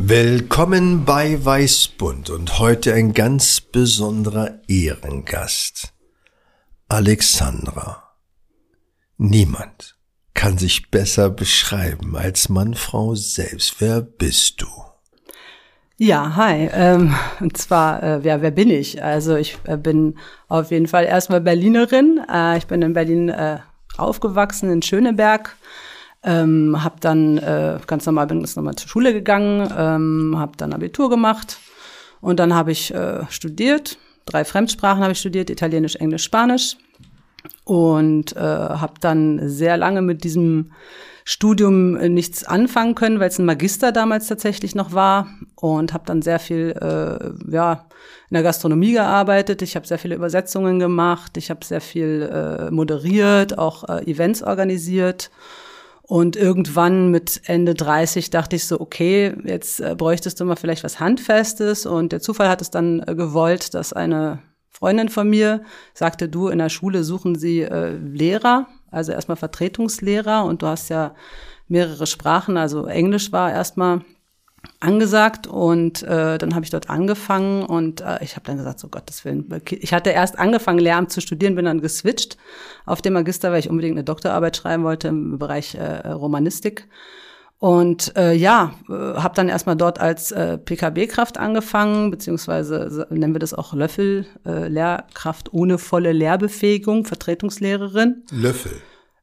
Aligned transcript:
Willkommen 0.00 1.04
bei 1.04 1.44
Weißbund 1.44 2.30
und 2.30 2.60
heute 2.60 2.94
ein 2.94 3.14
ganz 3.14 3.60
besonderer 3.60 4.60
Ehrengast. 4.68 5.92
Alexandra. 6.88 8.04
Niemand 9.16 9.96
kann 10.34 10.56
sich 10.56 10.92
besser 10.92 11.30
beschreiben 11.30 12.16
als 12.16 12.48
Mann-Frau 12.48 13.16
selbst. 13.16 13.80
Wer 13.80 14.00
bist 14.00 14.62
du? 14.62 14.68
Ja, 15.96 16.36
hi. 16.36 16.70
Ähm, 16.72 17.16
und 17.40 17.56
zwar, 17.56 18.00
äh, 18.00 18.22
wer, 18.22 18.40
wer 18.40 18.52
bin 18.52 18.70
ich? 18.70 19.02
Also 19.02 19.34
ich 19.34 19.58
äh, 19.64 19.76
bin 19.76 20.16
auf 20.46 20.70
jeden 20.70 20.86
Fall 20.86 21.06
erstmal 21.06 21.40
Berlinerin. 21.40 22.20
Äh, 22.32 22.58
ich 22.58 22.68
bin 22.68 22.82
in 22.82 22.92
Berlin 22.92 23.30
äh, 23.30 23.58
aufgewachsen, 23.96 24.70
in 24.70 24.80
Schöneberg. 24.80 25.56
Ähm, 26.24 26.82
habe 26.82 26.96
dann 27.00 27.38
äh, 27.38 27.78
ganz 27.86 28.04
normal 28.04 28.26
bin 28.26 28.40
ganz 28.40 28.56
normal 28.56 28.74
zur 28.74 28.88
Schule 28.88 29.12
gegangen, 29.12 29.72
ähm, 29.76 30.34
habe 30.36 30.52
dann 30.56 30.72
Abitur 30.72 31.08
gemacht 31.10 31.58
und 32.20 32.40
dann 32.40 32.54
habe 32.54 32.72
ich 32.72 32.92
äh, 32.92 33.24
studiert. 33.30 33.98
Drei 34.26 34.44
Fremdsprachen 34.44 35.02
habe 35.02 35.12
ich 35.12 35.20
studiert: 35.20 35.48
Italienisch, 35.48 35.94
Englisch, 35.94 36.24
Spanisch 36.24 36.76
und 37.64 38.34
äh, 38.36 38.40
habe 38.40 38.94
dann 39.00 39.48
sehr 39.48 39.76
lange 39.76 40.02
mit 40.02 40.24
diesem 40.24 40.72
Studium 41.24 41.96
äh, 41.96 42.08
nichts 42.08 42.42
anfangen 42.44 42.94
können, 42.94 43.20
weil 43.20 43.28
es 43.28 43.38
ein 43.38 43.44
Magister 43.44 43.92
damals 43.92 44.26
tatsächlich 44.26 44.74
noch 44.74 44.92
war 44.92 45.28
und 45.56 45.92
habe 45.92 46.04
dann 46.06 46.22
sehr 46.22 46.38
viel 46.38 46.74
äh, 46.80 47.52
ja 47.52 47.86
in 48.30 48.34
der 48.34 48.42
Gastronomie 48.42 48.92
gearbeitet. 48.92 49.62
Ich 49.62 49.76
habe 49.76 49.86
sehr 49.86 49.98
viele 49.98 50.14
Übersetzungen 50.14 50.78
gemacht, 50.78 51.36
ich 51.36 51.50
habe 51.50 51.64
sehr 51.64 51.80
viel 51.80 52.22
äh, 52.22 52.70
moderiert, 52.70 53.58
auch 53.58 53.88
äh, 53.88 54.10
Events 54.10 54.42
organisiert 54.42 55.30
und 56.08 56.36
irgendwann 56.36 57.10
mit 57.10 57.42
Ende 57.44 57.74
30 57.74 58.30
dachte 58.30 58.56
ich 58.56 58.66
so, 58.66 58.80
okay, 58.80 59.34
jetzt 59.44 59.78
äh, 59.78 59.94
bräuchtest 59.94 60.40
du 60.40 60.46
mal 60.46 60.56
vielleicht 60.56 60.82
was 60.82 61.00
Handfestes. 61.00 61.84
Und 61.84 62.12
der 62.12 62.22
Zufall 62.22 62.48
hat 62.48 62.62
es 62.62 62.70
dann 62.70 63.00
äh, 63.06 63.14
gewollt, 63.14 63.74
dass 63.74 63.92
eine 63.92 64.38
Freundin 64.70 65.10
von 65.10 65.28
mir 65.28 65.62
sagte, 65.92 66.30
du, 66.30 66.48
in 66.48 66.60
der 66.60 66.70
Schule 66.70 67.04
suchen 67.04 67.34
sie 67.34 67.60
äh, 67.60 67.90
Lehrer, 67.90 68.68
also 68.90 69.12
erstmal 69.12 69.36
Vertretungslehrer. 69.36 70.46
Und 70.46 70.62
du 70.62 70.66
hast 70.68 70.88
ja 70.88 71.14
mehrere 71.66 72.06
Sprachen, 72.06 72.56
also 72.56 72.86
Englisch 72.86 73.30
war 73.30 73.52
erstmal 73.52 74.00
angesagt 74.80 75.46
und 75.46 76.02
äh, 76.02 76.38
dann 76.38 76.54
habe 76.54 76.64
ich 76.64 76.70
dort 76.70 76.88
angefangen 76.90 77.64
und 77.64 78.00
äh, 78.00 78.22
ich 78.22 78.36
habe 78.36 78.46
dann 78.46 78.58
gesagt, 78.58 78.80
so 78.80 78.88
Gottes 78.88 79.24
Willen, 79.24 79.46
ich 79.70 79.92
hatte 79.92 80.10
erst 80.10 80.38
angefangen 80.38 80.78
Lehramt 80.78 81.12
zu 81.12 81.20
studieren, 81.20 81.54
bin 81.54 81.64
dann 81.64 81.80
geswitcht 81.80 82.36
auf 82.86 83.02
dem 83.02 83.14
Magister, 83.14 83.50
weil 83.50 83.60
ich 83.60 83.70
unbedingt 83.70 83.96
eine 83.96 84.04
Doktorarbeit 84.04 84.56
schreiben 84.56 84.84
wollte 84.84 85.08
im 85.08 85.38
Bereich 85.38 85.74
äh, 85.74 86.08
Romanistik 86.08 86.88
und 87.58 88.16
äh, 88.16 88.34
ja, 88.34 88.74
äh, 88.88 88.92
habe 88.92 89.34
dann 89.34 89.48
erstmal 89.48 89.76
dort 89.76 90.00
als 90.00 90.30
äh, 90.30 90.58
PKB-Kraft 90.58 91.38
angefangen, 91.38 92.10
beziehungsweise 92.10 93.06
nennen 93.10 93.34
wir 93.34 93.40
das 93.40 93.52
auch 93.52 93.74
Löffel, 93.74 94.26
äh, 94.46 94.68
Lehrkraft 94.68 95.52
ohne 95.52 95.78
volle 95.78 96.12
Lehrbefähigung, 96.12 97.04
Vertretungslehrerin. 97.04 98.22
Löffel. 98.30 98.72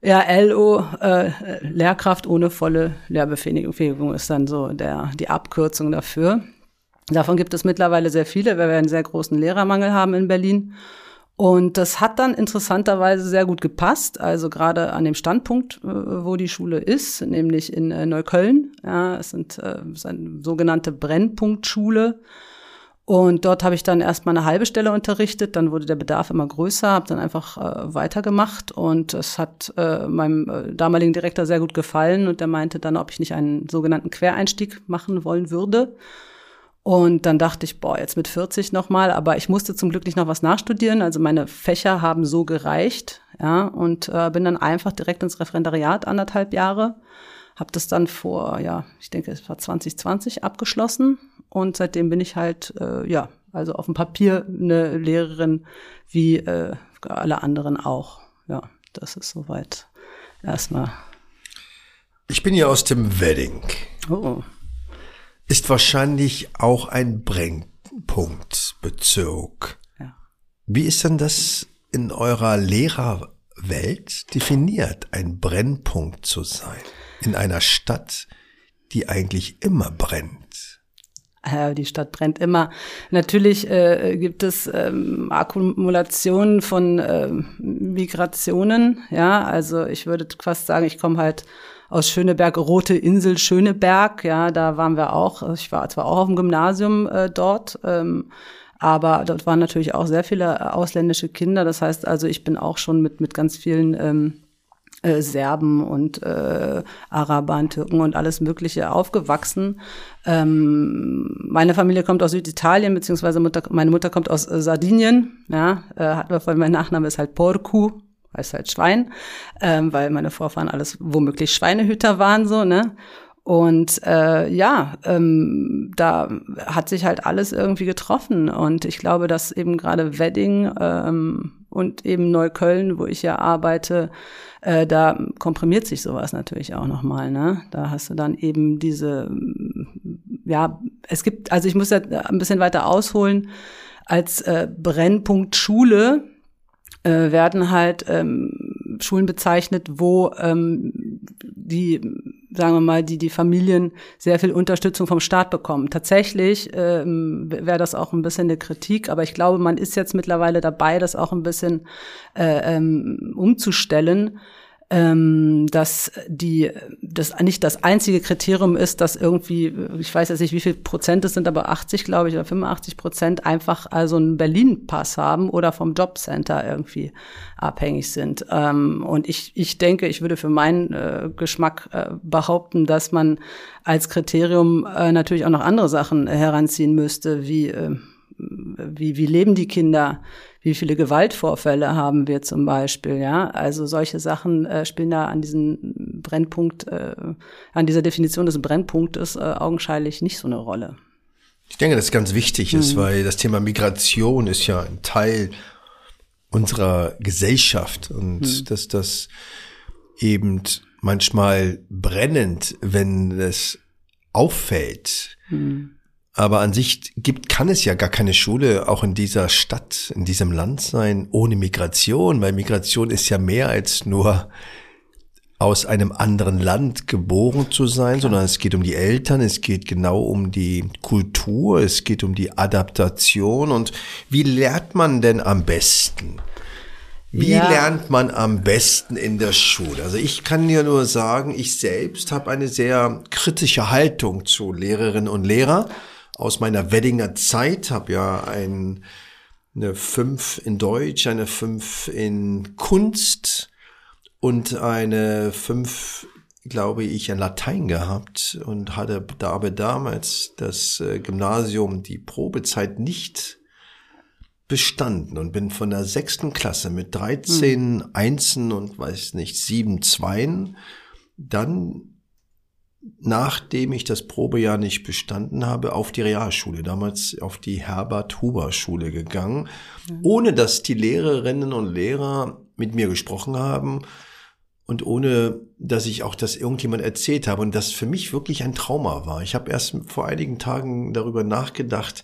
Ja, 0.06 0.24
LO, 0.40 0.84
äh, 1.02 1.32
Lehrkraft 1.62 2.28
ohne 2.28 2.52
volle 2.52 2.94
Lehrbefähigung 3.08 4.14
ist 4.14 4.30
dann 4.30 4.46
so 4.46 4.68
der, 4.68 5.10
die 5.20 5.30
Abkürzung 5.30 5.92
dafür. 5.92 6.44
Davon 7.08 7.38
gibt 7.38 7.56
es 7.56 7.64
mittlerweile 7.64 8.12
sehr 8.12 8.28
viele, 8.28 8.60
weil 8.60 8.70
wir 8.70 8.78
einen 8.78 8.88
sehr 8.88 9.02
großen 9.02 9.36
Lehrermangel 9.36 9.92
haben 9.92 10.14
in 10.14 10.28
Berlin. 10.28 10.76
Und 11.38 11.78
das 11.78 12.02
hat 12.02 12.20
dann 12.20 12.36
interessanterweise 12.36 13.28
sehr 13.28 13.48
gut 13.48 13.62
gepasst, 13.62 14.22
also 14.22 14.52
gerade 14.52 14.94
an 14.94 15.06
dem 15.06 15.16
Standpunkt, 15.16 15.80
äh, 15.84 15.88
wo 15.88 16.36
die 16.36 16.50
Schule 16.50 16.78
ist, 16.78 17.22
nämlich 17.22 17.74
in 17.74 17.90
äh, 17.90 18.06
Neukölln. 18.06 18.74
Ja, 18.84 19.18
es 19.18 19.32
sind 19.32 19.58
äh, 19.58 19.80
es 19.92 20.00
ist 20.00 20.06
eine 20.06 20.44
sogenannte 20.44 20.92
Brennpunktschule. 20.92 22.20
Und 23.06 23.46
dort 23.46 23.64
habe 23.64 23.76
ich 23.76 23.84
dann 23.84 24.02
erstmal 24.02 24.36
eine 24.36 24.46
halbe 24.46 24.66
Stelle 24.66 24.92
unterrichtet, 24.92 25.56
dann 25.56 25.70
wurde 25.72 25.86
der 25.86 25.96
Bedarf 25.96 26.32
immer 26.32 26.48
größer, 26.48 26.90
habe 26.90 27.08
dann 27.08 27.20
einfach 27.20 27.58
äh, 27.58 27.94
weitergemacht. 27.94 28.72
Und 28.72 29.14
es 29.14 29.38
hat 29.38 29.72
äh, 29.78 30.08
meinem 30.08 30.50
äh, 30.50 30.74
damaligen 30.74 31.14
Direktor 31.14 31.46
sehr 31.46 31.60
gut 31.60 31.76
gefallen. 31.76 32.28
Und 32.28 32.40
der 32.40 32.48
meinte 32.48 32.80
dann, 32.80 32.98
ob 32.98 33.12
ich 33.12 33.20
nicht 33.20 33.36
einen 33.36 33.70
sogenannten 33.70 34.10
Quereinstieg 34.10 34.82
machen 34.88 35.24
wollen 35.24 35.52
würde. 35.52 35.96
Und 36.82 37.28
dann 37.28 37.38
dachte 37.38 37.66
ich, 37.66 37.80
boah, 37.80 37.98
jetzt 37.98 38.18
mit 38.18 38.28
40 38.28 38.72
nochmal, 38.72 39.12
aber 39.12 39.38
ich 39.38 39.50
musste 39.50 39.76
zum 39.76 39.90
Glück 39.90 40.06
nicht 40.06 40.18
noch 40.18 40.28
was 40.28 40.44
nachstudieren, 40.44 41.02
also 41.02 41.20
meine 41.20 41.48
Fächer 41.48 42.00
haben 42.04 42.26
so 42.26 42.46
gereicht, 42.46 43.22
ja, 43.40 43.66
und 43.66 44.08
äh, 44.10 44.30
bin 44.30 44.46
dann 44.46 44.56
einfach 44.56 44.92
direkt 44.92 45.24
ins 45.24 45.40
Referendariat 45.40 46.06
anderthalb 46.08 46.54
Jahre, 46.54 46.94
habe 47.56 47.72
das 47.72 47.88
dann 47.88 48.06
vor, 48.06 48.60
ja, 48.60 48.86
ich 49.00 49.10
denke, 49.10 49.32
es 49.32 49.50
war 49.50 49.58
2020 49.58 50.44
abgeschlossen 50.44 51.18
und 51.56 51.78
seitdem 51.78 52.10
bin 52.10 52.20
ich 52.20 52.36
halt, 52.36 52.74
äh, 52.82 53.10
ja, 53.10 53.30
also 53.54 53.76
auf 53.76 53.86
dem 53.86 53.94
Papier 53.94 54.46
eine 54.46 54.98
Lehrerin 54.98 55.66
wie 56.10 56.36
äh, 56.36 56.76
alle 57.02 57.44
anderen 57.44 57.78
auch. 57.78 58.20
Ja, 58.50 58.70
das 58.92 59.16
ist 59.16 59.30
soweit 59.30 59.88
erstmal. 60.44 60.92
Ich 62.28 62.44
bin 62.44 62.56
ja 62.56 62.68
aus 62.68 62.84
dem 62.84 63.22
Wedding. 63.22 63.62
Oh. 64.10 64.44
Ist 65.48 65.70
wahrscheinlich 65.70 66.50
auch 66.56 66.90
ein 66.90 67.24
Brennpunktbezirk. 67.24 69.80
Ja. 69.98 70.14
Wie 70.66 70.84
ist 70.84 71.06
denn 71.06 71.18
das 71.18 71.68
in 71.94 72.12
eurer 72.12 72.58
Lehrerwelt 72.58 74.36
definiert, 74.36 75.08
ein 75.14 75.40
Brennpunkt 75.40 76.26
zu 76.26 76.44
sein? 76.44 76.82
In 77.22 77.34
einer 77.34 77.62
Stadt, 77.62 78.28
die 78.92 79.08
eigentlich 79.08 79.64
immer 79.64 79.90
brennt 79.90 80.45
die 81.76 81.86
Stadt 81.86 82.12
brennt 82.12 82.40
immer. 82.40 82.70
Natürlich 83.12 83.70
äh, 83.70 84.18
gibt 84.18 84.44
es 84.44 84.70
ähm, 84.74 85.32
Akkumulationen 85.32 86.62
von 86.62 87.00
äh, 87.00 87.30
Migrationen. 87.60 89.04
Ja, 89.12 89.44
also 89.44 89.86
ich 89.86 90.08
würde 90.08 90.28
fast 90.42 90.68
sagen, 90.68 90.86
ich 90.86 90.98
komme 90.98 91.18
halt 91.18 91.46
aus 91.90 92.10
Schöneberg, 92.10 92.58
Rote 92.58 92.96
Insel 92.96 93.38
Schöneberg. 93.38 94.24
Ja, 94.24 94.52
da 94.52 94.78
waren 94.78 94.98
wir 94.98 95.14
auch. 95.14 95.54
Ich 95.54 95.72
war 95.72 95.88
zwar 95.90 96.06
auch 96.06 96.18
auf 96.18 96.28
dem 96.28 96.36
Gymnasium 96.36 97.08
äh, 97.08 97.30
dort. 97.30 97.80
Ähm, 97.84 98.32
aber 98.80 99.24
dort 99.26 99.46
waren 99.46 99.60
natürlich 99.60 99.96
auch 99.96 100.06
sehr 100.06 100.24
viele 100.24 100.74
ausländische 100.74 101.30
Kinder. 101.30 101.64
Das 101.64 101.82
heißt 101.82 102.08
also, 102.08 102.28
ich 102.28 102.44
bin 102.44 102.58
auch 102.58 102.78
schon 102.78 103.02
mit, 103.02 103.22
mit 103.22 103.34
ganz 103.34 103.56
vielen 103.56 103.94
ähm, 103.94 104.42
äh, 105.06 105.22
Serben 105.22 105.84
und 105.84 106.24
äh, 106.24 106.84
Arabern, 107.10 107.70
Türken 107.70 108.02
und 108.02 108.16
alles 108.16 108.42
Mögliche 108.42 108.92
aufgewachsen. 108.92 109.80
Ähm, 110.26 111.38
meine 111.48 111.76
Familie 111.76 112.04
kommt 112.04 112.24
aus 112.24 112.32
Süditalien, 112.32 112.94
beziehungsweise 112.94 113.40
Mutter, 113.40 113.62
meine 113.70 113.92
Mutter 113.92 114.10
kommt 114.10 114.30
aus 114.30 114.50
äh, 114.50 114.62
Sardinien. 114.62 115.46
Ja, 115.48 115.84
äh, 115.96 116.04
hat 116.04 116.30
wir 116.30 116.40
vorhin, 116.40 116.60
mein 116.60 116.72
Nachname 116.72 117.08
ist 117.08 117.20
halt 117.20 117.36
Porcu, 117.36 118.02
heißt 118.36 118.56
halt 118.56 118.72
Schwein, 118.72 119.12
ähm, 119.62 119.94
weil 119.94 120.10
meine 120.10 120.32
Vorfahren 120.32 120.70
alles 120.70 120.98
womöglich 121.00 121.54
Schweinehüter 121.54 122.18
waren, 122.18 122.48
so, 122.48 122.64
ne? 122.64 122.96
Und 123.44 124.02
äh, 124.04 124.50
ja, 124.50 124.94
ähm, 125.04 125.92
da 125.96 126.30
hat 126.66 126.90
sich 126.90 127.06
halt 127.06 127.28
alles 127.28 127.52
irgendwie 127.52 127.86
getroffen. 127.86 128.50
Und 128.50 128.86
ich 128.86 128.98
glaube, 128.98 129.28
dass 129.28 129.52
eben 129.52 129.78
gerade 129.78 130.18
Wedding 130.18 130.72
ähm, 130.80 131.65
und 131.76 132.06
eben 132.06 132.32
Neukölln, 132.32 132.98
wo 132.98 133.06
ich 133.06 133.22
ja 133.22 133.38
arbeite, 133.38 134.10
äh, 134.62 134.88
da 134.88 135.20
komprimiert 135.40 135.86
sich 135.86 136.02
sowas 136.02 136.32
natürlich 136.32 136.74
auch 136.74 136.88
nochmal. 136.88 137.32
Ne? 137.32 137.62
Da 137.70 137.90
hast 137.90 138.10
du 138.10 138.14
dann 138.14 138.34
eben 138.36 138.80
diese, 138.80 139.30
ja, 140.46 140.80
es 141.08 141.24
gibt, 141.24 141.52
also 141.52 141.68
ich 141.68 141.76
muss 141.76 141.90
ja 141.90 141.98
ein 141.98 142.38
bisschen 142.38 142.60
weiter 142.60 142.88
ausholen, 142.88 143.50
als 144.06 144.42
äh, 144.42 144.70
Brennpunkt 144.76 145.58
Schule 145.58 146.24
äh, 147.04 147.32
werden 147.32 147.72
halt 147.72 148.06
ähm, 148.08 148.75
Schulen 149.02 149.26
bezeichnet, 149.26 149.88
wo 149.92 150.32
ähm, 150.38 151.20
die, 151.44 152.02
sagen 152.52 152.74
wir 152.74 152.82
mal, 152.82 153.04
die, 153.04 153.18
die 153.18 153.30
Familien 153.30 153.92
sehr 154.18 154.40
viel 154.40 154.52
Unterstützung 154.52 155.08
vom 155.08 155.20
Staat 155.20 155.50
bekommen. 155.50 155.90
Tatsächlich 155.90 156.70
ähm, 156.74 157.50
wäre 157.50 157.78
das 157.78 157.96
auch 157.96 158.14
ein 158.14 158.22
bisschen 158.22 158.46
eine 158.46 158.58
Kritik, 158.58 159.10
aber 159.10 159.24
ich 159.24 159.34
glaube, 159.34 159.58
man 159.60 159.78
ist 159.78 159.96
jetzt 159.96 160.14
mittlerweile 160.14 160.62
dabei, 160.62 161.00
das 161.00 161.16
auch 161.16 161.32
ein 161.32 161.44
bisschen 161.44 161.88
äh, 162.36 162.76
ähm, 162.76 163.34
umzustellen 163.36 164.40
ähm, 164.92 165.66
dass 165.72 166.12
die 166.28 166.72
das 167.02 167.40
nicht 167.40 167.64
das 167.64 167.84
einzige 167.84 168.20
Kriterium 168.20 168.76
ist, 168.76 169.02
dass 169.02 169.16
irgendwie, 169.16 169.74
ich 169.98 170.14
weiß 170.14 170.30
jetzt 170.30 170.42
nicht, 170.42 170.54
wie 170.54 170.60
viel 170.60 170.76
Prozent 170.76 171.26
es 171.26 171.34
sind, 171.34 171.48
aber 171.48 171.70
80, 171.70 172.04
glaube 172.04 172.30
ich, 172.30 172.36
oder 172.36 172.46
85 172.46 172.96
Prozent 172.96 173.46
einfach 173.46 173.88
also 173.90 174.18
einen 174.18 174.38
Berlin-Pass 174.38 175.18
haben 175.18 175.50
oder 175.50 175.72
vom 175.72 175.96
Jobcenter 175.96 176.68
irgendwie 176.68 177.14
abhängig 177.58 178.12
sind. 178.12 178.46
Ähm, 178.52 179.04
und 179.04 179.28
ich, 179.28 179.54
ich 179.56 179.80
denke, 179.80 180.08
ich 180.08 180.22
würde 180.22 180.38
für 180.38 180.50
meinen 180.50 180.94
äh, 180.94 181.30
Geschmack 181.36 181.90
äh, 181.92 182.12
behaupten, 182.22 182.86
dass 182.86 183.12
man 183.12 183.40
als 183.84 184.10
Kriterium 184.10 184.86
äh, 184.86 185.12
natürlich 185.12 185.46
auch 185.46 185.50
noch 185.50 185.62
andere 185.62 185.90
Sachen 185.90 186.28
heranziehen 186.28 186.94
müsste, 186.94 187.48
wie 187.48 187.70
äh, 187.70 187.96
wie, 188.38 189.18
wie 189.18 189.26
leben 189.26 189.56
die 189.56 189.68
Kinder? 189.68 190.22
Wie 190.66 190.74
viele 190.74 190.96
Gewaltvorfälle 190.96 191.96
haben 191.96 192.28
wir 192.28 192.42
zum 192.42 192.66
Beispiel? 192.66 193.18
Ja, 193.18 193.52
also 193.52 193.86
solche 193.86 194.20
Sachen 194.20 194.66
äh, 194.66 194.84
spielen 194.84 195.12
da 195.12 195.26
an 195.26 195.40
diesem 195.40 195.78
Brennpunkt, 196.24 196.88
äh, 196.88 197.14
an 197.74 197.86
dieser 197.86 198.02
Definition 198.02 198.48
des 198.48 198.60
Brennpunktes 198.60 199.36
äh, 199.36 199.42
augenscheinlich 199.42 200.24
nicht 200.24 200.40
so 200.40 200.48
eine 200.48 200.56
Rolle. 200.56 200.98
Ich 201.70 201.78
denke, 201.78 201.96
das 201.96 202.10
ganz 202.10 202.34
wichtig 202.34 202.74
ist, 202.74 202.96
mhm. 202.96 202.98
weil 203.00 203.24
das 203.24 203.38
Thema 203.38 203.60
Migration 203.60 204.48
ist 204.48 204.66
ja 204.66 204.82
ein 204.82 205.04
Teil 205.04 205.52
unserer 206.50 207.16
Gesellschaft 207.20 208.10
und 208.10 208.40
mhm. 208.40 208.66
dass 208.66 208.88
das 208.88 209.28
eben 210.18 210.64
manchmal 211.00 211.78
brennend, 211.92 212.76
wenn 212.82 213.40
es 213.40 213.78
auffällt, 214.34 215.38
mhm. 215.52 215.92
Aber 216.38 216.60
an 216.60 216.74
sich 216.74 217.14
gibt, 217.16 217.48
kann 217.48 217.70
es 217.70 217.86
ja 217.86 217.94
gar 217.94 218.10
keine 218.10 218.34
Schule 218.34 218.90
auch 218.90 219.06
in 219.06 219.14
dieser 219.14 219.48
Stadt, 219.48 220.12
in 220.14 220.26
diesem 220.26 220.52
Land 220.52 220.82
sein, 220.82 221.30
ohne 221.32 221.56
Migration, 221.56 222.42
weil 222.42 222.52
Migration 222.52 223.10
ist 223.10 223.30
ja 223.30 223.38
mehr 223.38 223.70
als 223.70 224.06
nur 224.06 224.50
aus 225.58 225.86
einem 225.86 226.12
anderen 226.12 226.60
Land 226.60 227.08
geboren 227.08 227.72
zu 227.72 227.88
sein, 227.88 228.20
sondern 228.20 228.44
es 228.44 228.60
geht 228.60 228.76
um 228.76 228.84
die 228.84 228.96
Eltern, 228.96 229.40
es 229.40 229.62
geht 229.62 229.88
genau 229.88 230.22
um 230.22 230.52
die 230.52 230.84
Kultur, 231.02 231.80
es 231.80 232.04
geht 232.04 232.26
um 232.26 232.36
die 232.36 232.58
Adaptation 232.58 233.72
und 233.72 233.94
wie 234.30 234.44
lernt 234.44 234.94
man 234.94 235.22
denn 235.22 235.40
am 235.40 235.64
besten? 235.64 236.42
Wie 237.32 237.52
ja. 237.52 237.70
lernt 237.70 238.10
man 238.10 238.30
am 238.30 238.62
besten 238.62 239.16
in 239.16 239.38
der 239.40 239.54
Schule? 239.54 240.04
Also 240.04 240.18
ich 240.18 240.44
kann 240.44 240.68
dir 240.68 240.84
nur 240.84 241.06
sagen, 241.06 241.54
ich 241.58 241.80
selbst 241.80 242.34
habe 242.34 242.52
eine 242.52 242.68
sehr 242.68 243.24
kritische 243.30 243.90
Haltung 243.90 244.46
zu 244.46 244.74
Lehrerinnen 244.74 245.30
und 245.30 245.46
Lehrern 245.46 245.86
aus 246.36 246.60
meiner 246.60 246.92
Weddinger 246.92 247.36
Zeit, 247.36 247.92
habe 247.92 248.14
ja 248.14 248.44
ein, 248.44 249.04
eine 249.76 249.96
5 249.96 250.62
in 250.66 250.78
Deutsch, 250.78 251.28
eine 251.28 251.48
5 251.48 252.10
in 252.10 252.76
Kunst 252.76 253.70
und 254.40 254.76
eine 254.76 255.52
5, 255.52 256.28
glaube 256.66 257.04
ich, 257.04 257.30
in 257.30 257.38
Latein 257.38 257.88
gehabt 257.88 258.60
und 258.66 258.96
hatte 258.96 259.26
da 259.38 259.52
aber 259.52 259.72
damals 259.72 260.54
das 260.58 261.00
äh, 261.00 261.20
Gymnasium 261.20 262.04
die 262.04 262.18
Probezeit 262.18 263.00
nicht 263.00 263.58
bestanden 264.68 265.38
und 265.38 265.52
bin 265.52 265.70
von 265.70 265.92
der 265.92 266.04
sechsten 266.04 266.52
Klasse 266.52 266.90
mit 266.90 267.14
13 267.14 268.02
hm. 268.02 268.10
Einsen 268.14 268.72
und 268.72 268.98
weiß 268.98 269.36
nicht, 269.36 269.58
sieben 269.58 270.02
Zweien 270.02 270.78
dann 271.38 272.15
nachdem 273.20 273.94
ich 273.94 274.04
das 274.04 274.28
Probejahr 274.28 274.78
nicht 274.78 275.04
bestanden 275.04 275.66
habe, 275.66 275.94
auf 275.94 276.12
die 276.12 276.22
Realschule, 276.22 276.84
damals 276.84 277.38
auf 277.40 277.58
die 277.58 277.82
Herbert-Huber-Schule 277.82 279.12
gegangen, 279.12 279.70
mhm. 280.10 280.20
ohne 280.24 280.54
dass 280.54 280.84
die 280.84 280.94
Lehrerinnen 280.94 281.74
und 281.74 281.94
Lehrer 281.94 282.62
mit 282.78 282.96
mir 282.96 283.08
gesprochen 283.08 283.58
haben 283.58 284.02
und 284.86 285.06
ohne 285.06 285.60
dass 285.78 286.06
ich 286.06 286.24
auch 286.24 286.36
das 286.36 286.56
irgendjemand 286.56 287.04
erzählt 287.04 287.48
habe 287.48 287.62
und 287.62 287.76
das 287.76 287.92
für 287.92 288.06
mich 288.06 288.34
wirklich 288.34 288.64
ein 288.64 288.76
Trauma 288.76 289.26
war. 289.26 289.42
Ich 289.42 289.56
habe 289.56 289.72
erst 289.72 289.98
vor 290.08 290.26
einigen 290.26 290.60
Tagen 290.60 291.14
darüber 291.14 291.44
nachgedacht, 291.44 292.24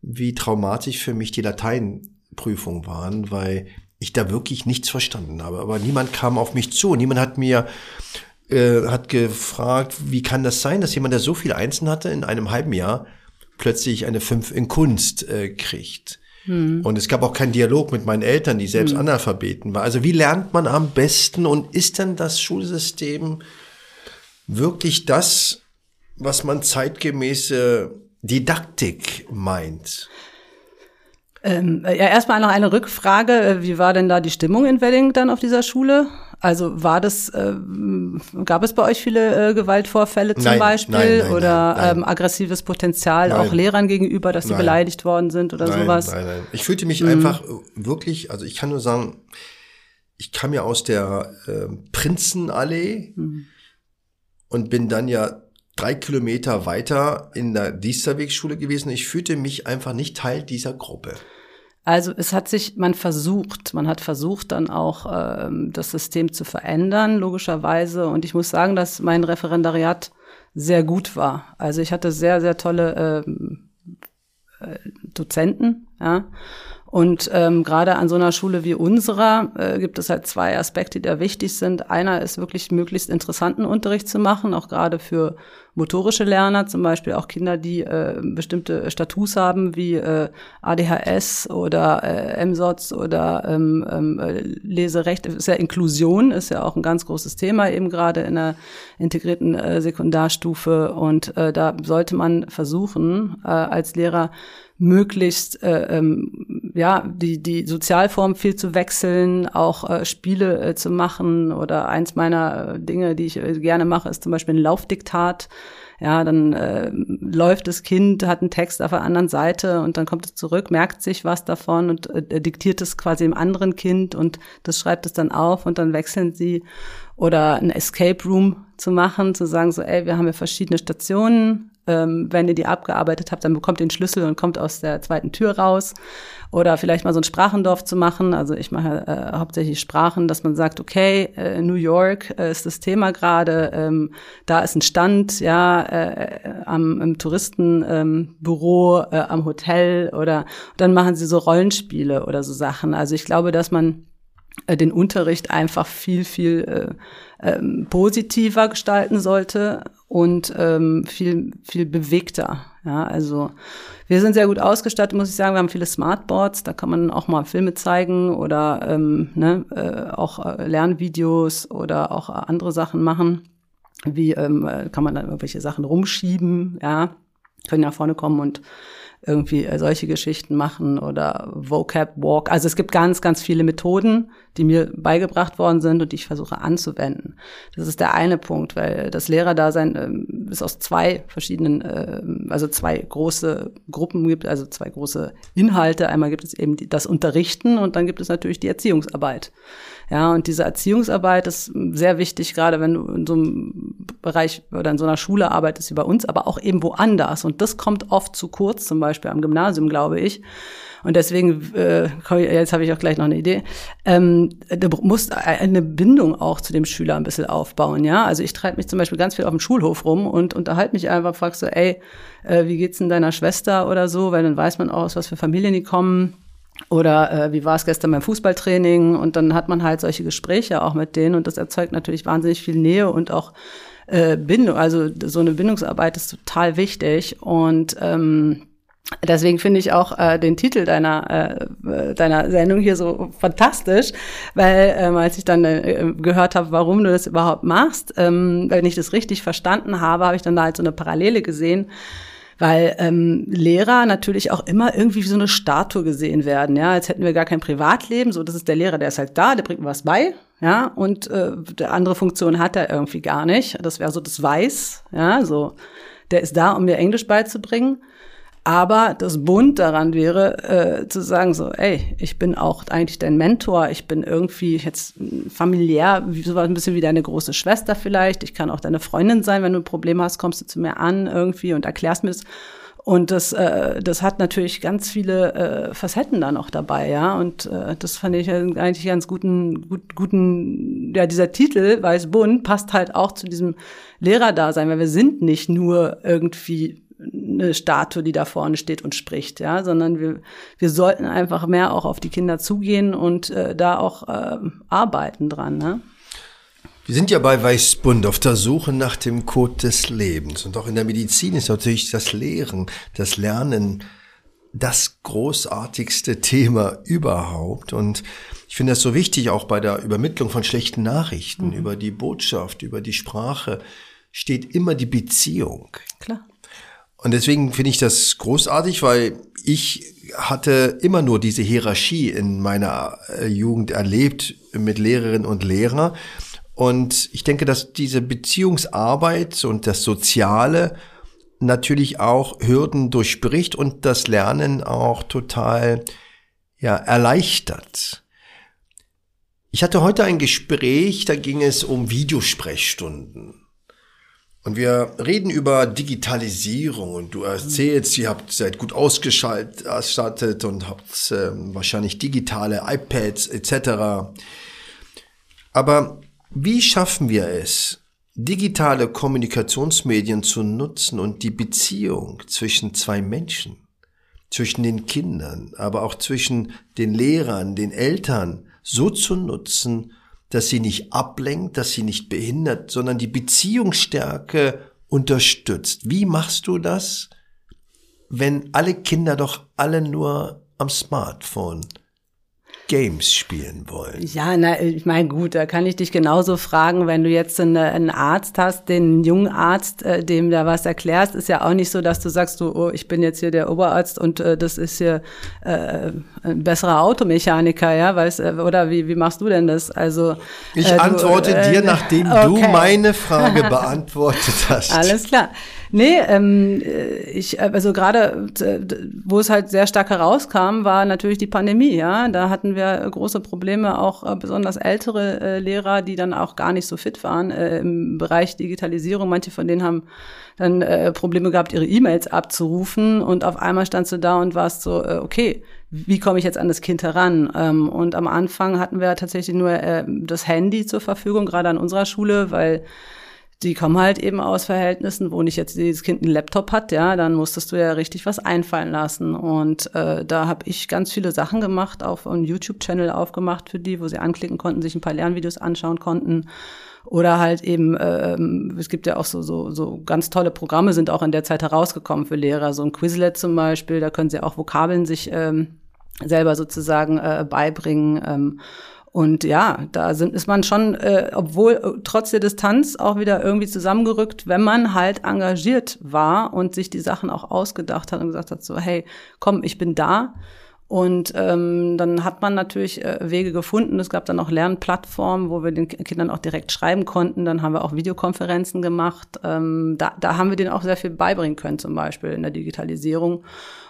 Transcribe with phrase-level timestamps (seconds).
[0.00, 3.66] wie traumatisch für mich die Lateinprüfungen waren, weil
[3.98, 5.60] ich da wirklich nichts verstanden habe.
[5.60, 6.94] Aber niemand kam auf mich zu.
[6.94, 7.66] Niemand hat mir
[8.50, 12.24] äh, hat gefragt, wie kann das sein, dass jemand, der so viel Einsen hatte, in
[12.24, 13.06] einem halben Jahr
[13.58, 16.20] plötzlich eine 5 in Kunst äh, kriegt.
[16.44, 16.82] Hm.
[16.84, 19.00] Und es gab auch keinen Dialog mit meinen Eltern, die selbst hm.
[19.00, 19.82] Analphabeten waren.
[19.82, 23.42] Also wie lernt man am besten und ist denn das Schulsystem
[24.46, 25.62] wirklich das,
[26.16, 27.92] was man zeitgemäße
[28.22, 30.08] Didaktik meint?
[31.42, 33.58] Ähm, ja, erstmal noch eine Rückfrage.
[33.60, 36.08] Wie war denn da die Stimmung in Wedding dann auf dieser Schule?
[36.44, 37.54] Also war das, äh,
[38.44, 42.62] gab es bei euch viele äh, Gewaltvorfälle zum nein, Beispiel nein, nein, oder ähm, aggressives
[42.62, 46.12] Potenzial auch Lehrern gegenüber, dass sie beleidigt worden sind oder sowas?
[46.12, 46.46] Nein, nein.
[46.52, 47.08] Ich fühlte mich mhm.
[47.08, 47.42] einfach
[47.74, 49.22] wirklich, also ich kann nur sagen,
[50.18, 53.46] ich kam ja aus der äh, Prinzenallee mhm.
[54.50, 55.40] und bin dann ja
[55.76, 58.90] drei Kilometer weiter in der Diesterwegschule gewesen.
[58.90, 61.14] Ich fühlte mich einfach nicht Teil dieser Gruppe.
[61.84, 66.44] Also es hat sich, man versucht, man hat versucht dann auch ähm, das System zu
[66.44, 68.08] verändern, logischerweise.
[68.08, 70.10] Und ich muss sagen, dass mein Referendariat
[70.54, 71.54] sehr gut war.
[71.58, 73.68] Also ich hatte sehr, sehr tolle ähm,
[74.60, 76.24] äh, Dozenten, ja.
[76.94, 81.00] Und ähm, gerade an so einer Schule wie unserer äh, gibt es halt zwei Aspekte,
[81.00, 81.90] die da wichtig sind.
[81.90, 85.34] Einer ist wirklich möglichst interessanten Unterricht zu machen, auch gerade für
[85.74, 90.28] motorische Lerner, zum Beispiel auch Kinder, die äh, bestimmte Status haben, wie äh,
[90.62, 95.26] ADHS oder äh, MSOTS oder ähm, ähm, äh, Leserecht.
[95.26, 98.54] Ist ja Inklusion, ist ja auch ein ganz großes Thema, eben gerade in der
[98.98, 100.92] integrierten äh, Sekundarstufe.
[100.92, 104.30] Und äh, da sollte man versuchen, äh, als Lehrer
[104.78, 110.90] möglichst äh, ähm, ja die die Sozialform viel zu wechseln, auch äh, Spiele äh, zu
[110.90, 111.52] machen.
[111.52, 115.48] Oder eins meiner äh, Dinge, die ich äh, gerne mache, ist zum Beispiel ein Laufdiktat.
[116.00, 120.06] Ja, dann äh, läuft das Kind, hat einen Text auf der anderen Seite und dann
[120.06, 124.16] kommt es zurück, merkt sich was davon und äh, diktiert es quasi dem anderen Kind
[124.16, 126.64] und das schreibt es dann auf und dann wechseln sie.
[127.16, 131.70] Oder ein Escape Room zu machen, zu sagen so, ey, wir haben ja verschiedene Stationen,
[131.86, 135.02] ähm, wenn ihr die abgearbeitet habt, dann bekommt ihr den Schlüssel und kommt aus der
[135.02, 135.94] zweiten Tür raus.
[136.50, 138.32] Oder vielleicht mal so ein Sprachendorf zu machen.
[138.32, 142.64] Also ich mache äh, hauptsächlich Sprachen, dass man sagt, okay, äh, New York äh, ist
[142.64, 144.14] das Thema gerade, ähm,
[144.46, 150.94] da ist ein Stand, ja, äh, am im Touristenbüro, ähm, äh, am Hotel oder dann
[150.94, 152.94] machen sie so Rollenspiele oder so Sachen.
[152.94, 154.06] Also ich glaube, dass man
[154.66, 156.96] äh, den Unterricht einfach viel, viel
[157.42, 159.82] äh, ähm, positiver gestalten sollte
[160.14, 162.66] und ähm, viel, viel bewegter.
[162.84, 163.50] Ja, also
[164.06, 165.56] wir sind sehr gut ausgestattet, muss ich sagen.
[165.56, 170.14] Wir haben viele Smartboards, da kann man auch mal Filme zeigen oder ähm, ne, äh,
[170.14, 173.48] auch äh, Lernvideos oder auch andere Sachen machen.
[174.04, 177.16] Wie ähm, kann man dann irgendwelche Sachen rumschieben, ja,
[177.66, 178.62] können nach vorne kommen und
[179.26, 182.50] irgendwie äh, solche Geschichten machen oder Vocab Walk.
[182.50, 186.26] Also es gibt ganz, ganz viele Methoden, die mir beigebracht worden sind und die ich
[186.26, 187.36] versuche anzuwenden.
[187.74, 192.68] Das ist der eine Punkt, weil das Lehrerdasein ähm, ist aus zwei verschiedenen, äh, also
[192.68, 196.08] zwei große Gruppen gibt, also zwei große Inhalte.
[196.08, 199.52] Einmal gibt es eben die, das Unterrichten und dann gibt es natürlich die Erziehungsarbeit.
[200.10, 204.90] Ja, und diese Erziehungsarbeit ist sehr wichtig, gerade wenn du in so einem Bereich oder
[204.90, 207.44] in so einer Schule arbeitest wie bei uns, aber auch eben woanders.
[207.44, 210.42] Und das kommt oft zu kurz, zum Beispiel am Gymnasium, glaube ich.
[211.04, 212.08] Und deswegen, äh,
[212.38, 213.62] jetzt habe ich auch gleich noch eine Idee,
[214.06, 218.24] ähm, du musst eine Bindung auch zu dem Schüler ein bisschen aufbauen, ja.
[218.24, 221.10] Also ich treibe mich zum Beispiel ganz viel auf dem Schulhof rum und unterhalte mich
[221.10, 222.00] einfach, fragst so, ey,
[222.42, 225.26] äh, wie geht's denn deiner Schwester oder so, weil dann weiß man auch, aus was
[225.26, 226.34] für Familien die kommen.
[226.90, 229.16] Oder äh, wie war es gestern beim Fußballtraining?
[229.16, 232.62] Und dann hat man halt solche Gespräche auch mit denen und das erzeugt natürlich wahnsinnig
[232.62, 233.52] viel Nähe und auch
[234.06, 234.76] äh, Bindung.
[234.76, 238.66] Also so eine Bindungsarbeit ist total wichtig und ähm,
[239.22, 244.12] Deswegen finde ich auch äh, den Titel deiner, äh, deiner Sendung hier so fantastisch,
[244.54, 248.86] weil ähm, als ich dann äh, gehört habe, warum du das überhaupt machst, ähm, wenn
[248.86, 251.90] ich das richtig verstanden habe, habe ich dann da halt so eine Parallele gesehen
[252.58, 257.08] weil ähm, Lehrer natürlich auch immer irgendwie wie so eine Statue gesehen werden, ja, als
[257.08, 259.62] hätten wir gar kein Privatleben, so das ist der Lehrer, der ist halt da, der
[259.62, 263.78] bringt mir was bei, ja, und äh, der andere Funktion hat er irgendwie gar nicht.
[263.82, 265.74] Das wäre so das Weiß, ja, so
[266.30, 268.02] der ist da, um mir Englisch beizubringen.
[268.66, 273.36] Aber das Bund daran wäre, äh, zu sagen so, ey, ich bin auch eigentlich dein
[273.36, 275.14] Mentor, ich bin irgendwie jetzt
[275.50, 278.42] familiär, so ein bisschen wie deine große Schwester vielleicht.
[278.42, 280.96] Ich kann auch deine Freundin sein, wenn du ein Problem hast, kommst du zu mir
[280.96, 282.44] an irgendwie und erklärst mir das.
[283.04, 287.38] Und das, äh, das hat natürlich ganz viele äh, Facetten da noch dabei, ja.
[287.38, 292.62] Und äh, das fand ich eigentlich ganz guten, gut, guten, ja, dieser Titel, Weiß Bund,
[292.62, 293.74] passt halt auch zu diesem
[294.20, 299.60] Lehrerdasein, weil wir sind nicht nur irgendwie eine Statue, die da vorne steht und spricht,
[299.60, 300.40] ja, sondern wir,
[300.78, 305.48] wir sollten einfach mehr auch auf die Kinder zugehen und äh, da auch äh, arbeiten
[305.48, 305.78] dran.
[305.78, 306.00] Ne?
[307.06, 310.64] Wir sind ja bei Weißbund auf der Suche nach dem Code des Lebens.
[310.64, 314.04] Und auch in der Medizin ist natürlich das Lehren, das Lernen
[314.72, 317.92] das großartigste Thema überhaupt.
[317.92, 318.24] Und
[318.68, 321.74] ich finde das so wichtig, auch bei der Übermittlung von schlechten Nachrichten, mhm.
[321.74, 323.80] über die Botschaft, über die Sprache,
[324.32, 325.96] steht immer die Beziehung.
[326.18, 326.44] Klar.
[327.24, 333.16] Und deswegen finde ich das großartig, weil ich hatte immer nur diese Hierarchie in meiner
[333.30, 336.12] äh, Jugend erlebt mit Lehrerinnen und Lehrer.
[336.74, 340.96] Und ich denke, dass diese Beziehungsarbeit und das Soziale
[341.60, 346.04] natürlich auch Hürden durchbricht und das Lernen auch total
[346.78, 348.22] ja, erleichtert.
[349.70, 353.63] Ich hatte heute ein Gespräch, da ging es um Videosprechstunden.
[354.64, 361.30] Und wir reden über Digitalisierung und du erzählst, ihr habt seid gut ausgestattet und habt
[361.30, 364.32] äh, wahrscheinlich digitale iPads etc.
[365.74, 368.00] Aber wie schaffen wir es,
[368.34, 373.86] digitale Kommunikationsmedien zu nutzen und die Beziehung zwischen zwei Menschen,
[374.50, 380.12] zwischen den Kindern, aber auch zwischen den Lehrern, den Eltern so zu nutzen,
[380.50, 386.10] dass sie nicht ablenkt, dass sie nicht behindert, sondern die Beziehungsstärke unterstützt.
[386.10, 387.30] Wie machst du das,
[388.28, 391.82] wenn alle Kinder doch alle nur am Smartphone
[392.88, 394.20] Games spielen wollen.
[394.20, 397.78] Ja, na, ich meine, gut, da kann ich dich genauso fragen, wenn du jetzt einen,
[397.78, 401.90] einen Arzt hast, den jungen Arzt, äh, dem da was erklärst, ist ja auch nicht
[401.90, 404.76] so, dass du sagst, du, oh, ich bin jetzt hier der Oberarzt und äh, das
[404.76, 405.22] ist hier
[405.62, 406.10] äh,
[406.42, 409.90] ein besserer Automechaniker, ja, weißt, äh, oder wie, wie machst du denn das?
[409.90, 410.36] Also
[410.74, 412.44] Ich äh, antworte du, äh, dir, nachdem okay.
[412.44, 414.92] du meine Frage beantwortet hast.
[414.92, 415.48] Alles klar.
[415.96, 416.82] Nee, ähm,
[417.32, 418.48] ich, also gerade,
[419.24, 422.26] wo es halt sehr stark herauskam, war natürlich die Pandemie, ja.
[422.26, 426.72] Da hatten wir große Probleme, auch äh, besonders ältere äh, Lehrer, die dann auch gar
[426.72, 429.28] nicht so fit waren äh, im Bereich Digitalisierung.
[429.28, 430.02] Manche von denen haben
[430.56, 434.82] dann äh, Probleme gehabt, ihre E-Mails abzurufen und auf einmal standst du da und warst
[434.82, 437.52] so, äh, okay, wie komme ich jetzt an das Kind heran?
[437.54, 441.78] Ähm, und am Anfang hatten wir tatsächlich nur äh, das Handy zur Verfügung, gerade an
[441.78, 442.82] unserer Schule, weil
[443.62, 447.16] die kommen halt eben aus Verhältnissen, wo nicht jetzt dieses Kind einen Laptop hat, ja,
[447.16, 449.34] dann musstest du ja richtig was einfallen lassen.
[449.34, 454.00] Und äh, da habe ich ganz viele Sachen gemacht, auf einen YouTube-Channel aufgemacht für die,
[454.00, 456.48] wo sie anklicken konnten, sich ein paar Lernvideos anschauen konnten.
[457.06, 461.10] Oder halt eben, ähm, es gibt ja auch so, so, so ganz tolle Programme, sind
[461.10, 462.72] auch in der Zeit herausgekommen für Lehrer.
[462.72, 465.78] So ein Quizlet zum Beispiel, da können sie auch Vokabeln sich ähm,
[466.24, 468.22] selber sozusagen äh, beibringen.
[468.26, 468.60] Ähm,
[469.14, 473.44] und ja, da sind, ist man schon, äh, obwohl äh, trotz der Distanz auch wieder
[473.44, 478.26] irgendwie zusammengerückt, wenn man halt engagiert war und sich die Sachen auch ausgedacht hat und
[478.26, 479.04] gesagt hat, so, hey,
[479.38, 480.34] komm, ich bin da.
[480.88, 484.00] Und ähm, dann hat man natürlich äh, Wege gefunden.
[484.00, 487.44] Es gab dann auch Lernplattformen, wo wir den Kindern auch direkt schreiben konnten.
[487.44, 489.38] Dann haben wir auch Videokonferenzen gemacht.
[489.44, 492.50] Ähm, da, da haben wir denen auch sehr viel beibringen können, zum Beispiel in der
[492.50, 493.44] Digitalisierung.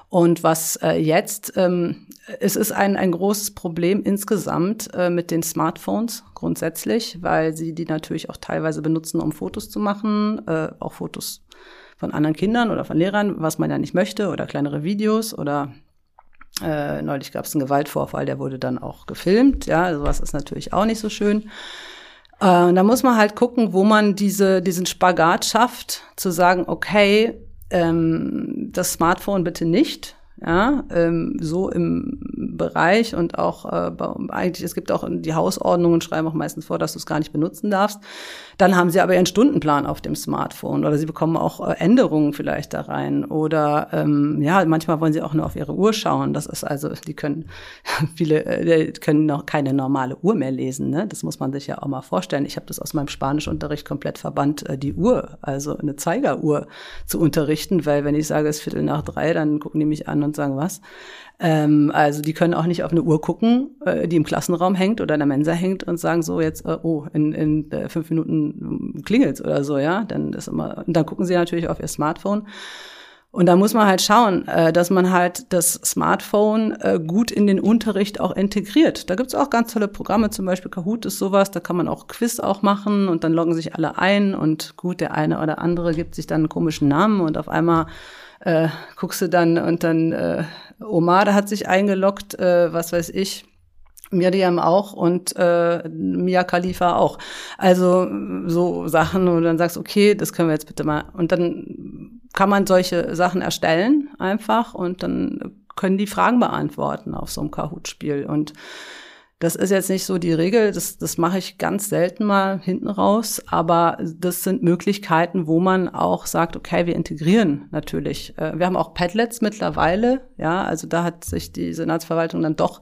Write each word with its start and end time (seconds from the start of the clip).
Und 0.08 0.42
was 0.42 0.76
äh, 0.76 0.92
jetzt, 0.92 1.54
ähm, 1.56 2.06
es 2.40 2.56
ist 2.56 2.72
ein, 2.72 2.96
ein 2.96 3.12
großes 3.12 3.52
Problem 3.52 4.02
insgesamt 4.02 4.88
äh, 4.94 5.10
mit 5.10 5.30
den 5.30 5.42
Smartphones 5.42 6.24
grundsätzlich, 6.34 7.18
weil 7.20 7.56
sie 7.56 7.74
die 7.74 7.86
natürlich 7.86 8.30
auch 8.30 8.36
teilweise 8.36 8.80
benutzen, 8.82 9.20
um 9.20 9.32
Fotos 9.32 9.70
zu 9.70 9.80
machen, 9.80 10.46
äh, 10.46 10.68
auch 10.78 10.92
Fotos 10.92 11.44
von 11.96 12.12
anderen 12.12 12.36
Kindern 12.36 12.70
oder 12.70 12.84
von 12.84 12.96
Lehrern, 12.96 13.36
was 13.38 13.58
man 13.58 13.70
ja 13.70 13.78
nicht 13.78 13.94
möchte, 13.94 14.28
oder 14.28 14.46
kleinere 14.46 14.82
Videos 14.82 15.36
oder 15.36 15.72
äh, 16.62 17.02
neulich 17.02 17.32
gab 17.32 17.44
es 17.44 17.54
einen 17.54 17.64
Gewaltvorfall, 17.64 18.26
der 18.26 18.38
wurde 18.38 18.58
dann 18.58 18.78
auch 18.78 19.06
gefilmt. 19.06 19.66
Ja, 19.66 19.92
sowas 19.92 20.20
ist 20.20 20.32
natürlich 20.32 20.72
auch 20.72 20.84
nicht 20.84 21.00
so 21.00 21.08
schön. 21.08 21.50
Äh, 22.40 22.72
da 22.72 22.82
muss 22.82 23.02
man 23.02 23.16
halt 23.16 23.34
gucken, 23.34 23.72
wo 23.72 23.84
man 23.84 24.14
diese, 24.14 24.62
diesen 24.62 24.86
Spagat 24.86 25.44
schafft, 25.44 26.02
zu 26.16 26.30
sagen, 26.30 26.64
okay, 26.66 27.40
ähm, 27.74 28.70
das 28.72 28.92
Smartphone 28.92 29.44
bitte 29.44 29.66
nicht 29.66 30.16
ja, 30.40 30.84
ähm, 30.90 31.36
so 31.40 31.70
im 31.70 32.18
Bereich 32.56 33.14
und 33.14 33.38
auch 33.38 33.64
äh, 33.66 33.92
eigentlich, 34.28 34.64
es 34.64 34.74
gibt 34.74 34.92
auch 34.92 35.06
die 35.08 35.34
Hausordnungen, 35.34 36.00
schreiben 36.00 36.28
auch 36.28 36.34
meistens 36.34 36.66
vor, 36.66 36.78
dass 36.78 36.92
du 36.92 36.98
es 36.98 37.06
gar 37.06 37.18
nicht 37.18 37.32
benutzen 37.32 37.70
darfst. 37.70 38.00
Dann 38.58 38.76
haben 38.76 38.90
sie 38.90 39.00
aber 39.00 39.14
ihren 39.14 39.26
Stundenplan 39.26 39.86
auf 39.86 40.00
dem 40.00 40.14
Smartphone 40.14 40.84
oder 40.84 40.96
sie 40.98 41.06
bekommen 41.06 41.36
auch 41.36 41.66
äh, 41.66 41.74
Änderungen 41.74 42.32
vielleicht 42.32 42.74
da 42.74 42.82
rein 42.82 43.24
oder 43.24 43.88
ähm, 43.92 44.42
ja, 44.42 44.64
manchmal 44.64 45.00
wollen 45.00 45.12
sie 45.12 45.22
auch 45.22 45.34
nur 45.34 45.46
auf 45.46 45.56
ihre 45.56 45.74
Uhr 45.74 45.92
schauen. 45.92 46.32
Das 46.32 46.46
ist 46.46 46.64
also, 46.64 46.90
die 46.90 47.14
können 47.14 47.46
viele 48.14 48.44
äh, 48.44 48.92
können 48.92 49.26
noch 49.26 49.46
keine 49.46 49.72
normale 49.72 50.16
Uhr 50.22 50.34
mehr 50.34 50.50
lesen. 50.50 50.90
Ne? 50.90 51.06
Das 51.06 51.22
muss 51.22 51.40
man 51.40 51.52
sich 51.52 51.66
ja 51.66 51.82
auch 51.82 51.86
mal 51.86 52.02
vorstellen. 52.02 52.46
Ich 52.46 52.56
habe 52.56 52.66
das 52.66 52.78
aus 52.78 52.94
meinem 52.94 53.08
Spanischunterricht 53.08 53.86
komplett 53.86 54.18
verbannt, 54.18 54.68
äh, 54.68 54.78
die 54.78 54.94
Uhr, 54.94 55.38
also 55.42 55.76
eine 55.76 55.96
Zeigeruhr 55.96 56.66
zu 57.06 57.20
unterrichten, 57.20 57.86
weil 57.86 58.04
wenn 58.04 58.14
ich 58.14 58.26
sage, 58.26 58.48
es 58.48 58.56
ist 58.56 58.62
Viertel 58.62 58.82
nach 58.82 59.02
drei, 59.02 59.32
dann 59.32 59.60
gucken 59.60 59.80
die 59.80 59.86
mich 59.86 60.08
an 60.08 60.22
und 60.22 60.36
sagen 60.36 60.56
was. 60.56 60.80
Ähm, 61.40 61.90
also 61.92 62.22
die 62.22 62.32
können 62.32 62.54
auch 62.54 62.66
nicht 62.66 62.84
auf 62.84 62.92
eine 62.92 63.02
Uhr 63.02 63.20
gucken, 63.20 63.76
äh, 63.84 64.06
die 64.06 64.16
im 64.16 64.24
Klassenraum 64.24 64.74
hängt 64.74 65.00
oder 65.00 65.14
in 65.14 65.20
der 65.20 65.26
Mensa 65.26 65.52
hängt 65.52 65.84
und 65.84 65.98
sagen 65.98 66.22
so 66.22 66.40
jetzt, 66.40 66.64
äh, 66.64 66.78
oh, 66.82 67.06
in, 67.12 67.32
in 67.32 67.70
äh, 67.72 67.88
fünf 67.88 68.10
Minuten 68.10 69.02
klingelt's 69.04 69.42
oder 69.42 69.64
so, 69.64 69.78
ja. 69.78 70.04
Dann 70.04 70.32
ist 70.32 70.48
immer, 70.48 70.84
und 70.86 70.96
dann 70.96 71.06
gucken 71.06 71.26
sie 71.26 71.34
natürlich 71.34 71.68
auf 71.68 71.80
ihr 71.80 71.88
Smartphone. 71.88 72.46
Und 73.34 73.46
da 73.46 73.56
muss 73.56 73.74
man 73.74 73.88
halt 73.88 74.00
schauen, 74.00 74.46
äh, 74.46 74.72
dass 74.72 74.90
man 74.90 75.10
halt 75.10 75.52
das 75.52 75.72
Smartphone 75.84 76.70
äh, 76.80 77.00
gut 77.04 77.32
in 77.32 77.48
den 77.48 77.58
Unterricht 77.58 78.20
auch 78.20 78.30
integriert. 78.30 79.10
Da 79.10 79.16
gibt's 79.16 79.34
auch 79.34 79.50
ganz 79.50 79.72
tolle 79.72 79.88
Programme, 79.88 80.30
zum 80.30 80.46
Beispiel 80.46 80.70
Kahoot 80.70 81.04
ist 81.04 81.18
sowas, 81.18 81.50
da 81.50 81.58
kann 81.58 81.74
man 81.74 81.88
auch 81.88 82.06
Quiz 82.06 82.38
auch 82.38 82.62
machen 82.62 83.08
und 83.08 83.24
dann 83.24 83.32
loggen 83.32 83.52
sich 83.54 83.74
alle 83.74 83.98
ein 83.98 84.36
und 84.36 84.76
gut, 84.76 85.00
der 85.00 85.14
eine 85.14 85.42
oder 85.42 85.58
andere 85.58 85.94
gibt 85.94 86.14
sich 86.14 86.28
dann 86.28 86.42
einen 86.42 86.48
komischen 86.48 86.86
Namen 86.86 87.20
und 87.20 87.36
auf 87.36 87.48
einmal 87.48 87.86
äh, 88.38 88.68
guckst 88.94 89.20
du 89.20 89.28
dann 89.28 89.58
und 89.58 89.82
dann 89.82 90.12
äh, 90.12 90.44
Omar 90.80 91.34
hat 91.34 91.48
sich 91.48 91.66
eingeloggt, 91.66 92.38
äh, 92.38 92.72
was 92.72 92.92
weiß 92.92 93.08
ich, 93.08 93.46
Miriam 94.12 94.60
auch 94.60 94.92
und 94.92 95.34
äh, 95.34 95.88
Mia 95.88 96.44
Khalifa 96.44 96.94
auch. 96.94 97.18
Also 97.58 98.06
so 98.46 98.86
Sachen, 98.86 99.26
wo 99.26 99.34
du 99.34 99.42
dann 99.42 99.58
sagst, 99.58 99.76
okay, 99.76 100.14
das 100.14 100.32
können 100.32 100.50
wir 100.50 100.54
jetzt 100.54 100.68
bitte 100.68 100.84
mal. 100.84 101.06
Und 101.14 101.32
dann 101.32 102.13
kann 102.34 102.50
man 102.50 102.66
solche 102.66 103.16
Sachen 103.16 103.40
erstellen 103.40 104.10
einfach 104.18 104.74
und 104.74 105.02
dann 105.02 105.64
können 105.76 105.98
die 105.98 106.06
Fragen 106.06 106.40
beantworten 106.40 107.14
auf 107.14 107.30
so 107.30 107.40
einem 107.40 107.50
Kahoot-Spiel. 107.50 108.26
Und 108.26 108.52
das 109.38 109.56
ist 109.56 109.70
jetzt 109.70 109.90
nicht 109.90 110.04
so 110.04 110.18
die 110.18 110.32
Regel, 110.32 110.72
das, 110.72 110.96
das 110.98 111.18
mache 111.18 111.38
ich 111.38 111.58
ganz 111.58 111.88
selten 111.88 112.24
mal 112.24 112.60
hinten 112.60 112.88
raus, 112.88 113.42
aber 113.46 113.98
das 114.00 114.42
sind 114.42 114.62
Möglichkeiten, 114.62 115.46
wo 115.46 115.60
man 115.60 115.88
auch 115.88 116.26
sagt, 116.26 116.56
okay, 116.56 116.86
wir 116.86 116.94
integrieren 116.94 117.68
natürlich. 117.70 118.36
Äh, 118.38 118.58
wir 118.58 118.66
haben 118.66 118.76
auch 118.76 118.94
Padlets 118.94 119.40
mittlerweile, 119.40 120.28
ja, 120.36 120.64
also 120.64 120.86
da 120.86 121.04
hat 121.04 121.24
sich 121.24 121.52
die 121.52 121.72
Senatsverwaltung 121.72 122.42
dann 122.42 122.56
doch 122.56 122.80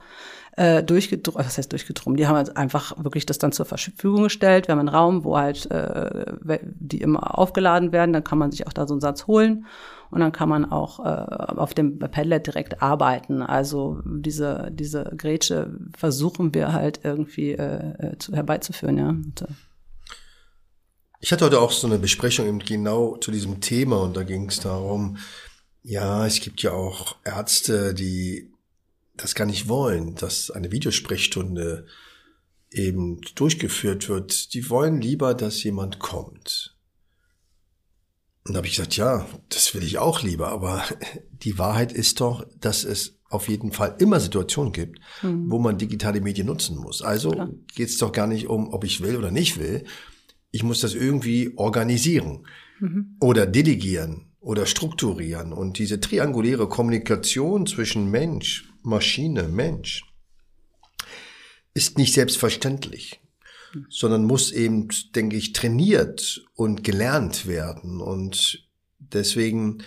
äh, 0.56 0.82
durchgedrungen, 0.82 1.46
was 1.46 1.56
heißt 1.56 1.72
durchgedrungen, 1.72 2.16
die 2.16 2.26
haben 2.26 2.36
halt 2.36 2.56
einfach 2.56 3.02
wirklich 3.02 3.26
das 3.26 3.38
dann 3.38 3.52
zur 3.52 3.66
Verfügung 3.66 4.24
gestellt. 4.24 4.68
Wir 4.68 4.72
haben 4.72 4.80
einen 4.80 4.88
Raum, 4.88 5.24
wo 5.24 5.38
halt 5.38 5.70
äh, 5.70 6.58
die 6.62 7.00
immer 7.00 7.38
aufgeladen 7.38 7.92
werden, 7.92 8.12
dann 8.12 8.24
kann 8.24 8.38
man 8.38 8.50
sich 8.50 8.66
auch 8.66 8.72
da 8.72 8.86
so 8.86 8.94
einen 8.94 9.00
Satz 9.00 9.26
holen 9.26 9.66
und 10.10 10.20
dann 10.20 10.32
kann 10.32 10.50
man 10.50 10.70
auch 10.70 11.00
äh, 11.00 11.56
auf 11.56 11.72
dem 11.72 11.98
Padlet 11.98 12.46
direkt 12.46 12.82
arbeiten. 12.82 13.40
Also 13.40 14.02
diese, 14.04 14.68
diese 14.70 15.10
Grätsche 15.16 15.74
versuchen 15.96 16.52
wir 16.54 16.74
halt 16.74 17.00
irgendwie 17.02 17.52
äh, 17.52 17.94
äh 17.98 18.18
zu, 18.18 18.34
herbeizuführen, 18.34 18.98
ja. 18.98 19.08
Und, 19.08 19.40
äh, 19.40 19.46
ich 21.18 21.32
hatte 21.32 21.46
heute 21.46 21.60
auch 21.60 21.72
so 21.72 21.86
eine 21.86 21.98
Besprechung 21.98 22.46
eben 22.46 22.58
genau 22.58 23.16
zu 23.16 23.30
diesem 23.30 23.62
Thema 23.62 24.02
und 24.02 24.16
da 24.16 24.22
ging 24.22 24.50
es 24.50 24.60
darum, 24.60 25.16
ja, 25.82 26.26
es 26.26 26.40
gibt 26.40 26.62
ja 26.62 26.72
auch 26.72 27.16
Ärzte, 27.24 27.94
die 27.94 28.51
das 29.16 29.34
gar 29.34 29.46
nicht 29.46 29.68
wollen, 29.68 30.14
dass 30.14 30.50
eine 30.50 30.72
Videosprechstunde 30.72 31.86
eben 32.70 33.20
durchgeführt 33.34 34.08
wird. 34.08 34.54
Die 34.54 34.70
wollen 34.70 35.00
lieber, 35.00 35.34
dass 35.34 35.62
jemand 35.62 35.98
kommt. 35.98 36.76
Und 38.44 38.54
da 38.54 38.58
habe 38.58 38.66
ich 38.66 38.74
gesagt, 38.74 38.96
ja, 38.96 39.26
das 39.50 39.74
will 39.74 39.84
ich 39.84 39.98
auch 39.98 40.22
lieber, 40.22 40.48
aber 40.48 40.84
die 41.30 41.58
Wahrheit 41.58 41.92
ist 41.92 42.20
doch, 42.20 42.46
dass 42.58 42.84
es 42.84 43.18
auf 43.28 43.48
jeden 43.48 43.72
Fall 43.72 43.96
immer 43.98 44.20
Situationen 44.20 44.72
gibt, 44.72 44.98
mhm. 45.22 45.50
wo 45.50 45.58
man 45.58 45.78
digitale 45.78 46.20
Medien 46.20 46.46
nutzen 46.46 46.76
muss. 46.76 47.00
Also 47.02 47.30
geht 47.74 47.88
es 47.88 47.98
doch 47.98 48.12
gar 48.12 48.26
nicht 48.26 48.46
um, 48.46 48.72
ob 48.72 48.84
ich 48.84 49.02
will 49.02 49.16
oder 49.16 49.30
nicht 49.30 49.58
will. 49.58 49.84
Ich 50.50 50.62
muss 50.62 50.80
das 50.80 50.94
irgendwie 50.94 51.52
organisieren 51.56 52.46
mhm. 52.78 53.16
oder 53.20 53.46
delegieren 53.46 54.32
oder 54.40 54.66
strukturieren. 54.66 55.52
Und 55.54 55.78
diese 55.78 56.00
trianguläre 56.00 56.68
Kommunikation 56.68 57.66
zwischen 57.66 58.10
Mensch, 58.10 58.71
Maschine, 58.82 59.44
Mensch 59.44 60.04
ist 61.74 61.98
nicht 61.98 62.12
selbstverständlich 62.12 63.22
sondern 63.88 64.24
muss 64.24 64.52
eben, 64.52 64.88
denke 65.14 65.36
ich, 65.36 65.52
trainiert 65.52 66.44
und 66.54 66.84
gelernt 66.84 67.46
werden. 67.46 68.00
Und 68.00 68.66
deswegen 68.98 69.78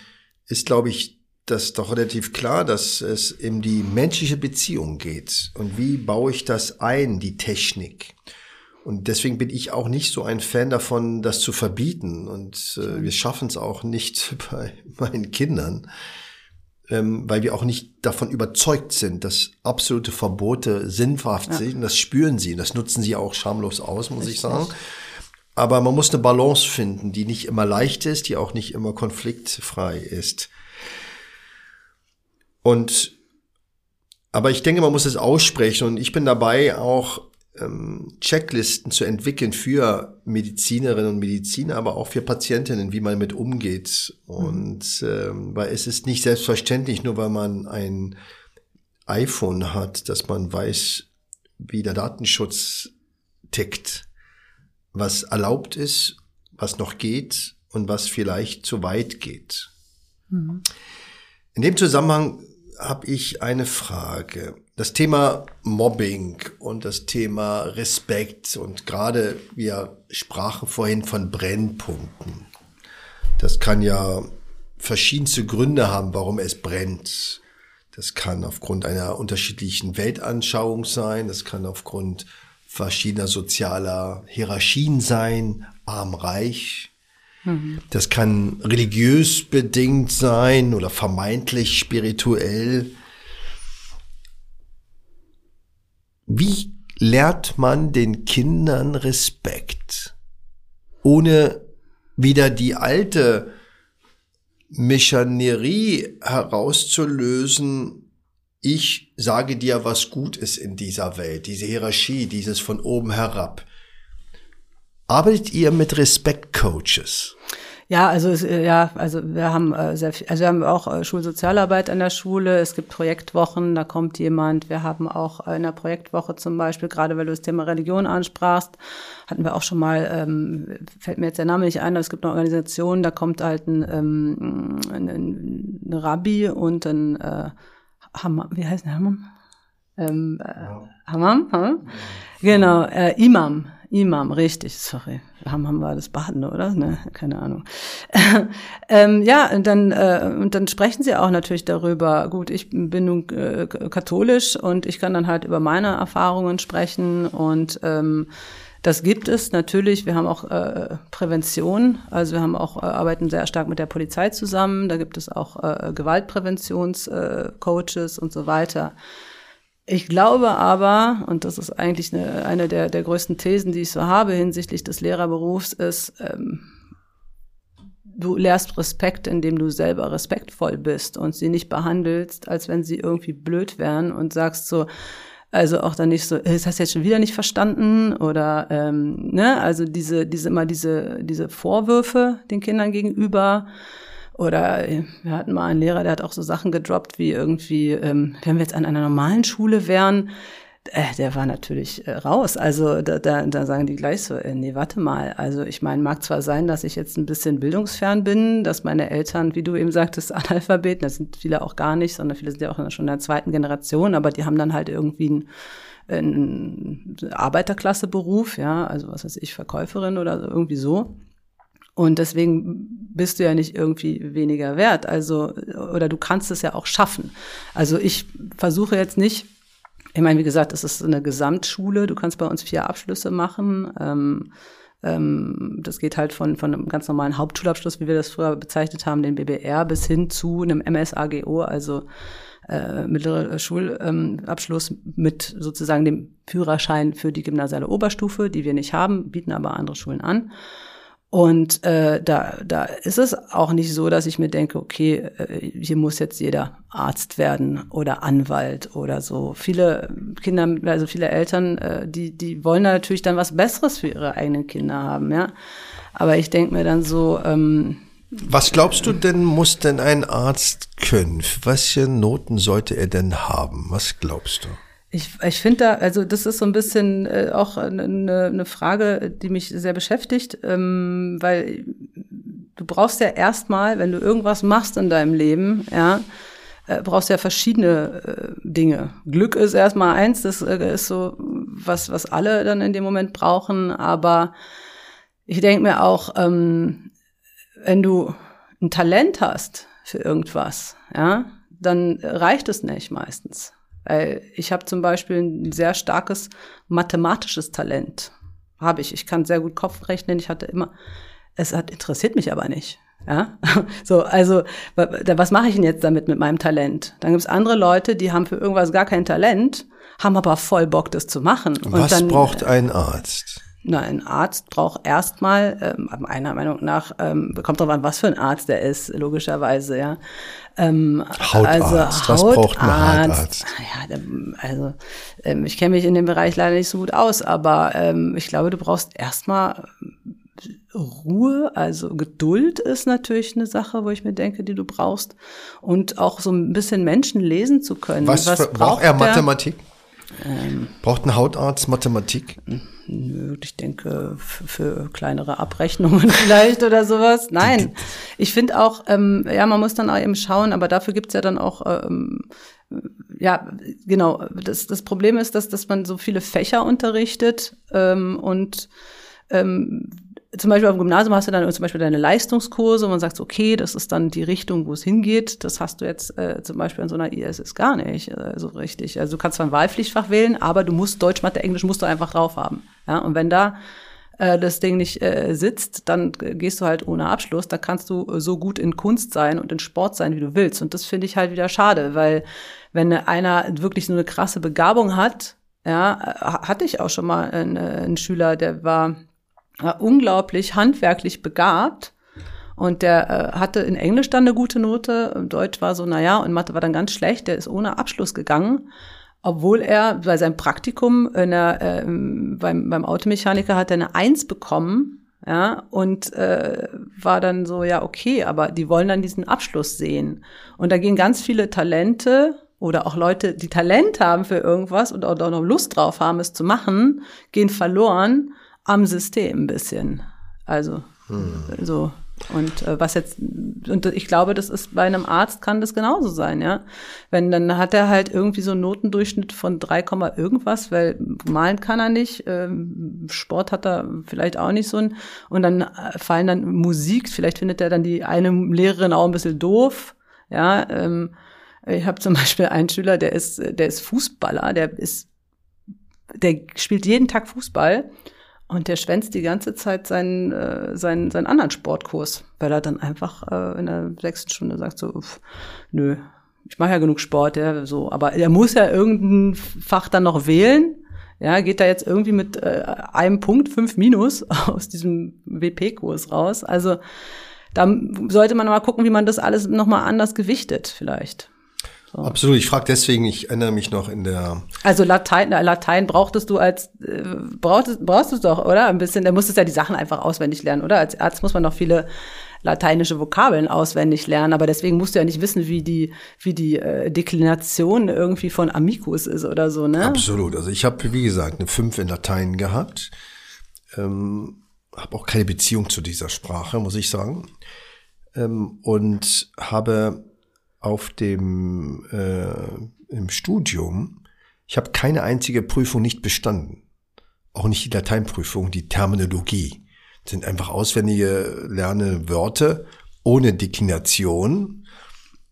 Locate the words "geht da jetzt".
471.60-472.06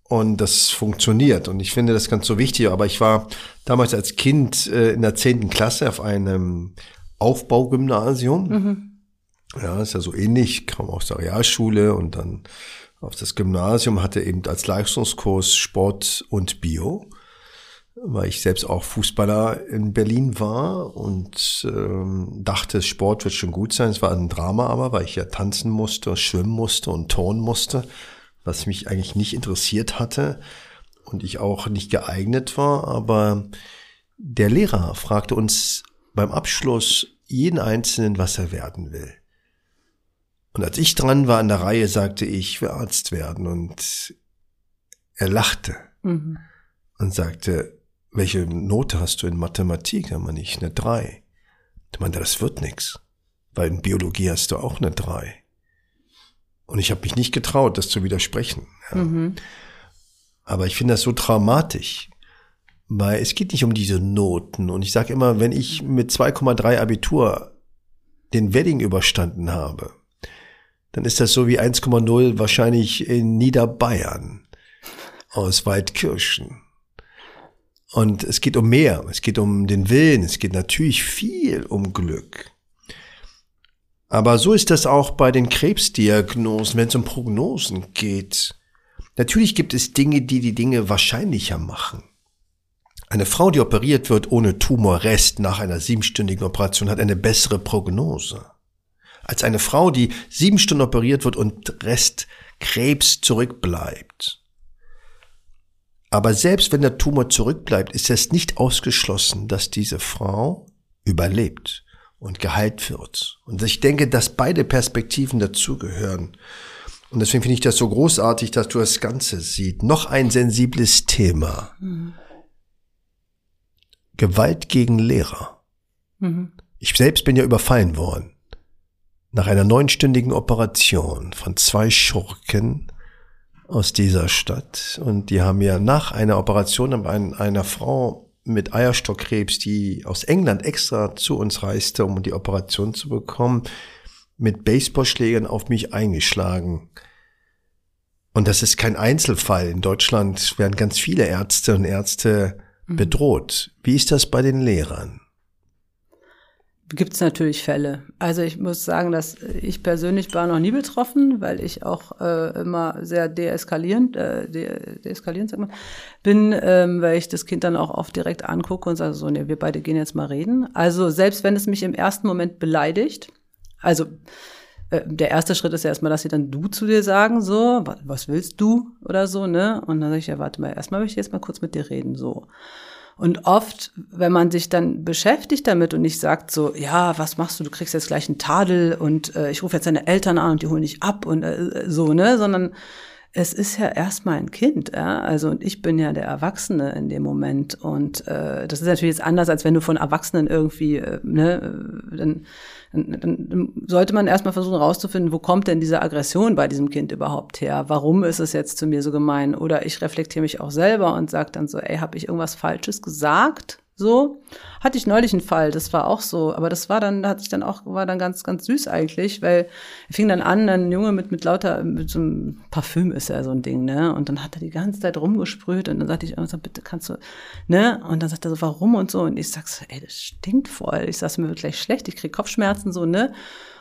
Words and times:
Und 0.04 0.36
das 0.36 0.70
funktioniert. 0.70 1.48
Und 1.48 1.60
ich 1.60 1.72
finde 1.72 1.92
das 1.92 2.10
ganz 2.10 2.26
so 2.26 2.38
wichtig. 2.38 2.68
Aber 2.68 2.86
ich 2.86 3.00
war 3.00 3.28
damals 3.64 3.94
als 3.94 4.16
Kind 4.16 4.66
äh, 4.66 4.92
in 4.92 5.02
der 5.02 5.14
zehnten 5.14 5.48
Klasse 5.48 5.88
auf 5.88 6.00
einem 6.00 6.74
Aufbaugymnasium. 7.18 8.48
Mhm. 8.48 8.90
Ja, 9.60 9.80
ist 9.80 9.94
ja 9.94 10.00
so 10.00 10.14
ähnlich, 10.14 10.66
kam 10.66 10.90
aus 10.90 11.06
der 11.06 11.18
Realschule 11.18 11.94
und 11.94 12.16
dann 12.16 12.42
auf 13.04 13.16
das 13.16 13.34
Gymnasium, 13.34 14.02
hatte 14.02 14.20
eben 14.20 14.42
als 14.46 14.66
Leistungskurs 14.66 15.54
Sport 15.54 16.24
und 16.28 16.60
Bio, 16.60 17.06
weil 17.94 18.28
ich 18.28 18.42
selbst 18.42 18.64
auch 18.64 18.82
Fußballer 18.82 19.66
in 19.68 19.92
Berlin 19.92 20.38
war 20.40 20.96
und 20.96 21.66
ähm, 21.68 22.40
dachte, 22.42 22.82
Sport 22.82 23.24
wird 23.24 23.34
schon 23.34 23.52
gut 23.52 23.72
sein. 23.72 23.90
Es 23.90 24.02
war 24.02 24.12
ein 24.12 24.28
Drama 24.28 24.66
aber, 24.66 24.92
weil 24.92 25.04
ich 25.04 25.16
ja 25.16 25.24
tanzen 25.24 25.70
musste, 25.70 26.16
schwimmen 26.16 26.50
musste 26.50 26.90
und 26.90 27.10
turnen 27.10 27.40
musste, 27.40 27.86
was 28.42 28.66
mich 28.66 28.88
eigentlich 28.88 29.14
nicht 29.14 29.34
interessiert 29.34 29.98
hatte 29.98 30.40
und 31.04 31.22
ich 31.22 31.38
auch 31.38 31.68
nicht 31.68 31.90
geeignet 31.90 32.56
war. 32.58 32.88
Aber 32.88 33.44
der 34.16 34.50
Lehrer 34.50 34.94
fragte 34.94 35.34
uns 35.34 35.82
beim 36.14 36.30
Abschluss 36.30 37.06
jeden 37.26 37.58
Einzelnen, 37.58 38.18
was 38.18 38.38
er 38.38 38.52
werden 38.52 38.92
will. 38.92 39.12
Und 40.54 40.64
als 40.64 40.78
ich 40.78 40.94
dran 40.94 41.26
war 41.26 41.40
an 41.40 41.48
der 41.48 41.60
Reihe, 41.60 41.88
sagte 41.88 42.24
ich, 42.24 42.50
ich 42.50 42.62
will 42.62 42.68
Arzt 42.70 43.10
werden. 43.10 43.46
Und 43.46 44.14
er 45.16 45.28
lachte 45.28 45.76
mhm. 46.02 46.38
und 46.98 47.12
sagte, 47.12 47.80
welche 48.12 48.46
Note 48.46 49.00
hast 49.00 49.22
du 49.22 49.26
in 49.26 49.36
Mathematik? 49.36 50.08
Da 50.08 50.18
meine 50.18 50.40
ich, 50.40 50.58
eine 50.58 50.70
drei. 50.70 51.24
Ich 51.92 51.98
meinte, 51.98 52.20
das 52.20 52.40
wird 52.40 52.60
nix, 52.60 53.00
weil 53.52 53.68
in 53.68 53.82
Biologie 53.82 54.30
hast 54.30 54.52
du 54.52 54.56
auch 54.56 54.80
eine 54.80 54.92
drei. 54.92 55.42
Und 56.66 56.78
ich 56.78 56.92
habe 56.92 57.02
mich 57.02 57.16
nicht 57.16 57.32
getraut, 57.32 57.76
das 57.76 57.88
zu 57.88 58.04
widersprechen. 58.04 58.68
Ja. 58.90 58.98
Mhm. 58.98 59.34
Aber 60.44 60.66
ich 60.66 60.76
finde 60.76 60.94
das 60.94 61.02
so 61.02 61.12
traumatisch, 61.12 62.10
weil 62.86 63.20
es 63.20 63.34
geht 63.34 63.52
nicht 63.52 63.64
um 63.64 63.74
diese 63.74 63.98
Noten. 63.98 64.70
Und 64.70 64.82
ich 64.82 64.92
sage 64.92 65.12
immer, 65.12 65.40
wenn 65.40 65.52
ich 65.52 65.82
mit 65.82 66.10
2,3 66.10 66.78
Abitur 66.78 67.58
den 68.32 68.54
Wedding 68.54 68.80
überstanden 68.80 69.50
habe, 69.50 69.92
dann 70.94 71.04
ist 71.04 71.18
das 71.18 71.32
so 71.32 71.48
wie 71.48 71.60
1,0 71.60 72.38
wahrscheinlich 72.38 73.08
in 73.08 73.36
Niederbayern 73.36 74.46
aus 75.30 75.66
Waldkirchen. 75.66 76.62
Und 77.90 78.22
es 78.22 78.40
geht 78.40 78.56
um 78.56 78.68
mehr, 78.68 79.04
es 79.10 79.20
geht 79.20 79.38
um 79.38 79.66
den 79.66 79.90
Willen, 79.90 80.22
es 80.22 80.38
geht 80.38 80.52
natürlich 80.52 81.02
viel 81.02 81.64
um 81.64 81.92
Glück. 81.92 82.52
Aber 84.08 84.38
so 84.38 84.52
ist 84.52 84.70
das 84.70 84.86
auch 84.86 85.10
bei 85.12 85.32
den 85.32 85.48
Krebsdiagnosen, 85.48 86.78
wenn 86.78 86.86
es 86.86 86.94
um 86.94 87.02
Prognosen 87.02 87.92
geht. 87.92 88.54
Natürlich 89.16 89.56
gibt 89.56 89.74
es 89.74 89.94
Dinge, 89.94 90.22
die 90.22 90.38
die 90.38 90.54
Dinge 90.54 90.88
wahrscheinlicher 90.88 91.58
machen. 91.58 92.04
Eine 93.08 93.26
Frau, 93.26 93.50
die 93.50 93.60
operiert 93.60 94.10
wird 94.10 94.30
ohne 94.30 94.60
Tumorrest 94.60 95.40
nach 95.40 95.58
einer 95.58 95.80
siebenstündigen 95.80 96.44
Operation, 96.44 96.88
hat 96.88 97.00
eine 97.00 97.16
bessere 97.16 97.58
Prognose 97.58 98.53
als 99.24 99.44
eine 99.44 99.58
Frau, 99.58 99.90
die 99.90 100.10
sieben 100.30 100.58
Stunden 100.58 100.82
operiert 100.82 101.24
wird 101.24 101.36
und 101.36 101.82
Rest 101.84 102.26
Krebs 102.60 103.20
zurückbleibt. 103.20 104.40
Aber 106.10 106.32
selbst 106.32 106.70
wenn 106.70 106.82
der 106.82 106.96
Tumor 106.96 107.28
zurückbleibt, 107.28 107.92
ist 107.92 108.08
es 108.08 108.30
nicht 108.30 108.56
ausgeschlossen, 108.56 109.48
dass 109.48 109.70
diese 109.70 109.98
Frau 109.98 110.66
überlebt 111.04 111.84
und 112.18 112.38
geheilt 112.38 112.88
wird. 112.88 113.40
Und 113.46 113.62
ich 113.62 113.80
denke, 113.80 114.08
dass 114.08 114.36
beide 114.36 114.64
Perspektiven 114.64 115.40
dazugehören. 115.40 116.36
Und 117.10 117.20
deswegen 117.20 117.42
finde 117.42 117.54
ich 117.54 117.60
das 117.60 117.76
so 117.76 117.88
großartig, 117.88 118.50
dass 118.52 118.68
du 118.68 118.78
das 118.78 119.00
Ganze 119.00 119.40
siehst. 119.40 119.82
Noch 119.82 120.06
ein 120.06 120.30
sensibles 120.30 121.04
Thema. 121.04 121.74
Mhm. 121.80 122.14
Gewalt 124.16 124.68
gegen 124.68 124.98
Lehrer. 124.98 125.64
Mhm. 126.18 126.52
Ich 126.78 126.94
selbst 126.94 127.24
bin 127.24 127.36
ja 127.36 127.44
überfallen 127.44 127.96
worden. 127.96 128.33
Nach 129.36 129.48
einer 129.48 129.64
neunstündigen 129.64 130.30
Operation 130.32 131.32
von 131.32 131.56
zwei 131.56 131.90
Schurken 131.90 132.86
aus 133.66 133.92
dieser 133.92 134.28
Stadt. 134.28 135.00
Und 135.04 135.30
die 135.30 135.42
haben 135.42 135.60
ja 135.60 135.80
nach 135.80 136.12
einer 136.12 136.38
Operation 136.38 137.04
einer 137.04 137.64
Frau 137.64 138.30
mit 138.44 138.72
Eierstockkrebs, 138.72 139.58
die 139.58 140.04
aus 140.06 140.22
England 140.22 140.64
extra 140.64 141.16
zu 141.16 141.36
uns 141.36 141.64
reiste, 141.64 142.04
um 142.04 142.22
die 142.22 142.32
Operation 142.32 142.94
zu 142.94 143.08
bekommen, 143.08 143.64
mit 144.36 144.64
Baseballschlägern 144.64 145.48
auf 145.48 145.68
mich 145.68 145.92
eingeschlagen. 145.92 146.90
Und 148.34 148.46
das 148.46 148.62
ist 148.62 148.76
kein 148.76 148.94
Einzelfall. 148.94 149.68
In 149.68 149.80
Deutschland 149.80 150.60
werden 150.60 150.76
ganz 150.76 150.96
viele 150.96 151.26
Ärzte 151.26 151.74
und 151.74 151.84
Ärzte 151.84 152.58
mhm. 152.86 152.94
bedroht. 152.94 153.72
Wie 153.82 153.96
ist 153.96 154.12
das 154.12 154.26
bei 154.26 154.42
den 154.42 154.60
Lehrern? 154.60 155.20
Gibt 156.94 157.14
es 157.14 157.20
natürlich 157.20 157.62
Fälle. 157.62 158.02
Also 158.20 158.42
ich 158.42 158.58
muss 158.58 158.84
sagen, 158.84 159.10
dass 159.10 159.36
ich 159.42 159.82
persönlich 159.82 160.32
war 160.32 160.46
noch 160.46 160.60
nie 160.60 160.70
betroffen, 160.70 161.40
weil 161.40 161.60
ich 161.60 161.82
auch 161.82 162.20
äh, 162.20 162.60
immer 162.60 162.98
sehr 163.00 163.28
deeskalierend, 163.28 164.16
äh, 164.16 164.48
de 164.48 165.00
deeskalierend 165.00 165.50
sag 165.50 165.58
mal, 165.58 165.70
bin, 166.22 166.54
ähm, 166.60 167.02
weil 167.02 167.18
ich 167.18 167.28
das 167.28 167.46
Kind 167.46 167.64
dann 167.64 167.76
auch 167.76 167.90
oft 167.90 168.14
direkt 168.14 168.44
angucke 168.44 168.88
und 168.88 168.96
sage 168.96 169.14
so, 169.14 169.28
nee, 169.28 169.48
wir 169.48 169.58
beide 169.58 169.80
gehen 169.80 169.96
jetzt 169.96 170.14
mal 170.14 170.26
reden. 170.26 170.68
Also 170.74 171.10
selbst 171.10 171.42
wenn 171.42 171.56
es 171.56 171.66
mich 171.66 171.82
im 171.82 171.94
ersten 171.94 172.28
Moment 172.28 172.60
beleidigt, 172.60 173.32
also 173.80 174.04
äh, 174.90 175.00
der 175.04 175.30
erste 175.30 175.56
Schritt 175.56 175.72
ist 175.72 175.82
ja 175.82 175.88
erstmal, 175.88 176.10
dass 176.10 176.22
sie 176.22 176.28
dann 176.28 176.50
du 176.50 176.68
zu 176.68 176.86
dir 176.86 177.02
sagen, 177.02 177.40
so, 177.40 177.82
was 178.04 178.28
willst 178.28 178.60
du 178.60 178.90
oder 179.02 179.26
so, 179.26 179.46
ne? 179.48 179.82
Und 179.86 180.00
dann 180.00 180.10
sage 180.10 180.18
ich, 180.18 180.26
ja, 180.28 180.38
warte 180.38 180.60
mal, 180.60 180.72
erstmal 180.72 181.00
möchte 181.00 181.12
ich 181.12 181.16
jetzt 181.24 181.32
mal 181.32 181.40
kurz 181.40 181.60
mit 181.60 181.74
dir 181.74 181.90
reden, 181.90 182.14
so. 182.14 182.46
Und 183.16 183.46
oft, 183.46 183.92
wenn 184.10 184.32
man 184.32 184.50
sich 184.50 184.68
dann 184.68 185.04
beschäftigt 185.04 185.66
damit 185.66 185.94
und 185.94 186.02
nicht 186.02 186.18
sagt 186.18 186.50
so, 186.50 186.74
ja, 186.74 187.16
was 187.18 187.38
machst 187.38 187.60
du, 187.60 187.64
du 187.64 187.70
kriegst 187.70 187.94
jetzt 187.94 188.08
gleich 188.08 188.28
einen 188.28 188.38
Tadel 188.38 188.94
und 188.94 189.36
äh, 189.36 189.50
ich 189.50 189.62
rufe 189.62 189.76
jetzt 189.76 189.86
deine 189.86 190.06
Eltern 190.06 190.38
an 190.38 190.52
und 190.52 190.62
die 190.62 190.66
holen 190.66 190.82
dich 190.82 191.02
ab 191.02 191.24
und 191.24 191.42
äh, 191.42 191.84
so, 191.86 192.12
ne, 192.12 192.38
sondern 192.38 192.72
es 193.36 193.52
ist 193.52 193.78
ja 193.78 193.88
erstmal 193.88 194.38
ein 194.38 194.52
Kind, 194.52 194.92
ja. 194.94 195.20
Also 195.20 195.50
und 195.50 195.64
ich 195.64 195.82
bin 195.82 195.98
ja 195.98 196.12
der 196.12 196.24
Erwachsene 196.24 196.92
in 196.92 197.08
dem 197.08 197.24
Moment. 197.24 197.74
Und 197.74 198.26
äh, 198.28 198.68
das 198.68 198.80
ist 198.80 198.86
natürlich 198.86 199.16
jetzt 199.16 199.26
anders, 199.26 199.48
als 199.48 199.64
wenn 199.64 199.74
du 199.74 199.80
von 199.80 199.96
Erwachsenen 199.96 200.46
irgendwie, 200.46 200.98
äh, 200.98 201.18
ne, 201.24 202.00
dann, 202.16 202.46
dann, 202.94 203.48
dann 203.48 203.72
sollte 203.86 204.14
man 204.14 204.26
erstmal 204.26 204.52
versuchen 204.52 204.76
rauszufinden, 204.76 205.32
wo 205.32 205.38
kommt 205.38 205.66
denn 205.66 205.80
diese 205.80 206.00
Aggression 206.00 206.54
bei 206.54 206.68
diesem 206.68 206.90
Kind 206.90 207.12
überhaupt 207.12 207.60
her? 207.60 207.84
Warum 207.88 208.24
ist 208.24 208.40
es 208.40 208.52
jetzt 208.52 208.78
zu 208.78 208.86
mir 208.86 209.02
so 209.02 209.12
gemein? 209.12 209.54
Oder 209.54 209.84
ich 209.84 210.00
reflektiere 210.00 210.42
mich 210.42 210.60
auch 210.60 210.70
selber 210.70 211.14
und 211.14 211.30
sage 211.30 211.52
dann 211.52 211.68
so, 211.68 211.78
ey, 211.78 211.98
habe 211.98 212.16
ich 212.16 212.28
irgendwas 212.28 212.54
Falsches 212.54 213.02
gesagt? 213.02 213.83
So 213.96 214.42
hatte 214.80 214.98
ich 214.98 215.06
neulich 215.06 215.32
einen 215.32 215.40
Fall, 215.40 215.70
das 215.70 215.92
war 215.92 216.08
auch 216.08 216.20
so, 216.20 216.52
aber 216.52 216.68
das 216.68 216.88
war 216.88 216.98
dann, 216.98 217.22
da 217.22 217.28
hatte 217.28 217.42
ich 217.42 217.48
dann 217.48 217.62
auch, 217.62 217.86
war 217.86 218.06
dann 218.06 218.18
ganz, 218.18 218.42
ganz 218.42 218.66
süß 218.66 218.88
eigentlich, 218.88 219.40
weil 219.40 219.68
er 220.08 220.14
fing 220.14 220.26
dann 220.26 220.42
an, 220.42 220.68
ein 220.68 220.90
Junge 220.90 221.12
mit, 221.12 221.30
mit 221.30 221.44
lauter, 221.44 221.84
mit 221.84 222.10
so 222.10 222.18
einem 222.18 222.60
Parfüm 222.72 223.12
ist 223.12 223.28
ja 223.28 223.44
so 223.44 223.52
ein 223.52 223.62
Ding, 223.62 223.84
ne? 223.84 224.12
Und 224.12 224.28
dann 224.28 224.42
hat 224.42 224.56
er 224.56 224.60
die 224.60 224.70
ganze 224.70 224.98
Zeit 224.98 225.16
rumgesprüht 225.16 225.88
und 225.88 226.00
dann 226.00 226.08
sagte 226.08 226.26
ich 226.26 226.34
so, 226.46 226.58
bitte 226.58 226.82
kannst 226.82 227.08
du, 227.08 227.18
ne? 227.68 228.02
Und 228.08 228.20
dann 228.20 228.28
sagt 228.28 228.44
er 228.44 228.50
so, 228.50 228.60
warum 228.60 228.96
und 228.96 229.12
so. 229.12 229.22
Und 229.22 229.36
ich 229.36 229.52
sag 229.52 229.68
so, 229.68 229.84
ey, 229.88 230.00
das 230.00 230.14
stinkt 230.14 230.66
voll. 230.66 231.06
Ich 231.08 231.18
sag, 231.18 231.38
mir 231.38 231.46
wird 231.46 231.60
gleich 231.60 231.80
schlecht, 231.80 232.08
ich 232.08 232.16
krieg 232.16 232.32
Kopfschmerzen, 232.32 232.92
so, 232.92 233.06
ne? 233.06 233.32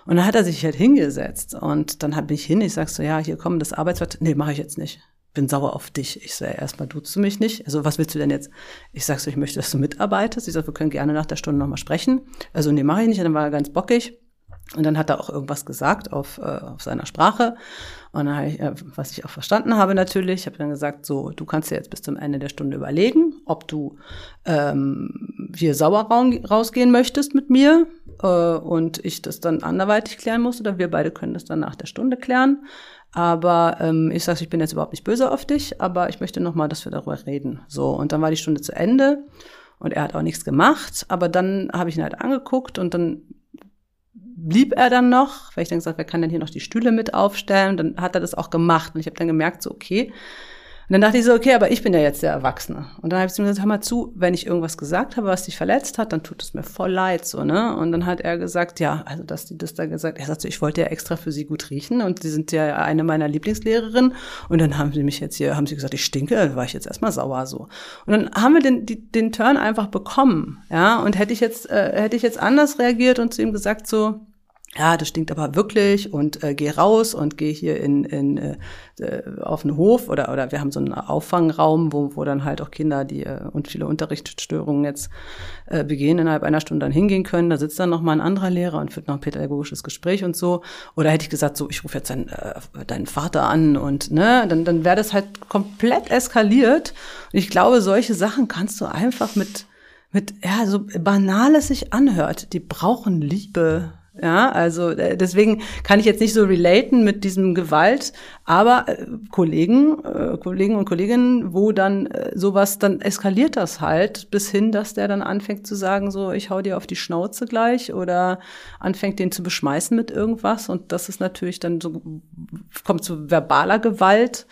Und 0.06 0.18
dann 0.18 0.26
hat 0.28 0.36
er 0.36 0.44
sich 0.44 0.64
halt 0.64 0.76
hingesetzt 0.76 1.56
und 1.56 2.04
dann 2.04 2.16
hab 2.16 2.30
ich 2.30 2.46
hin, 2.46 2.62
ich 2.62 2.74
sag 2.74 2.90
so, 2.90 3.02
ja, 3.02 3.18
hier 3.18 3.38
komm, 3.38 3.58
das 3.58 3.74
Arbeitswort, 3.74 4.18
nee, 4.20 4.36
mache 4.36 4.52
ich 4.52 4.58
jetzt 4.60 4.78
nicht 4.78 5.02
bin 5.34 5.48
sauer 5.48 5.76
auf 5.76 5.90
dich. 5.90 6.24
Ich 6.24 6.36
sage, 6.36 6.54
erstmal 6.54 6.88
duzt 6.88 7.16
du 7.16 7.20
mich 7.20 7.40
nicht. 7.40 7.66
Also 7.66 7.86
was 7.86 7.98
willst 7.98 8.14
du 8.16 8.20
denn 8.20 8.30
jetzt? 8.30 8.50
Ich 8.92 9.06
sag 9.06 9.20
so, 9.20 9.30
ich 9.30 9.38
möchte, 9.38 9.60
dass 9.60 9.72
du 9.72 9.78
mitarbeitest. 9.78 10.48
Ich 10.48 10.54
sage, 10.54 10.68
wir 10.68 10.74
können 10.74 10.90
gerne 10.90 11.14
nach 11.14 11.26
der 11.26 11.36
Stunde 11.36 11.60
nochmal 11.60 11.78
sprechen. 11.78 12.22
Also 12.54 12.72
nee, 12.72 12.84
mache 12.84 13.02
ich 13.02 13.08
nicht. 13.08 13.20
Und 13.20 13.26
dann 13.26 13.34
war 13.34 13.44
er 13.44 13.52
ganz 13.52 13.70
bockig. 13.70 14.20
Und 14.76 14.86
dann 14.86 14.98
hat 14.98 15.10
er 15.10 15.20
auch 15.20 15.30
irgendwas 15.30 15.66
gesagt 15.66 16.14
auf, 16.14 16.38
äh, 16.38 16.42
auf 16.42 16.82
seiner 16.82 17.06
Sprache. 17.06 17.56
Und 18.12 18.26
dann 18.26 18.36
habe 18.36 18.48
ich, 18.48 18.60
äh, 18.60 18.74
was 18.96 19.12
ich 19.12 19.26
auch 19.26 19.30
verstanden 19.30 19.76
habe 19.76 19.94
natürlich, 19.94 20.42
ich 20.42 20.46
habe 20.46 20.58
dann 20.58 20.70
gesagt, 20.70 21.06
so, 21.06 21.30
du 21.30 21.46
kannst 21.46 21.70
dir 21.70 21.76
jetzt 21.76 21.90
bis 21.90 22.02
zum 22.02 22.16
Ende 22.16 22.40
der 22.40 22.50
Stunde 22.50 22.78
überlegen, 22.78 23.36
ob 23.46 23.68
du 23.68 23.98
ähm, 24.46 25.52
hier 25.56 25.76
sauer 25.76 26.08
rausgehen 26.10 26.92
möchtest 26.92 27.36
mit 27.36 27.50
mir 27.50 27.88
äh, 28.24 28.28
und 28.28 29.04
ich 29.04 29.22
das 29.22 29.42
dann 29.42 29.64
anderweitig 29.64 30.18
klären 30.18 30.42
muss 30.42 30.60
oder 30.60 30.78
wir 30.78 30.90
beide 30.90 31.12
können 31.12 31.34
das 31.34 31.46
dann 31.46 31.60
nach 31.60 31.76
der 31.76 31.88
Stunde 31.88 32.18
klären. 32.18 32.64
Aber 33.14 33.78
ähm, 33.80 34.12
ich 34.12 34.24
sage, 34.24 34.42
ich 34.42 34.50
bin 34.50 34.60
jetzt 34.60 34.74
überhaupt 34.74 34.94
nicht 34.94 35.04
böse 35.04 35.32
auf 35.32 35.46
dich, 35.46 35.80
aber 35.80 36.10
ich 36.10 36.20
möchte 36.20 36.40
noch 36.40 36.56
mal, 36.56 36.68
dass 36.68 36.84
wir 36.84 36.92
darüber 36.92 37.18
reden. 37.26 37.62
So, 37.68 37.92
und 37.92 38.12
dann 38.12 38.22
war 38.22 38.32
die 38.32 38.38
Stunde 38.38 38.62
zu 38.62 38.76
Ende 38.76 39.24
und 39.80 39.94
er 39.94 40.04
hat 40.04 40.16
auch 40.16 40.24
nichts 40.24 40.44
gemacht. 40.44 41.06
Aber 41.10 41.30
dann 41.30 41.70
habe 41.74 41.90
ich 41.90 41.98
ihn 41.98 42.04
halt 42.04 42.20
angeguckt 42.20 42.80
und 42.80 42.94
dann 42.94 43.22
blieb 44.14 44.74
er 44.76 44.90
dann 44.90 45.10
noch, 45.10 45.56
weil 45.56 45.62
ich 45.62 45.70
dann 45.70 45.78
gesagt, 45.78 45.98
wer 46.00 46.06
kann 46.06 46.22
denn 46.22 46.32
hier 46.32 46.40
noch 46.40 46.50
die 46.50 46.60
Stühle 46.60 46.92
mit 46.92 47.14
aufstellen? 47.14 47.72
Und 47.72 47.78
dann 47.78 48.02
hat 48.02 48.16
er 48.16 48.22
das 48.22 48.34
auch 48.34 48.50
gemacht 48.50 48.96
und 48.96 49.00
ich 49.00 49.06
habe 49.06 49.18
dann 49.18 49.28
gemerkt, 49.28 49.62
so 49.62 49.72
okay, 49.72 50.12
und 50.90 50.94
dann 50.94 51.02
dachte 51.02 51.18
ich 51.18 51.24
so, 51.24 51.34
okay, 51.34 51.54
aber 51.54 51.72
ich 51.72 51.82
bin 51.82 51.94
ja 51.94 52.00
jetzt 52.00 52.24
der 52.24 52.32
Erwachsene. 52.32 52.86
Und 53.02 53.12
dann 53.12 53.20
habe 53.20 53.28
ich 53.28 53.34
zu 53.34 53.42
ihm 53.42 53.46
gesagt, 53.46 53.62
hör 53.62 53.68
mal 53.68 53.82
zu, 53.82 54.12
wenn 54.16 54.34
ich 54.34 54.46
irgendwas 54.46 54.78
gesagt 54.78 55.16
habe, 55.16 55.28
was 55.28 55.44
dich 55.44 55.56
verletzt 55.56 55.98
hat, 55.98 56.12
dann 56.12 56.24
tut 56.24 56.44
es 56.44 56.54
mir 56.54 56.64
voll 56.64 56.92
leid, 56.92 57.26
so, 57.26 57.44
ne? 57.46 57.76
Und 57.78 57.94
dann 57.94 58.06
hat 58.06 58.20
er 58.20 58.38
gesagt, 58.38 58.82
ja, 58.82 59.04
also, 59.06 59.24
dass 59.24 59.46
die 59.46 59.58
das 59.58 59.74
da 59.74 59.86
gesagt, 59.86 60.20
er 60.20 60.26
sagt 60.26 60.42
so, 60.42 60.48
ich 60.48 60.62
wollte 60.62 60.82
ja 60.82 60.88
extra 60.88 61.16
für 61.16 61.32
sie 61.32 61.46
gut 61.46 61.70
riechen 61.70 62.02
und 62.02 62.22
sie 62.22 62.30
sind 62.30 62.52
ja 62.52 62.76
eine 62.76 63.04
meiner 63.04 63.30
Lieblingslehrerinnen. 63.30 64.14
Und 64.50 64.60
dann 64.60 64.78
haben 64.78 64.92
sie 64.92 65.04
mich 65.04 65.22
jetzt 65.22 65.38
hier, 65.38 65.56
haben 65.56 65.68
sie 65.68 65.76
gesagt, 65.76 65.94
ich 65.94 66.04
stinke, 66.04 66.36
da 66.36 66.56
war 66.56 66.66
ich 66.66 66.74
jetzt 66.74 66.88
erstmal 66.88 67.14
sauer, 67.14 67.46
so. 67.46 67.68
Und 68.06 68.14
dann 68.14 68.32
haben 68.34 68.54
wir 68.54 68.62
den, 68.62 68.86
die, 68.86 69.10
den 69.10 69.32
Turn 69.32 69.56
einfach 69.56 69.88
bekommen, 69.88 70.64
ja? 70.70 71.02
Und 71.02 71.18
hätte 71.18 71.32
ich 71.32 71.40
jetzt, 71.40 71.70
äh, 71.70 72.02
hätte 72.02 72.18
ich 72.18 72.24
jetzt 72.24 72.40
anders 72.40 72.78
reagiert 72.78 73.20
und 73.20 73.34
zu 73.34 73.42
ihm 73.42 73.54
gesagt, 73.54 73.88
so, 73.88 74.20
ja, 74.76 74.98
das 74.98 75.08
stinkt 75.08 75.30
aber 75.30 75.56
wirklich 75.56 76.14
und 76.14 76.44
äh, 76.44 76.56
geh 76.56 76.72
raus 76.72 77.14
und 77.14 77.38
geh 77.38 77.54
hier 77.54 77.80
in, 77.80 78.06
in 78.06 78.38
äh, 78.38 78.58
äh, 79.00 79.22
auf 79.42 79.62
den 79.62 79.78
Hof 79.78 80.10
oder 80.10 80.32
oder 80.32 80.52
wir 80.52 80.60
haben 80.60 80.72
so 80.72 80.80
einen 80.80 80.94
Auffangraum, 80.94 81.94
wo, 81.94 82.16
wo 82.16 82.24
dann 82.24 82.44
halt 82.44 82.60
auch 82.60 82.72
Kinder, 82.72 83.06
die 83.06 83.24
äh, 83.24 83.42
und 83.52 83.68
viele 83.68 83.86
Unterrichtsstörungen 83.86 84.84
jetzt 84.84 85.12
äh, 85.68 85.84
begehen, 85.84 86.18
innerhalb 86.18 86.42
einer 86.42 86.60
Stunde 86.60 86.86
dann 86.86 86.92
hingehen 86.92 87.24
können. 87.24 87.52
Da 87.52 87.58
sitzt 87.58 87.80
dann 87.80 87.92
noch 87.92 88.02
mal 88.02 88.14
ein 88.14 88.22
anderer 88.22 88.50
Lehrer 88.50 88.80
und 88.80 88.92
führt 88.92 89.08
noch 89.08 89.16
ein 89.16 89.22
pädagogisches 89.22 89.84
Gespräch 89.84 90.24
und 90.24 90.36
so. 90.36 90.64
Oder 90.96 91.12
hätte 91.12 91.24
ich 91.24 91.30
gesagt, 91.30 91.56
so 91.56 91.70
ich 91.70 91.84
rufe 91.84 92.00
jetzt 92.00 92.10
deinen, 92.10 92.30
äh, 92.30 92.86
deinen 92.88 93.06
Vater 93.06 93.44
an 93.44 93.78
und 93.78 94.10
ne, 94.10 94.46
dann 94.48 94.66
dann 94.66 94.84
wäre 94.84 94.96
das 94.96 95.14
halt 95.14 95.50
komplett 95.50 96.10
eskaliert. 96.10 96.96
Und 97.32 97.40
ich 97.40 97.50
glaube, 97.50 97.82
solche 97.82 98.16
Sachen 98.16 98.48
kannst 98.48 98.82
du 98.82 98.86
einfach 98.86 99.36
mit 99.36 99.68
mit 100.12 100.34
ja 100.44 100.66
so 100.66 100.86
banal 101.00 101.54
es 101.56 101.68
sich 101.68 101.94
anhört. 101.94 102.54
Die 102.54 102.60
brauchen 102.60 103.22
Liebe 103.22 103.94
ja, 104.22 104.52
also 104.52 104.90
äh, 104.90 105.18
deswegen 105.18 105.64
kann 105.84 106.00
ich 106.00 106.06
jetzt 106.06 106.22
nicht 106.22 106.36
so 106.36 106.44
relaten 106.44 107.04
mit 107.04 107.24
diesem 107.24 107.56
Gewalt, 107.56 108.14
aber 108.46 108.86
äh, 108.88 109.08
Kollegen, 109.32 110.06
äh, 110.06 110.38
Kollegen 110.38 110.76
und 110.76 110.86
Kolleginnen, 110.86 111.52
wo 111.52 111.72
dann 111.72 112.06
äh, 112.06 112.32
sowas, 112.38 112.78
dann 112.78 113.02
eskaliert 113.02 113.56
das 113.56 113.82
halt 113.82 114.30
bis 114.30 114.52
hin, 114.52 114.72
dass 114.72 114.94
der 114.94 115.08
dann 115.08 115.24
anfängt 115.24 115.66
zu 115.66 115.74
sagen, 115.74 116.12
so 116.12 116.32
ich 116.32 116.52
hau 116.52 116.62
dir 116.62 116.78
auf 116.78 116.86
die 116.86 116.96
Schnauze 116.96 117.46
gleich 117.46 117.92
oder 117.92 118.40
anfängt 118.80 119.18
den 119.18 119.32
zu 119.32 119.42
beschmeißen 119.42 119.98
mit 119.98 120.12
irgendwas. 120.12 120.70
Und 120.70 120.92
das 120.92 121.10
ist 121.10 121.20
natürlich 121.20 121.60
dann 121.60 121.82
so, 121.82 122.22
kommt 122.84 123.04
zu 123.04 123.32
verbaler 123.32 123.80
Gewalt 123.80 124.46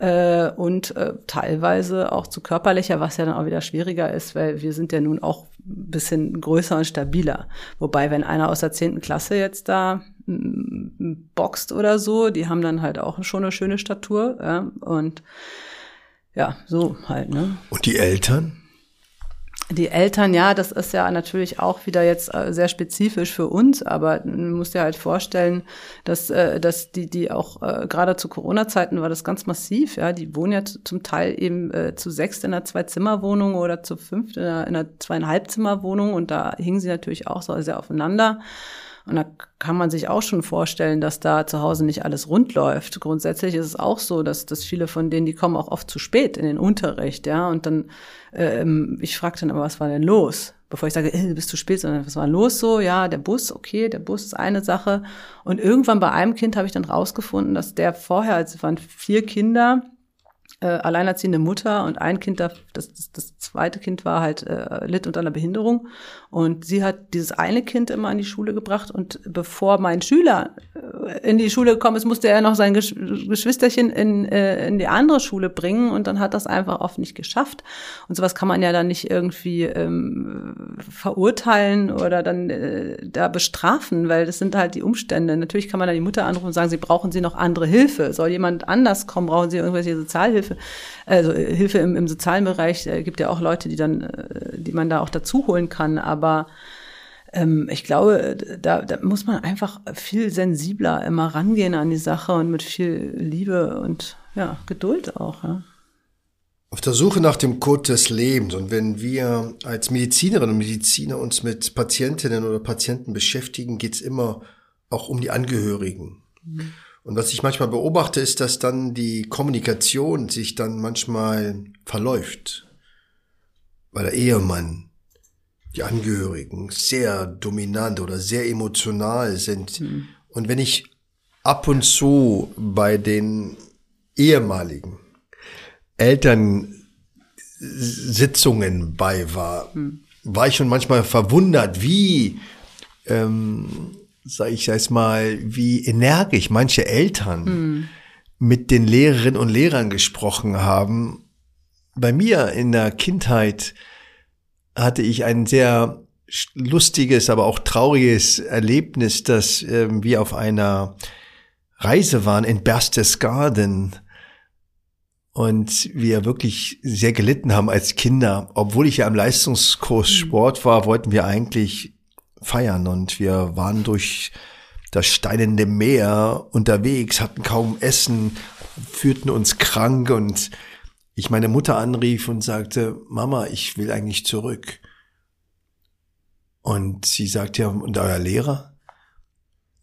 äh, 0.00 0.50
und 0.50 0.96
äh, 0.96 1.14
teilweise 1.28 2.10
auch 2.10 2.26
zu 2.26 2.40
körperlicher, 2.40 2.98
was 2.98 3.18
ja 3.18 3.24
dann 3.24 3.34
auch 3.34 3.46
wieder 3.46 3.60
schwieriger 3.60 4.12
ist, 4.12 4.34
weil 4.34 4.62
wir 4.62 4.72
sind 4.72 4.92
ja 4.92 5.00
nun 5.00 5.22
auch 5.22 5.46
bisschen 5.66 6.40
größer 6.40 6.76
und 6.78 6.86
stabiler. 6.86 7.48
Wobei, 7.78 8.10
wenn 8.10 8.24
einer 8.24 8.48
aus 8.48 8.60
der 8.60 8.72
zehnten 8.72 9.00
Klasse 9.00 9.36
jetzt 9.36 9.68
da 9.68 10.02
mm, 10.26 11.12
boxt 11.34 11.72
oder 11.72 11.98
so, 11.98 12.30
die 12.30 12.48
haben 12.48 12.62
dann 12.62 12.82
halt 12.82 12.98
auch 12.98 13.22
schon 13.24 13.42
eine 13.42 13.52
schöne 13.52 13.78
Statur 13.78 14.38
ja, 14.40 14.70
und 14.80 15.22
ja, 16.34 16.56
so 16.66 16.96
halt, 17.08 17.30
ne? 17.30 17.56
Und 17.70 17.86
die 17.86 17.96
Eltern? 17.96 18.52
Die 19.70 19.88
Eltern, 19.88 20.32
ja, 20.32 20.54
das 20.54 20.70
ist 20.70 20.92
ja 20.92 21.10
natürlich 21.10 21.58
auch 21.58 21.86
wieder 21.86 22.04
jetzt 22.04 22.32
äh, 22.32 22.52
sehr 22.52 22.68
spezifisch 22.68 23.32
für 23.32 23.48
uns, 23.48 23.82
aber 23.82 24.20
man 24.24 24.52
muss 24.52 24.72
ja 24.74 24.82
halt 24.82 24.94
vorstellen, 24.94 25.62
dass, 26.04 26.30
äh, 26.30 26.60
dass 26.60 26.92
die, 26.92 27.10
die 27.10 27.32
auch 27.32 27.60
äh, 27.62 27.88
gerade 27.88 28.14
zu 28.14 28.28
Corona-Zeiten 28.28 29.00
war 29.00 29.08
das 29.08 29.24
ganz 29.24 29.46
massiv, 29.46 29.96
ja, 29.96 30.12
die 30.12 30.36
wohnen 30.36 30.52
ja 30.52 30.64
zum 30.64 31.02
Teil 31.02 31.34
eben 31.36 31.72
zu 31.96 32.10
sechst 32.10 32.44
in 32.44 32.54
einer 32.54 32.64
Zwei-Zimmer-Wohnung 32.64 33.56
oder 33.56 33.82
zu 33.82 33.96
fünft 33.96 34.36
in 34.36 34.44
einer, 34.44 34.66
in 34.68 34.76
einer 34.76 34.98
Zweieinhalb-Zimmer-Wohnung 35.00 36.14
und 36.14 36.30
da 36.30 36.54
hingen 36.58 36.78
sie 36.78 36.88
natürlich 36.88 37.26
auch 37.26 37.42
so 37.42 37.60
sehr 37.60 37.78
aufeinander. 37.78 38.40
Und 39.06 39.14
da 39.14 39.24
kann 39.60 39.76
man 39.76 39.88
sich 39.88 40.08
auch 40.08 40.22
schon 40.22 40.42
vorstellen, 40.42 41.00
dass 41.00 41.20
da 41.20 41.46
zu 41.46 41.62
Hause 41.62 41.84
nicht 41.84 42.04
alles 42.04 42.28
rund 42.28 42.54
läuft. 42.54 43.00
Grundsätzlich 43.00 43.54
ist 43.54 43.66
es 43.66 43.78
auch 43.78 44.00
so, 44.00 44.24
dass, 44.24 44.46
dass 44.46 44.64
viele 44.64 44.88
von 44.88 45.10
denen, 45.10 45.26
die 45.26 45.34
kommen 45.34 45.56
auch 45.56 45.68
oft 45.68 45.88
zu 45.88 46.00
spät 46.00 46.36
in 46.36 46.44
den 46.44 46.58
Unterricht, 46.58 47.26
ja. 47.26 47.48
Und 47.48 47.66
dann, 47.66 47.90
ähm, 48.32 48.98
ich 49.00 49.16
frage 49.16 49.38
dann 49.40 49.52
aber, 49.52 49.60
was 49.60 49.78
war 49.78 49.88
denn 49.88 50.02
los? 50.02 50.54
Bevor 50.68 50.88
ich 50.88 50.94
sage, 50.94 51.12
äh, 51.14 51.28
du 51.28 51.34
bist 51.36 51.48
zu 51.48 51.56
spät, 51.56 51.80
sondern 51.80 52.04
was 52.04 52.16
war 52.16 52.26
los 52.26 52.58
so? 52.58 52.80
Ja, 52.80 53.06
der 53.06 53.18
Bus, 53.18 53.52
okay, 53.52 53.88
der 53.88 54.00
Bus 54.00 54.24
ist 54.24 54.34
eine 54.34 54.64
Sache. 54.64 55.04
Und 55.44 55.60
irgendwann 55.60 56.00
bei 56.00 56.10
einem 56.10 56.34
Kind 56.34 56.56
habe 56.56 56.66
ich 56.66 56.72
dann 56.72 56.84
rausgefunden, 56.84 57.54
dass 57.54 57.76
der 57.76 57.94
vorher, 57.94 58.34
also 58.34 58.56
es 58.56 58.62
waren 58.64 58.76
vier 58.76 59.24
Kinder, 59.24 59.82
äh, 60.60 60.66
alleinerziehende 60.66 61.38
Mutter 61.38 61.84
und 61.84 62.00
ein 62.00 62.18
Kind, 62.18 62.40
das, 62.40 62.54
das, 62.72 63.12
das 63.12 63.38
zweite 63.38 63.78
Kind 63.78 64.04
war 64.04 64.20
halt, 64.20 64.42
äh, 64.44 64.86
litt 64.86 65.06
unter 65.06 65.20
einer 65.20 65.30
Behinderung. 65.30 65.88
Und 66.30 66.64
sie 66.64 66.82
hat 66.82 67.14
dieses 67.14 67.32
eine 67.32 67.62
Kind 67.62 67.90
immer 67.90 68.08
an 68.08 68.18
die 68.18 68.24
Schule 68.24 68.52
gebracht. 68.52 68.90
Und 68.90 69.20
bevor 69.24 69.78
mein 69.78 70.02
Schüler 70.02 70.50
äh, 70.74 71.28
in 71.28 71.38
die 71.38 71.50
Schule 71.50 71.72
gekommen 71.72 71.96
ist, 71.96 72.04
musste 72.04 72.28
er 72.28 72.40
noch 72.40 72.54
sein 72.54 72.74
Gesch 72.74 72.94
Geschwisterchen 72.94 73.90
in, 73.90 74.24
äh, 74.26 74.66
in 74.66 74.78
die 74.78 74.88
andere 74.88 75.20
Schule 75.20 75.48
bringen. 75.48 75.90
Und 75.90 76.06
dann 76.06 76.18
hat 76.18 76.34
das 76.34 76.46
einfach 76.46 76.80
oft 76.80 76.98
nicht 76.98 77.14
geschafft. 77.14 77.62
Und 78.08 78.16
sowas 78.16 78.34
kann 78.34 78.48
man 78.48 78.62
ja 78.62 78.72
dann 78.72 78.88
nicht 78.88 79.10
irgendwie 79.10 79.62
ähm, 79.62 80.76
verurteilen 80.78 81.90
oder 81.90 82.22
dann 82.22 82.50
äh, 82.50 82.96
da 83.02 83.28
bestrafen, 83.28 84.08
weil 84.08 84.26
das 84.26 84.38
sind 84.38 84.56
halt 84.56 84.74
die 84.74 84.82
Umstände. 84.82 85.36
Natürlich 85.36 85.68
kann 85.68 85.78
man 85.78 85.86
dann 85.86 85.96
die 85.96 86.00
Mutter 86.00 86.24
anrufen 86.24 86.46
und 86.46 86.52
sagen, 86.52 86.70
sie 86.70 86.76
brauchen 86.76 87.12
sie 87.12 87.20
noch 87.20 87.34
andere 87.34 87.66
Hilfe. 87.66 88.12
Soll 88.12 88.30
jemand 88.30 88.68
anders 88.68 89.06
kommen? 89.06 89.28
Brauchen 89.28 89.50
sie 89.50 89.58
irgendwelche 89.58 89.96
Sozialhilfe? 89.96 90.56
Also 91.06 91.32
äh, 91.32 91.54
Hilfe 91.54 91.78
im, 91.78 91.96
im 91.96 92.08
sozialen 92.08 92.44
Bereich, 92.44 92.86
äh, 92.86 93.02
gibt 93.02 93.20
ja 93.20 93.30
auch 93.30 93.40
Leute, 93.40 93.68
die 93.68 93.76
dann, 93.76 94.02
äh, 94.02 94.58
die 94.58 94.72
man 94.72 94.90
da 94.90 95.00
auch 95.00 95.08
dazu 95.08 95.46
holen 95.46 95.68
kann, 95.68 95.98
aber 95.98 96.48
ähm, 97.32 97.68
ich 97.70 97.84
glaube, 97.84 98.36
da, 98.60 98.82
da 98.82 98.98
muss 99.02 99.24
man 99.24 99.42
einfach 99.42 99.80
viel 99.94 100.30
sensibler 100.30 101.04
immer 101.04 101.28
rangehen 101.28 101.74
an 101.74 101.90
die 101.90 101.96
Sache 101.96 102.32
und 102.32 102.50
mit 102.50 102.62
viel 102.62 103.14
Liebe 103.16 103.80
und 103.80 104.16
ja, 104.34 104.58
Geduld 104.66 105.16
auch. 105.16 105.44
Ja. 105.44 105.62
Auf 106.70 106.80
der 106.80 106.92
Suche 106.92 107.20
nach 107.20 107.36
dem 107.36 107.60
Code 107.60 107.92
des 107.92 108.10
Lebens 108.10 108.54
und 108.54 108.70
wenn 108.70 109.00
wir 109.00 109.54
als 109.64 109.90
Medizinerinnen 109.90 110.50
und 110.50 110.58
Mediziner 110.58 111.18
uns 111.18 111.42
mit 111.42 111.74
Patientinnen 111.74 112.44
oder 112.44 112.58
Patienten 112.58 113.12
beschäftigen, 113.12 113.78
geht's 113.78 114.00
immer 114.00 114.42
auch 114.90 115.08
um 115.08 115.20
die 115.20 115.30
Angehörigen. 115.30 116.22
Mhm. 116.44 116.72
Und 117.06 117.14
was 117.14 117.32
ich 117.32 117.44
manchmal 117.44 117.68
beobachte, 117.68 118.18
ist, 118.18 118.40
dass 118.40 118.58
dann 118.58 118.92
die 118.92 119.22
Kommunikation 119.22 120.28
sich 120.28 120.56
dann 120.56 120.80
manchmal 120.80 121.62
verläuft, 121.84 122.66
weil 123.92 124.06
der 124.06 124.14
Ehemann, 124.14 124.90
die 125.76 125.84
Angehörigen 125.84 126.68
sehr 126.70 127.26
dominant 127.26 128.00
oder 128.00 128.18
sehr 128.18 128.48
emotional 128.48 129.36
sind. 129.36 129.80
Mhm. 129.80 130.08
Und 130.30 130.48
wenn 130.48 130.58
ich 130.58 130.90
ab 131.44 131.68
und 131.68 131.84
zu 131.84 132.52
bei 132.56 132.98
den 132.98 133.56
ehemaligen 134.16 134.98
Elternsitzungen 135.98 138.96
bei 138.96 139.32
war, 139.32 139.70
mhm. 139.74 140.00
war 140.24 140.48
ich 140.48 140.56
schon 140.56 140.66
manchmal 140.66 141.04
verwundert, 141.04 141.80
wie 141.80 142.40
ähm, 143.06 143.96
sag 144.26 144.50
ich 144.50 144.66
jetzt 144.66 144.90
mal, 144.90 145.38
wie 145.40 145.84
energisch 145.84 146.50
manche 146.50 146.86
Eltern 146.86 147.44
mhm. 147.44 147.88
mit 148.38 148.70
den 148.70 148.86
Lehrerinnen 148.86 149.40
und 149.40 149.48
Lehrern 149.48 149.88
gesprochen 149.88 150.56
haben. 150.56 151.30
Bei 151.94 152.12
mir 152.12 152.52
in 152.52 152.72
der 152.72 152.90
Kindheit 152.90 153.74
hatte 154.74 155.02
ich 155.02 155.24
ein 155.24 155.46
sehr 155.46 156.02
lustiges, 156.54 157.30
aber 157.30 157.46
auch 157.46 157.60
trauriges 157.60 158.40
Erlebnis, 158.40 159.22
dass 159.22 159.62
äh, 159.62 159.88
wir 160.02 160.20
auf 160.20 160.34
einer 160.34 160.96
Reise 161.78 162.24
waren 162.24 162.44
in 162.44 162.64
Berchtesgaden 162.64 163.94
und 165.30 165.90
wir 165.94 166.24
wirklich 166.24 166.80
sehr 166.82 167.12
gelitten 167.12 167.52
haben 167.52 167.70
als 167.70 167.94
Kinder. 167.94 168.50
Obwohl 168.54 168.88
ich 168.88 168.98
ja 168.98 169.06
im 169.06 169.14
Leistungskurs 169.14 170.08
hm. 170.08 170.14
Sport 170.16 170.64
war, 170.64 170.84
wollten 170.84 171.12
wir 171.12 171.24
eigentlich 171.24 171.95
feiern 172.46 172.86
und 172.86 173.18
wir 173.18 173.56
waren 173.56 173.82
durch 173.82 174.32
das 174.92 175.06
steinende 175.06 175.66
Meer 175.66 176.46
unterwegs, 176.52 177.20
hatten 177.20 177.42
kaum 177.42 177.76
Essen, 177.80 178.36
führten 178.90 179.30
uns 179.30 179.58
krank 179.58 180.10
und 180.10 180.50
ich 181.14 181.28
meine 181.28 181.48
Mutter 181.48 181.76
anrief 181.76 182.28
und 182.28 182.42
sagte, 182.42 182.96
Mama, 183.08 183.46
ich 183.46 183.76
will 183.78 183.90
eigentlich 183.90 184.26
zurück. 184.26 184.80
Und 186.62 187.06
sie 187.06 187.26
sagte, 187.26 187.62
ja, 187.62 187.68
und 187.68 187.96
euer 187.96 188.18
Lehrer? 188.18 188.76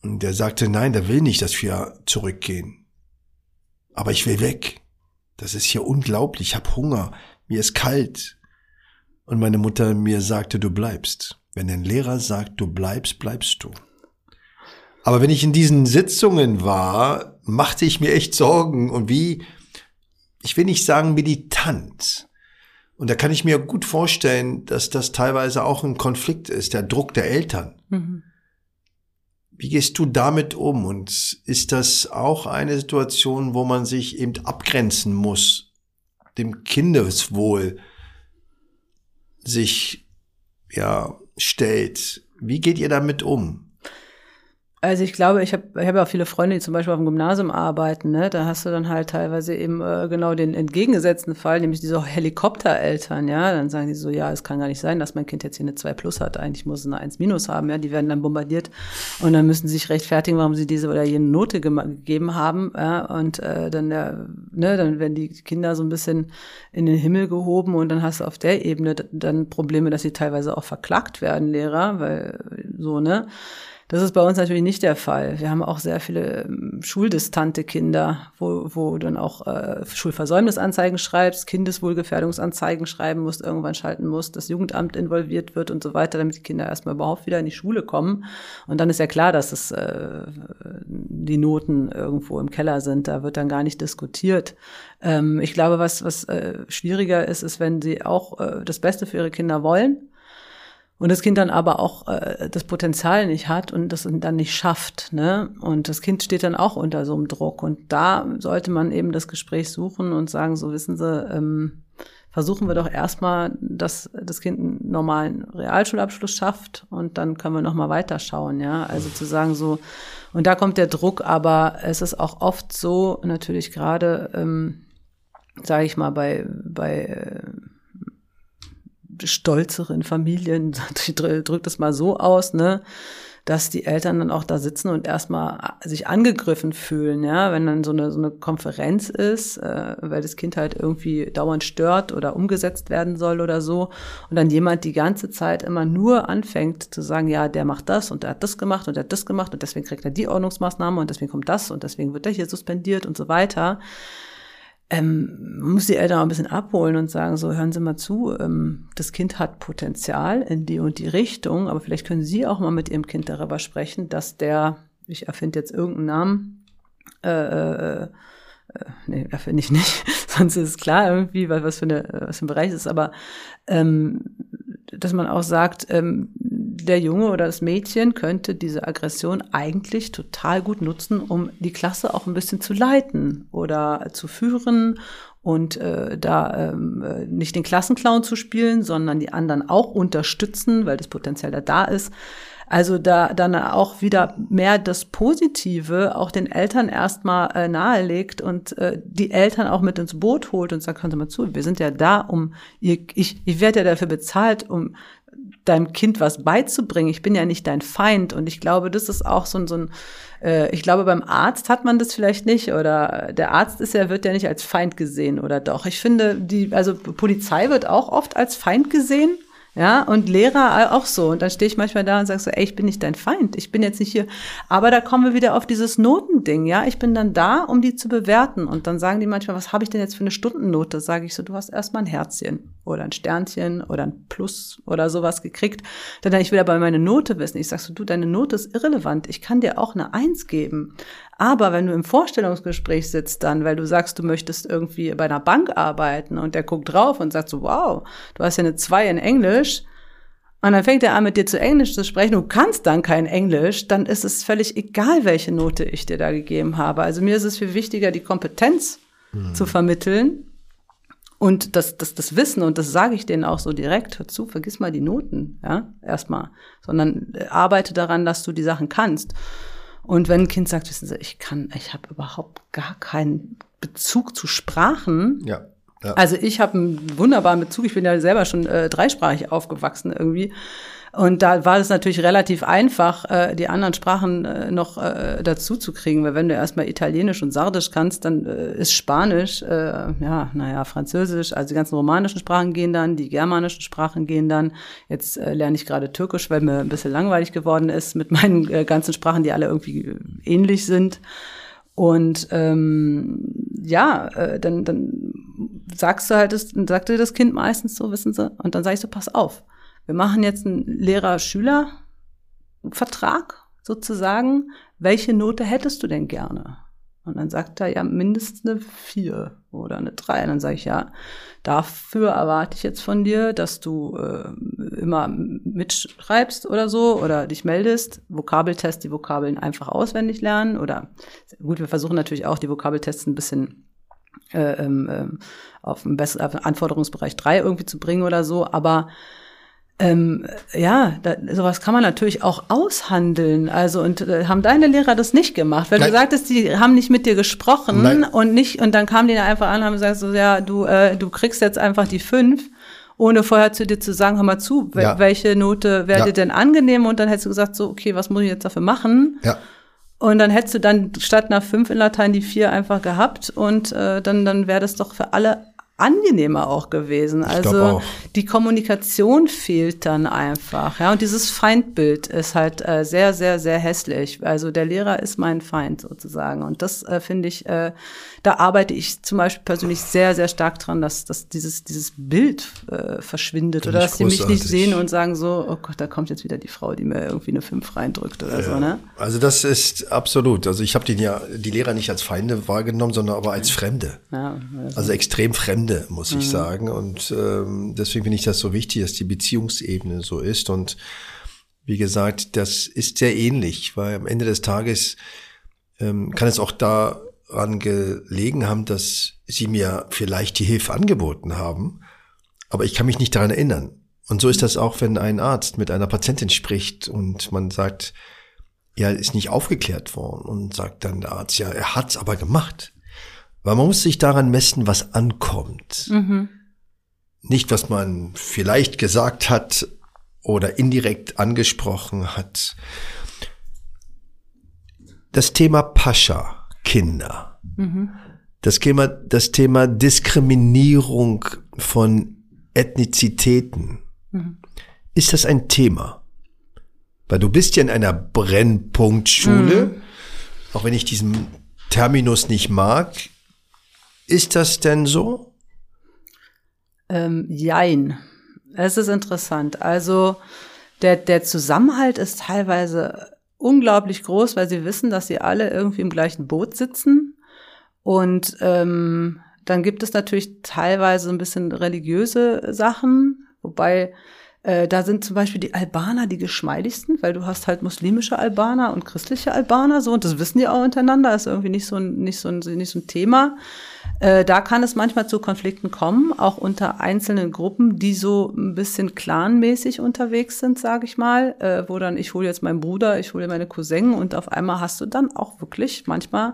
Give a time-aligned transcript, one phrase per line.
[0.01, 2.85] Und der sagte, nein, der will nicht, dass wir zurückgehen.
[3.93, 4.81] Aber ich will weg.
[5.37, 6.49] Das ist hier unglaublich.
[6.49, 7.13] Ich habe Hunger.
[7.47, 8.37] Mir ist kalt.
[9.25, 11.39] Und meine Mutter mir sagte, du bleibst.
[11.53, 13.71] Wenn ein Lehrer sagt, du bleibst, bleibst du.
[15.03, 19.43] Aber wenn ich in diesen Sitzungen war, machte ich mir echt Sorgen und wie,
[20.41, 22.29] ich will nicht sagen meditant.
[22.95, 26.83] Und da kann ich mir gut vorstellen, dass das teilweise auch ein Konflikt ist, der
[26.83, 27.81] Druck der Eltern.
[27.89, 28.23] Mhm.
[29.51, 30.85] Wie gehst du damit um?
[30.85, 35.73] Und ist das auch eine Situation, wo man sich eben abgrenzen muss,
[36.37, 37.77] dem Kindeswohl
[39.43, 40.07] sich
[40.71, 42.23] ja stellt.
[42.39, 43.72] Wie geht ihr damit um?
[44.83, 46.99] Also ich glaube, ich habe ich hab ja auch viele Freunde, die zum Beispiel auf
[46.99, 48.11] dem Gymnasium arbeiten.
[48.11, 48.29] Ne?
[48.29, 53.29] Da hast du dann halt teilweise eben äh, genau den entgegengesetzten Fall, nämlich diese Helikoptereltern.
[53.29, 55.55] Ja, dann sagen die so, ja, es kann gar nicht sein, dass mein Kind jetzt
[55.55, 56.35] hier eine 2 Plus hat.
[56.35, 57.69] Eigentlich muss es eine 1 Minus haben.
[57.69, 58.71] Ja, die werden dann bombardiert
[59.21, 62.73] und dann müssen sie sich rechtfertigen, warum sie diese oder jene Note gegeben haben.
[62.75, 63.05] Ja?
[63.05, 66.25] Und äh, dann, ja, ne, dann werden die Kinder so ein bisschen
[66.73, 70.11] in den Himmel gehoben und dann hast du auf der Ebene dann Probleme, dass sie
[70.11, 72.39] teilweise auch verklagt werden, Lehrer, weil
[72.77, 73.27] so ne.
[73.93, 75.39] Das ist bei uns natürlich nicht der Fall.
[75.39, 80.97] Wir haben auch sehr viele ähm, schuldistante Kinder, wo, wo du dann auch äh, Schulversäumnisanzeigen
[80.97, 86.35] schreibst, Kindeswohlgefährdungsanzeigen schreiben musst, irgendwann schalten musst, das Jugendamt involviert wird und so weiter, damit
[86.35, 88.25] die Kinder erstmal überhaupt wieder in die Schule kommen.
[88.65, 90.23] Und dann ist ja klar, dass es äh,
[90.87, 93.07] die Noten irgendwo im Keller sind.
[93.07, 94.55] Da wird dann gar nicht diskutiert.
[95.03, 99.05] Ähm, ich glaube, was, was äh, schwieriger ist, ist, wenn sie auch äh, das Beste
[99.05, 100.09] für ihre Kinder wollen
[101.03, 104.55] und das Kind dann aber auch äh, das Potenzial nicht hat und das dann nicht
[104.55, 105.11] schafft.
[105.11, 105.49] Ne?
[105.59, 107.61] Und das Kind steht dann auch unter so einem Druck.
[107.61, 111.83] Und da sollte man eben das Gespräch suchen und sagen, so wissen Sie, ähm,
[112.31, 117.61] versuchen wir doch erstmal, dass das Kind einen normalen Realschulabschluss schafft und dann können wir
[117.61, 118.85] nochmal weiterschauen, ja.
[118.85, 119.79] Also zu sagen so,
[120.31, 124.85] und da kommt der Druck, aber es ist auch oft so, natürlich gerade, ähm,
[125.63, 127.72] sage ich mal, bei, bei äh,
[129.23, 132.81] stolzeren Familien, ich drücke das mal so aus, ne,
[133.45, 137.83] dass die Eltern dann auch da sitzen und erstmal sich angegriffen fühlen, ja, wenn dann
[137.83, 142.37] so eine, so eine Konferenz ist, äh, weil das Kind halt irgendwie dauernd stört oder
[142.37, 143.89] umgesetzt werden soll oder so.
[144.29, 148.11] Und dann jemand die ganze Zeit immer nur anfängt zu sagen, ja, der macht das
[148.11, 150.29] und der hat das gemacht und der hat das gemacht und deswegen kriegt er die
[150.29, 153.79] Ordnungsmaßnahme und deswegen kommt das und deswegen wird er hier suspendiert und so weiter
[154.89, 157.95] ähm, man muss die Eltern auch ein bisschen abholen und sagen, so hören Sie mal
[157.95, 162.45] zu, ähm, das Kind hat Potenzial in die und die Richtung, aber vielleicht können Sie
[162.45, 164.77] auch mal mit Ihrem Kind darüber sprechen, dass der,
[165.07, 166.65] ich erfinde jetzt irgendeinen Namen,
[167.23, 168.09] äh, äh, äh,
[169.07, 170.03] nee, finde ich nicht.
[170.27, 172.87] Sonst ist es klar irgendwie, was für, eine, was für ein Bereich ist.
[172.87, 173.11] Aber
[173.67, 174.21] ähm,
[174.91, 176.29] dass man auch sagt, ähm,
[176.85, 182.13] der Junge oder das Mädchen könnte diese Aggression eigentlich total gut nutzen, um die Klasse
[182.13, 184.99] auch ein bisschen zu leiten oder zu führen
[185.41, 190.85] und äh, da ähm, äh, nicht den Klassenclown zu spielen, sondern die anderen auch unterstützen,
[190.85, 192.11] weil das Potenzial da da ist.
[192.65, 198.75] Also da dann auch wieder mehr das Positive auch den Eltern erstmal äh, nahelegt und
[198.77, 201.79] äh, die Eltern auch mit ins Boot holt und sagt, kommt mal zu, wir sind
[201.79, 204.95] ja da, um ihr, ich, ich werde ja dafür bezahlt, um
[205.65, 207.09] deinem Kind was beizubringen.
[207.09, 208.33] Ich bin ja nicht dein Feind.
[208.33, 209.91] Und ich glaube, das ist auch so ein, so ein
[210.43, 212.73] äh, ich glaube, beim Arzt hat man das vielleicht nicht.
[212.73, 215.85] Oder der Arzt ist ja, wird ja nicht als Feind gesehen, oder doch.
[215.85, 219.37] Ich finde, die, also Polizei wird auch oft als Feind gesehen.
[219.75, 221.29] Ja, und Lehrer auch so.
[221.31, 223.55] Und dann stehe ich manchmal da und sage so, ey, ich bin nicht dein Feind,
[223.55, 224.27] ich bin jetzt nicht hier.
[224.69, 226.85] Aber da kommen wir wieder auf dieses Notending, ja.
[226.85, 228.67] Ich bin dann da, um die zu bewerten.
[228.67, 230.99] Und dann sagen die manchmal, was habe ich denn jetzt für eine Stundennote?
[230.99, 235.09] Sage ich so, du hast erstmal ein Herzchen oder ein Sternchen oder ein Plus oder
[235.09, 235.81] sowas gekriegt.
[236.21, 237.57] Dann ich will aber meine Note wissen.
[237.57, 239.29] Ich sag so, du, deine Note ist irrelevant.
[239.29, 240.95] Ich kann dir auch eine Eins geben.
[241.37, 245.39] Aber wenn du im Vorstellungsgespräch sitzt dann, weil du sagst, du möchtest irgendwie bei einer
[245.39, 249.07] Bank arbeiten und der guckt drauf und sagt so, wow, du hast ja eine Zwei
[249.07, 249.83] in Englisch.
[250.61, 252.33] Und dann fängt er an, mit dir zu Englisch zu sprechen.
[252.33, 256.31] Du kannst dann kein Englisch, dann ist es völlig egal, welche Note ich dir da
[256.31, 257.03] gegeben habe.
[257.03, 258.99] Also mir ist es viel wichtiger, die Kompetenz
[259.33, 259.53] mhm.
[259.55, 260.52] zu vermitteln
[261.43, 264.47] und das, das, das Wissen, und das sage ich denen auch so direkt, hör zu,
[264.47, 266.51] vergiss mal die Noten, ja, erstmal,
[266.85, 269.33] sondern äh, arbeite daran, dass du die Sachen kannst.
[270.03, 274.37] Und wenn ein Kind sagt, wissen Sie, ich kann, ich habe überhaupt gar keinen Bezug
[274.37, 275.41] zu Sprachen.
[275.43, 275.65] Ja.
[276.01, 276.13] ja.
[276.13, 277.83] Also ich habe einen wunderbaren Bezug.
[277.83, 280.53] Ich bin ja selber schon äh, dreisprachig aufgewachsen irgendwie.
[281.15, 285.77] Und da war es natürlich relativ einfach, äh, die anderen Sprachen äh, noch äh, dazu
[285.77, 290.11] zu kriegen, weil wenn du erstmal Italienisch und Sardisch kannst, dann äh, ist Spanisch, äh,
[290.19, 294.73] ja, naja, Französisch, also die ganzen romanischen Sprachen gehen dann, die germanischen Sprachen gehen dann.
[295.07, 298.67] Jetzt äh, lerne ich gerade Türkisch, weil mir ein bisschen langweilig geworden ist mit meinen
[298.71, 301.21] äh, ganzen Sprachen, die alle irgendwie äh, ähnlich sind.
[301.93, 303.53] Und ähm,
[303.83, 305.31] ja, äh, dann, dann
[305.93, 308.95] sagst du halt, das, sagt dir das Kind meistens so, wissen Sie, und dann sag
[308.95, 309.61] ich so, pass auf
[310.05, 314.71] wir machen jetzt einen Lehrer-Schüler-Vertrag sozusagen.
[314.99, 316.79] Welche Note hättest du denn gerne?
[317.25, 320.41] Und dann sagt er ja mindestens eine vier oder eine drei.
[320.41, 321.13] Und dann sage ich ja,
[321.63, 324.49] dafür erwarte ich jetzt von dir, dass du äh,
[324.99, 328.21] immer mitschreibst oder so oder dich meldest.
[328.27, 331.11] Vokabeltest, die Vokabeln einfach auswendig lernen oder
[331.61, 333.87] gut, wir versuchen natürlich auch die Vokabeltests ein bisschen
[334.51, 335.27] äh, ähm, äh,
[335.81, 339.07] auf einen besseren Anforderungsbereich drei irgendwie zu bringen oder so, aber
[339.99, 343.69] ähm, ja, da, sowas kann man natürlich auch aushandeln.
[343.69, 346.11] Also und äh, haben deine Lehrer das nicht gemacht, weil Nein.
[346.11, 348.23] du sagtest, die haben nicht mit dir gesprochen Nein.
[348.23, 351.15] und nicht und dann kamen die einfach an und haben gesagt so ja, du äh,
[351.15, 352.69] du kriegst jetzt einfach die fünf
[353.17, 355.19] ohne vorher zu dir zu sagen, hör mal zu, ja.
[355.19, 356.25] welche Note wäre ja.
[356.25, 357.05] dir denn angenehm?
[357.05, 359.39] Und dann hättest du gesagt, so, okay, was muss ich jetzt dafür machen?
[359.43, 359.57] Ja.
[360.19, 363.91] Und dann hättest du dann statt einer fünf in Latein die vier einfach gehabt und
[363.91, 367.43] äh, dann, dann wäre das doch für alle angenehmer auch gewesen.
[367.43, 368.01] Also
[368.35, 371.11] die Kommunikation fehlt dann einfach, ja.
[371.11, 374.43] Und dieses Feindbild ist halt äh, sehr, sehr, sehr hässlich.
[374.43, 376.63] Also der Lehrer ist mein Feind sozusagen.
[376.63, 377.91] Und das äh, finde ich, äh,
[378.41, 382.67] da arbeite ich zum Beispiel persönlich sehr, sehr stark dran, dass, dass dieses, dieses Bild
[382.89, 386.31] äh, verschwindet oder dass sie mich nicht sehen und sagen so, oh Gott, da kommt
[386.31, 388.63] jetzt wieder die Frau, die mir irgendwie eine Fünf reindrückt oder ja.
[388.63, 388.99] so, ne?
[389.15, 390.65] Also das ist absolut.
[390.65, 394.17] Also ich habe die ja die Lehrer nicht als Feinde wahrgenommen, sondern aber als Fremde.
[394.31, 396.51] Ja, also, also extrem Fremde Ende, muss ich mhm.
[396.51, 396.89] sagen.
[396.89, 400.69] Und ähm, deswegen finde ich das so wichtig, dass die Beziehungsebene so ist.
[400.69, 400.95] Und
[401.85, 405.17] wie gesagt, das ist sehr ähnlich, weil am Ende des Tages
[405.99, 411.99] ähm, kann es auch daran gelegen haben, dass sie mir vielleicht die Hilfe angeboten haben,
[412.69, 413.99] aber ich kann mich nicht daran erinnern.
[414.29, 418.13] Und so ist das auch, wenn ein Arzt mit einer Patientin spricht und man sagt,
[418.95, 422.92] ja, ist nicht aufgeklärt worden und sagt dann der Arzt, ja, er hat's aber gemacht.
[423.63, 426.09] Weil man muss sich daran messen, was ankommt.
[426.09, 426.49] Mhm.
[427.41, 429.87] Nicht, was man vielleicht gesagt hat
[430.41, 432.75] oder indirekt angesprochen hat.
[435.31, 437.59] Das Thema Pascha, Kinder.
[437.77, 438.09] Mhm.
[438.61, 441.45] Das Thema, das Thema Diskriminierung
[441.77, 442.37] von
[442.73, 443.99] Ethnizitäten.
[444.31, 444.57] Mhm.
[445.15, 446.23] Ist das ein Thema?
[447.29, 450.01] Weil du bist ja in einer Brennpunktschule, mhm.
[450.73, 451.47] auch wenn ich diesen
[451.89, 453.13] Terminus nicht mag,
[454.27, 455.53] ist das denn so?
[457.09, 458.17] Ähm, jein.
[458.75, 459.81] Es ist interessant.
[459.81, 460.37] Also
[461.01, 466.09] der, der Zusammenhalt ist teilweise unglaublich groß, weil sie wissen, dass sie alle irgendwie im
[466.09, 467.37] gleichen Boot sitzen.
[468.03, 474.13] Und ähm, dann gibt es natürlich teilweise ein bisschen religiöse Sachen, wobei
[474.63, 478.93] äh, da sind zum Beispiel die Albaner die geschmeidigsten, weil du hast halt muslimische Albaner
[478.93, 482.15] und christliche Albaner, so, und das wissen die auch untereinander, ist irgendwie nicht so ein,
[482.15, 483.57] nicht so ein, nicht so ein Thema.
[484.23, 488.73] Äh, da kann es manchmal zu Konflikten kommen, auch unter einzelnen Gruppen, die so ein
[488.73, 493.19] bisschen clanmäßig unterwegs sind, sage ich mal, äh, wo dann ich hole jetzt meinen Bruder,
[493.19, 496.53] ich hole meine Cousin und auf einmal hast du dann auch wirklich manchmal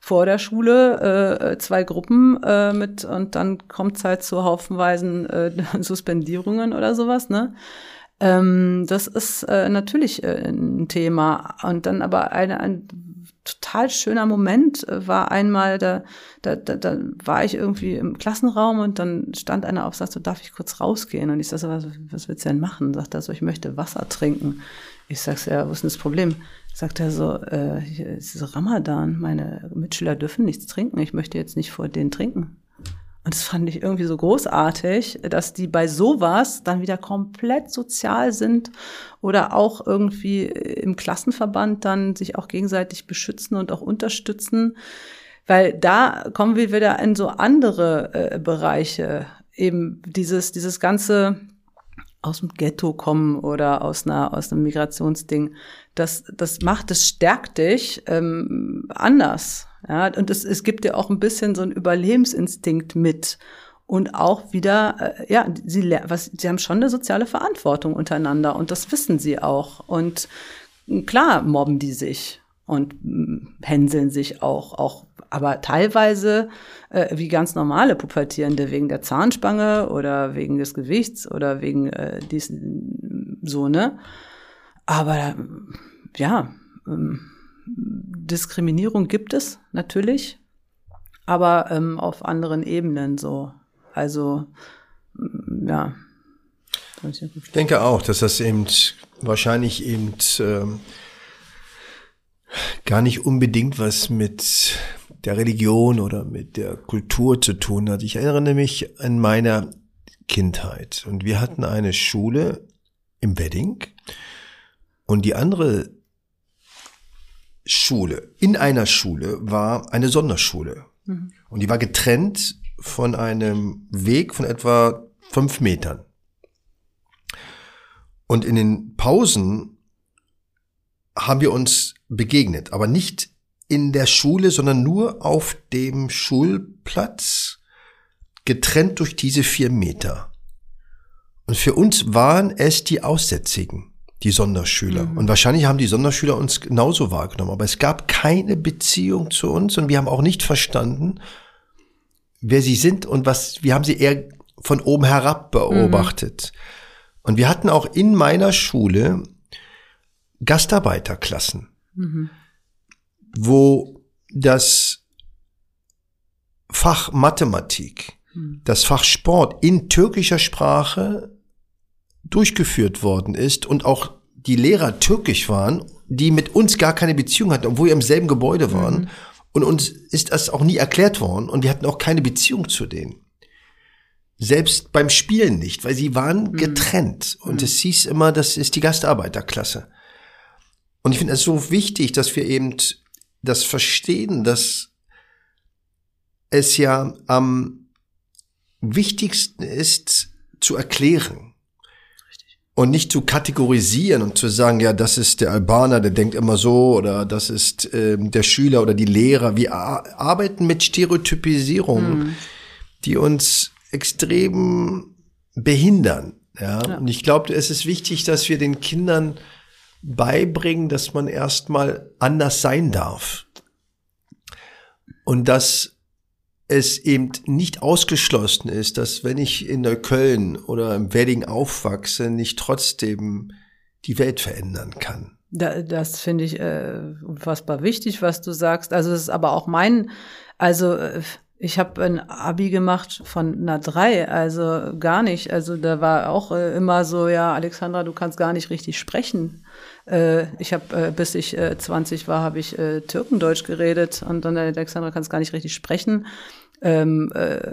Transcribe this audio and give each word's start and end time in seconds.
vor 0.00 0.24
der 0.24 0.38
Schule 0.38 1.50
äh, 1.52 1.58
zwei 1.58 1.84
Gruppen 1.84 2.42
äh, 2.42 2.72
mit 2.72 3.04
und 3.04 3.34
dann 3.34 3.68
kommt 3.68 3.98
es 3.98 4.04
halt 4.04 4.22
zu 4.22 4.42
haufenweisen 4.42 5.28
äh, 5.28 5.52
Suspendierungen 5.82 6.72
oder 6.72 6.94
sowas, 6.94 7.28
ne? 7.28 7.52
Ähm, 8.22 8.86
das 8.86 9.08
ist 9.08 9.42
äh, 9.42 9.68
natürlich 9.68 10.22
äh, 10.22 10.48
ein 10.48 10.86
Thema. 10.86 11.56
Und 11.62 11.86
dann 11.86 12.02
aber 12.02 12.30
eine, 12.30 12.60
ein 12.60 12.86
total 13.42 13.90
schöner 13.90 14.26
Moment 14.26 14.86
äh, 14.86 15.06
war 15.08 15.32
einmal, 15.32 15.78
da, 15.78 16.04
da, 16.40 16.54
da, 16.54 16.76
da 16.76 16.98
war 17.24 17.44
ich 17.44 17.54
irgendwie 17.54 17.96
im 17.96 18.16
Klassenraum 18.16 18.78
und 18.78 19.00
dann 19.00 19.34
stand 19.34 19.66
einer 19.66 19.86
auf, 19.86 19.96
sagte, 19.96 20.20
darf 20.20 20.40
ich 20.40 20.52
kurz 20.52 20.80
rausgehen? 20.80 21.30
Und 21.30 21.40
ich 21.40 21.48
sagte, 21.48 21.68
was, 21.68 21.86
was 22.10 22.28
willst 22.28 22.44
du 22.44 22.50
denn 22.50 22.60
machen? 22.60 22.94
Sagt 22.94 23.14
er 23.14 23.22
so, 23.22 23.32
ich 23.32 23.42
möchte 23.42 23.76
Wasser 23.76 24.08
trinken. 24.08 24.62
Ich 25.08 25.20
sag's 25.20 25.46
ja, 25.46 25.66
wo 25.66 25.72
ist 25.72 25.82
denn 25.82 25.90
das 25.90 25.98
Problem? 25.98 26.36
sagt 26.72 27.00
er 27.00 27.10
so, 27.10 27.34
äh, 27.42 27.80
hier 27.80 28.08
ist 28.08 28.56
Ramadan, 28.56 29.18
meine 29.18 29.70
Mitschüler 29.74 30.16
dürfen 30.16 30.44
nichts 30.44 30.66
trinken, 30.66 30.98
ich 30.98 31.12
möchte 31.12 31.38
jetzt 31.38 31.56
nicht 31.56 31.70
vor 31.70 31.88
denen 31.88 32.10
trinken. 32.10 32.61
Und 33.24 33.34
das 33.34 33.44
fand 33.44 33.68
ich 33.68 33.82
irgendwie 33.82 34.04
so 34.04 34.16
großartig, 34.16 35.20
dass 35.22 35.52
die 35.52 35.68
bei 35.68 35.86
sowas 35.86 36.64
dann 36.64 36.82
wieder 36.82 36.96
komplett 36.96 37.70
sozial 37.70 38.32
sind 38.32 38.72
oder 39.20 39.54
auch 39.54 39.86
irgendwie 39.86 40.46
im 40.46 40.96
Klassenverband 40.96 41.84
dann 41.84 42.16
sich 42.16 42.36
auch 42.36 42.48
gegenseitig 42.48 43.06
beschützen 43.06 43.56
und 43.56 43.70
auch 43.70 43.80
unterstützen. 43.80 44.76
Weil 45.46 45.72
da 45.72 46.24
kommen 46.34 46.56
wir 46.56 46.72
wieder 46.72 46.98
in 46.98 47.14
so 47.14 47.28
andere 47.28 48.10
äh, 48.12 48.38
Bereiche. 48.40 49.26
Eben 49.54 50.02
dieses, 50.06 50.50
dieses 50.50 50.80
ganze 50.80 51.40
aus 52.22 52.40
dem 52.40 52.48
Ghetto 52.48 52.92
kommen 52.92 53.38
oder 53.38 53.82
aus 53.82 54.06
einer 54.06 54.32
aus 54.32 54.52
einem 54.52 54.62
Migrationsding, 54.62 55.54
das 55.94 56.24
das 56.36 56.60
macht, 56.62 56.90
das 56.90 57.06
stärkt 57.06 57.58
dich 57.58 58.02
ähm, 58.06 58.86
anders. 58.88 59.66
Ja, 59.88 60.06
und 60.16 60.30
es, 60.30 60.44
es 60.44 60.62
gibt 60.62 60.84
dir 60.84 60.96
auch 60.96 61.10
ein 61.10 61.18
bisschen 61.20 61.54
so 61.54 61.62
einen 61.62 61.72
Überlebensinstinkt 61.72 62.94
mit 62.94 63.38
und 63.86 64.14
auch 64.14 64.52
wieder, 64.52 65.16
äh, 65.18 65.32
ja, 65.32 65.46
sie 65.66 65.98
was, 66.06 66.30
sie 66.38 66.48
haben 66.48 66.58
schon 66.58 66.78
eine 66.78 66.88
soziale 66.88 67.26
Verantwortung 67.26 67.94
untereinander 67.94 68.56
und 68.56 68.70
das 68.70 68.90
wissen 68.92 69.18
sie 69.18 69.40
auch 69.40 69.88
und 69.88 70.28
klar 71.06 71.42
mobben 71.42 71.78
die 71.78 71.92
sich 71.92 72.40
und 72.66 72.94
mm, 73.02 73.56
hänseln 73.62 74.10
sich 74.10 74.42
auch, 74.42 74.78
auch 74.78 75.06
aber 75.30 75.60
teilweise 75.62 76.48
äh, 76.90 77.16
wie 77.16 77.28
ganz 77.28 77.54
normale 77.54 77.96
Pubertierende 77.96 78.70
wegen 78.70 78.88
der 78.88 79.02
Zahnspange 79.02 79.88
oder 79.88 80.34
wegen 80.34 80.58
des 80.58 80.74
Gewichts 80.74 81.30
oder 81.30 81.60
wegen 81.60 81.88
äh, 81.88 82.20
diesen 82.20 83.38
so, 83.42 83.68
ne? 83.68 83.98
Aber 84.86 85.34
ja, 86.16 86.54
ähm, 86.86 87.30
Diskriminierung 87.66 89.08
gibt 89.08 89.34
es 89.34 89.58
natürlich, 89.72 90.38
aber 91.26 91.70
ähm, 91.70 91.98
auf 91.98 92.24
anderen 92.24 92.62
Ebenen 92.62 93.18
so. 93.18 93.52
Also 93.94 94.46
mm, 95.14 95.68
ja. 95.68 95.94
Ich 97.10 97.50
denke 97.52 97.80
auch, 97.80 98.00
dass 98.00 98.20
das 98.20 98.38
eben 98.38 98.66
wahrscheinlich 99.20 99.84
eben 99.84 100.14
ähm, 100.38 100.78
gar 102.84 103.02
nicht 103.02 103.26
unbedingt 103.26 103.80
was 103.80 104.08
mit 104.08 104.78
der 105.24 105.36
Religion 105.36 105.98
oder 105.98 106.24
mit 106.24 106.56
der 106.56 106.76
Kultur 106.76 107.40
zu 107.40 107.54
tun 107.54 107.90
hat. 107.90 108.02
Ich 108.04 108.16
erinnere 108.16 108.54
mich 108.54 109.00
an 109.00 109.18
meine 109.18 109.70
Kindheit 110.28 111.04
und 111.08 111.24
wir 111.24 111.40
hatten 111.40 111.64
eine 111.64 111.92
Schule 111.92 112.68
im 113.20 113.38
Wedding 113.38 113.84
und 115.06 115.24
die 115.24 115.34
andere 115.34 115.90
Schule, 117.64 118.34
in 118.38 118.56
einer 118.56 118.86
Schule 118.86 119.38
war 119.40 119.92
eine 119.92 120.08
Sonderschule 120.08 120.86
mhm. 121.04 121.32
und 121.48 121.60
die 121.60 121.68
war 121.68 121.78
getrennt 121.78 122.58
von 122.78 123.14
einem 123.14 123.86
Weg 123.90 124.34
von 124.34 124.44
etwa 124.44 125.06
fünf 125.30 125.60
Metern. 125.60 126.04
Und 128.26 128.44
in 128.44 128.54
den 128.54 128.96
Pausen 128.96 129.78
haben 131.16 131.40
wir 131.40 131.52
uns 131.52 131.94
begegnet, 132.08 132.72
aber 132.72 132.86
nicht 132.86 133.30
in 133.68 133.92
der 133.92 134.06
Schule, 134.06 134.50
sondern 134.50 134.82
nur 134.82 135.24
auf 135.24 135.56
dem 135.72 136.10
Schulplatz, 136.10 137.58
getrennt 138.44 138.98
durch 138.98 139.16
diese 139.16 139.44
vier 139.44 139.70
Meter. 139.70 140.32
Und 141.46 141.56
für 141.56 141.74
uns 141.74 142.12
waren 142.12 142.50
es 142.50 142.84
die 142.84 143.02
Aussätzigen, 143.02 143.91
die 144.22 144.30
Sonderschüler. 144.30 145.04
Mhm. 145.04 145.18
Und 145.18 145.28
wahrscheinlich 145.28 145.64
haben 145.64 145.78
die 145.78 145.86
Sonderschüler 145.86 146.36
uns 146.36 146.60
genauso 146.60 147.10
wahrgenommen. 147.10 147.52
Aber 147.52 147.64
es 147.64 147.78
gab 147.78 148.08
keine 148.08 148.56
Beziehung 148.56 149.30
zu 149.30 149.50
uns 149.50 149.78
und 149.78 149.88
wir 149.88 149.98
haben 149.98 150.08
auch 150.08 150.22
nicht 150.22 150.42
verstanden, 150.42 151.20
wer 152.40 152.62
sie 152.62 152.76
sind 152.76 153.06
und 153.06 153.26
was, 153.26 153.62
wir 153.62 153.74
haben 153.74 153.84
sie 153.84 153.96
eher 153.96 154.28
von 154.62 154.80
oben 154.80 155.04
herab 155.04 155.50
beobachtet. 155.50 156.52
Mhm. 156.52 156.58
Und 157.22 157.36
wir 157.36 157.48
hatten 157.48 157.68
auch 157.68 157.86
in 157.86 158.14
meiner 158.14 158.52
Schule 158.52 159.22
Gastarbeiterklassen. 160.44 161.68
Mhm 161.94 162.30
wo 163.36 164.04
das 164.28 165.04
Fach 166.70 167.12
Mathematik, 167.12 168.18
hm. 168.32 168.62
das 168.64 168.84
Fach 168.84 169.04
Sport 169.04 169.62
in 169.64 169.88
türkischer 169.88 170.38
Sprache 170.38 171.31
durchgeführt 172.24 173.02
worden 173.02 173.34
ist 173.34 173.66
und 173.66 173.84
auch 173.84 174.14
die 174.34 174.56
Lehrer 174.56 174.98
türkisch 175.00 175.48
waren, 175.48 175.84
die 176.08 176.30
mit 176.30 176.54
uns 176.54 176.78
gar 176.78 176.94
keine 176.94 177.14
Beziehung 177.14 177.52
hatten, 177.52 177.66
obwohl 177.66 177.86
wir 177.86 177.92
im 177.92 178.02
selben 178.02 178.28
Gebäude 178.28 178.72
waren. 178.72 179.02
Mhm. 179.02 179.08
Und 179.52 179.64
uns 179.64 179.88
ist 179.88 180.32
das 180.32 180.50
auch 180.50 180.64
nie 180.64 180.76
erklärt 180.76 181.20
worden 181.20 181.48
und 181.48 181.62
wir 181.62 181.70
hatten 181.70 181.86
auch 181.86 181.98
keine 181.98 182.22
Beziehung 182.22 182.68
zu 182.68 182.86
denen. 182.86 183.16
Selbst 184.38 184.92
beim 184.92 185.10
Spielen 185.10 185.58
nicht, 185.58 185.84
weil 185.84 185.94
sie 185.94 186.14
waren 186.14 186.44
mhm. 186.44 186.56
getrennt. 186.56 187.36
Und 187.40 187.60
mhm. 187.60 187.64
es 187.64 187.78
hieß 187.78 188.06
immer, 188.06 188.32
das 188.32 188.56
ist 188.56 188.74
die 188.74 188.80
Gastarbeiterklasse. 188.80 189.88
Und 191.02 191.12
ich 191.12 191.18
finde 191.18 191.34
es 191.34 191.42
so 191.42 191.70
wichtig, 191.70 192.12
dass 192.12 192.34
wir 192.34 192.46
eben 192.46 192.76
das 193.42 193.64
Verstehen, 193.64 194.44
dass 194.44 194.90
es 196.50 196.76
ja 196.76 197.14
am 197.26 197.88
wichtigsten 198.80 199.62
ist, 199.62 200.30
zu 200.60 200.76
erklären. 200.76 201.51
Und 202.74 202.90
nicht 202.90 203.12
zu 203.12 203.20
kategorisieren 203.20 204.22
und 204.22 204.38
zu 204.38 204.48
sagen, 204.48 204.80
ja, 204.80 204.94
das 204.94 205.18
ist 205.18 205.42
der 205.42 205.52
Albaner, 205.52 206.00
der 206.00 206.10
denkt 206.10 206.34
immer 206.34 206.56
so, 206.56 206.96
oder 206.96 207.26
das 207.26 207.50
ist 207.50 207.92
ähm, 207.92 208.30
der 208.30 208.42
Schüler 208.42 208.80
oder 208.80 208.94
die 208.94 209.04
Lehrer. 209.04 209.56
Wir 209.56 209.74
arbeiten 209.74 210.66
mit 210.66 210.82
Stereotypisierung, 210.82 212.18
mhm. 212.18 212.34
die 213.04 213.18
uns 213.18 213.72
extrem 213.90 215.14
behindern. 215.54 216.40
Ja? 216.58 216.82
ja. 216.86 216.96
Und 216.96 217.08
ich 217.08 217.22
glaube, 217.22 217.52
es 217.52 217.70
ist 217.70 217.84
wichtig, 217.84 218.24
dass 218.24 218.48
wir 218.48 218.56
den 218.56 218.80
Kindern 218.80 219.38
beibringen, 220.02 220.88
dass 220.88 221.14
man 221.14 221.28
erstmal 221.28 222.10
anders 222.18 222.60
sein 222.60 222.90
darf. 222.90 223.46
Und 225.24 225.46
dass 225.46 225.96
es 226.72 226.98
eben 226.98 227.32
nicht 227.46 227.82
ausgeschlossen 227.82 228.68
ist, 228.68 228.96
dass 228.96 229.24
wenn 229.24 229.36
ich 229.36 229.68
in 229.68 229.82
Neukölln 229.82 230.56
oder 230.56 230.94
im 230.94 231.12
Wedding 231.12 231.44
aufwachse, 231.44 232.30
nicht 232.30 232.58
trotzdem 232.58 233.52
die 234.06 234.18
Welt 234.18 234.40
verändern 234.40 234.94
kann. 234.98 235.36
Da, 235.50 235.82
das 235.82 236.20
finde 236.20 236.44
ich 236.44 236.58
äh, 236.58 236.98
unfassbar 237.24 237.82
wichtig, 237.82 238.22
was 238.22 238.40
du 238.40 238.52
sagst. 238.52 238.92
Also 238.94 239.12
es 239.12 239.22
ist 239.22 239.28
aber 239.28 239.52
auch 239.52 239.66
mein, 239.66 240.10
also 240.56 240.94
äh, 240.94 241.20
ich 241.58 241.78
habe 241.78 242.02
ein 242.02 242.18
Abi 242.18 242.70
gemacht 242.70 243.20
von 243.24 243.54
einer 243.54 243.78
drei, 243.78 244.26
also 244.28 244.98
gar 244.98 245.22
nicht. 245.22 245.52
Also 245.52 245.76
da 245.76 246.00
war 246.00 246.30
auch 246.30 246.52
äh, 246.52 246.74
immer 246.74 247.04
so, 247.04 247.28
ja, 247.28 247.52
Alexandra, 247.52 248.02
du 248.02 248.12
kannst 248.12 248.38
gar 248.38 248.54
nicht 248.54 248.70
richtig 248.70 248.98
sprechen. 248.98 249.64
Äh, 250.06 250.46
ich 250.58 250.72
habe, 250.72 251.08
äh, 251.08 251.10
bis 251.12 251.34
ich 251.34 251.56
äh, 251.56 251.76
20 251.78 252.26
war, 252.26 252.42
habe 252.42 252.58
ich 252.58 252.76
Türkendeutsch 253.06 253.64
geredet 253.64 254.24
und 254.28 254.44
dann 254.44 254.56
Alexandra 254.56 255.10
kannst 255.10 255.30
gar 255.30 255.38
nicht 255.38 255.52
richtig 255.52 255.74
sprechen. 255.74 256.26
Ähm, 256.82 257.30
äh, 257.34 257.72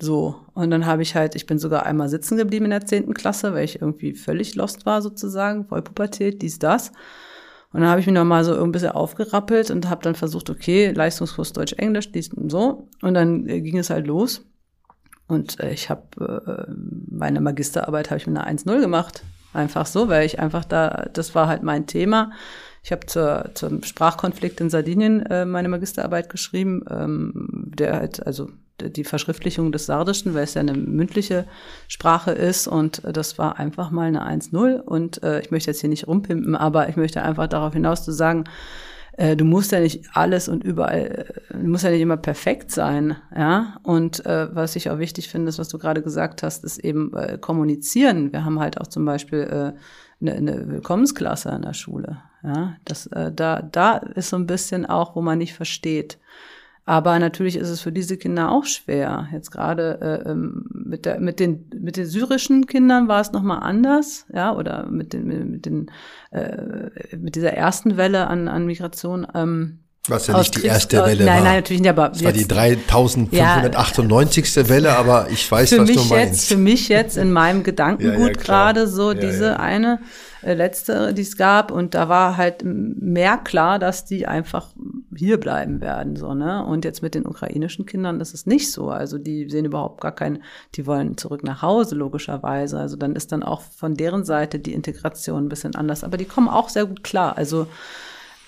so. 0.00 0.36
Und 0.54 0.70
dann 0.70 0.86
habe 0.86 1.02
ich 1.02 1.14
halt, 1.14 1.34
ich 1.34 1.46
bin 1.46 1.58
sogar 1.58 1.86
einmal 1.86 2.08
sitzen 2.08 2.36
geblieben 2.36 2.66
in 2.66 2.72
der 2.72 2.84
zehnten 2.84 3.14
Klasse, 3.14 3.54
weil 3.54 3.64
ich 3.64 3.80
irgendwie 3.80 4.14
völlig 4.14 4.54
lost 4.54 4.84
war 4.84 5.00
sozusagen, 5.00 5.66
Vollpubertät, 5.66 6.42
dies, 6.42 6.58
das. 6.58 6.92
Und 7.72 7.80
dann 7.80 7.88
habe 7.88 8.00
ich 8.00 8.06
mich 8.06 8.14
noch 8.14 8.24
mal 8.24 8.44
so 8.44 8.62
ein 8.62 8.72
bisschen 8.72 8.90
aufgerappelt 8.90 9.70
und 9.70 9.88
habe 9.88 10.02
dann 10.02 10.14
versucht, 10.14 10.50
okay, 10.50 10.90
Leistungskurs 10.90 11.52
Deutsch, 11.52 11.72
Englisch, 11.74 12.12
dies 12.12 12.32
und 12.32 12.50
so. 12.50 12.88
Und 13.00 13.14
dann 13.14 13.48
äh, 13.48 13.60
ging 13.62 13.78
es 13.78 13.90
halt 13.90 14.06
los. 14.06 14.44
Und 15.26 15.58
äh, 15.60 15.72
ich 15.72 15.88
habe 15.88 16.66
äh, 16.68 16.72
meine 17.08 17.40
Magisterarbeit 17.40 18.10
habe 18.10 18.18
ich 18.18 18.26
mit 18.26 18.36
einer 18.36 18.50
1-0 18.50 18.80
gemacht. 18.80 19.24
Einfach 19.54 19.86
so, 19.86 20.08
weil 20.08 20.26
ich 20.26 20.38
einfach 20.38 20.64
da, 20.64 21.08
das 21.12 21.34
war 21.34 21.46
halt 21.46 21.62
mein 21.62 21.86
Thema. 21.86 22.32
Ich 22.82 22.90
habe 22.90 23.06
zur, 23.06 23.50
zum 23.54 23.82
Sprachkonflikt 23.84 24.60
in 24.60 24.68
Sardinien 24.68 25.24
äh, 25.26 25.44
meine 25.44 25.68
Magisterarbeit 25.68 26.28
geschrieben, 26.28 26.84
ähm, 26.90 27.70
der 27.76 27.94
halt, 27.94 28.26
also 28.26 28.50
die 28.80 29.04
Verschriftlichung 29.04 29.70
des 29.70 29.86
Sardischen, 29.86 30.34
weil 30.34 30.44
es 30.44 30.54
ja 30.54 30.60
eine 30.60 30.74
mündliche 30.74 31.46
Sprache 31.86 32.32
ist 32.32 32.66
und 32.66 33.02
das 33.04 33.38
war 33.38 33.58
einfach 33.58 33.90
mal 33.90 34.08
eine 34.08 34.26
1-0 34.26 34.80
und 34.80 35.22
äh, 35.22 35.40
ich 35.40 35.52
möchte 35.52 35.70
jetzt 35.70 35.80
hier 35.80 35.90
nicht 35.90 36.08
rumpimpen, 36.08 36.56
aber 36.56 36.88
ich 36.88 36.96
möchte 36.96 37.22
einfach 37.22 37.46
darauf 37.46 37.74
hinaus 37.74 38.04
zu 38.04 38.12
sagen, 38.12 38.44
äh, 39.16 39.36
du 39.36 39.44
musst 39.44 39.72
ja 39.72 39.80
nicht 39.80 40.04
alles 40.14 40.48
und 40.48 40.64
überall, 40.64 41.26
äh, 41.50 41.54
du 41.58 41.68
musst 41.68 41.84
ja 41.84 41.90
nicht 41.90 42.00
immer 42.00 42.16
perfekt 42.16 42.70
sein, 42.70 43.16
ja. 43.36 43.76
Und 43.82 44.24
äh, 44.24 44.54
was 44.54 44.76
ich 44.76 44.90
auch 44.90 44.98
wichtig 44.98 45.28
finde, 45.28 45.48
ist, 45.48 45.58
was 45.58 45.68
du 45.68 45.78
gerade 45.78 46.02
gesagt 46.02 46.42
hast, 46.42 46.64
ist 46.64 46.78
eben 46.78 47.14
äh, 47.14 47.38
kommunizieren. 47.38 48.32
Wir 48.32 48.44
haben 48.44 48.60
halt 48.60 48.80
auch 48.80 48.86
zum 48.86 49.04
Beispiel 49.04 49.40
äh, 49.40 49.72
eine, 50.20 50.34
eine 50.34 50.68
Willkommensklasse 50.68 51.50
an 51.50 51.62
der 51.62 51.74
Schule, 51.74 52.22
ja. 52.42 52.76
Das, 52.84 53.06
äh, 53.08 53.30
da, 53.32 53.60
da 53.60 53.96
ist 53.96 54.30
so 54.30 54.36
ein 54.36 54.46
bisschen 54.46 54.86
auch, 54.86 55.14
wo 55.14 55.20
man 55.20 55.38
nicht 55.38 55.54
versteht. 55.54 56.18
Aber 56.84 57.18
natürlich 57.20 57.56
ist 57.56 57.68
es 57.68 57.80
für 57.80 57.92
diese 57.92 58.16
Kinder 58.16 58.50
auch 58.50 58.64
schwer. 58.64 59.28
Jetzt 59.32 59.50
gerade 59.50 60.00
äh, 60.00 60.30
ähm, 60.30 60.66
mit, 60.72 61.04
der, 61.04 61.20
mit, 61.20 61.38
den, 61.38 61.70
mit 61.78 61.96
den 61.96 62.06
syrischen 62.06 62.66
Kindern 62.66 63.06
war 63.06 63.20
es 63.20 63.30
nochmal 63.30 63.60
anders, 63.62 64.26
ja, 64.32 64.54
oder 64.54 64.86
mit, 64.86 65.12
den, 65.12 65.50
mit, 65.50 65.64
den, 65.64 65.90
äh, 66.30 67.16
mit 67.16 67.36
dieser 67.36 67.52
ersten 67.52 67.96
Welle 67.96 68.26
an, 68.26 68.48
an 68.48 68.66
Migration. 68.66 69.26
Ähm, 69.32 69.78
was 70.08 70.26
ja 70.26 70.36
nicht 70.36 70.56
die 70.56 70.66
erste 70.66 70.96
Welle 71.04 71.24
nein, 71.24 71.38
war. 71.38 71.44
Nein, 71.44 71.56
natürlich 71.56 71.82
nicht, 71.82 71.90
aber 71.90 72.08
das 72.08 72.24
war 72.24 72.32
die 72.32 72.48
3598. 72.48 74.56
Ja, 74.56 74.68
Welle, 74.68 74.96
aber 74.96 75.28
ich 75.30 75.48
weiß, 75.48 75.78
was 75.78 75.88
du 75.88 75.94
meinst. 75.94 76.10
Jetzt, 76.10 76.48
für 76.48 76.56
mich 76.56 76.88
jetzt 76.88 77.16
in 77.16 77.30
meinem 77.30 77.62
Gedankengut 77.62 78.18
ja, 78.18 78.26
ja, 78.26 78.32
gerade 78.32 78.88
so 78.88 79.14
diese 79.14 79.60
eine 79.60 80.00
äh, 80.42 80.54
letzte, 80.54 81.14
die 81.14 81.22
es 81.22 81.36
gab. 81.36 81.70
Und 81.70 81.94
da 81.94 82.08
war 82.08 82.36
halt 82.36 82.64
mehr 82.64 83.38
klar, 83.38 83.78
dass 83.78 84.04
die 84.04 84.26
einfach 84.26 84.70
hier 85.14 85.38
bleiben 85.38 85.80
werden, 85.80 86.16
so, 86.16 86.34
ne? 86.34 86.64
Und 86.64 86.84
jetzt 86.84 87.02
mit 87.02 87.14
den 87.14 87.24
ukrainischen 87.24 87.86
Kindern 87.86 88.20
ist 88.20 88.34
es 88.34 88.44
nicht 88.44 88.72
so. 88.72 88.88
Also 88.88 89.18
die 89.18 89.48
sehen 89.48 89.66
überhaupt 89.66 90.00
gar 90.00 90.12
kein, 90.12 90.42
die 90.74 90.84
wollen 90.84 91.16
zurück 91.16 91.44
nach 91.44 91.62
Hause, 91.62 91.94
logischerweise. 91.94 92.80
Also 92.80 92.96
dann 92.96 93.14
ist 93.14 93.30
dann 93.30 93.44
auch 93.44 93.60
von 93.60 93.94
deren 93.94 94.24
Seite 94.24 94.58
die 94.58 94.72
Integration 94.72 95.44
ein 95.44 95.48
bisschen 95.48 95.76
anders. 95.76 96.02
Aber 96.02 96.16
die 96.16 96.24
kommen 96.24 96.48
auch 96.48 96.70
sehr 96.70 96.86
gut 96.86 97.04
klar. 97.04 97.38
Also 97.38 97.68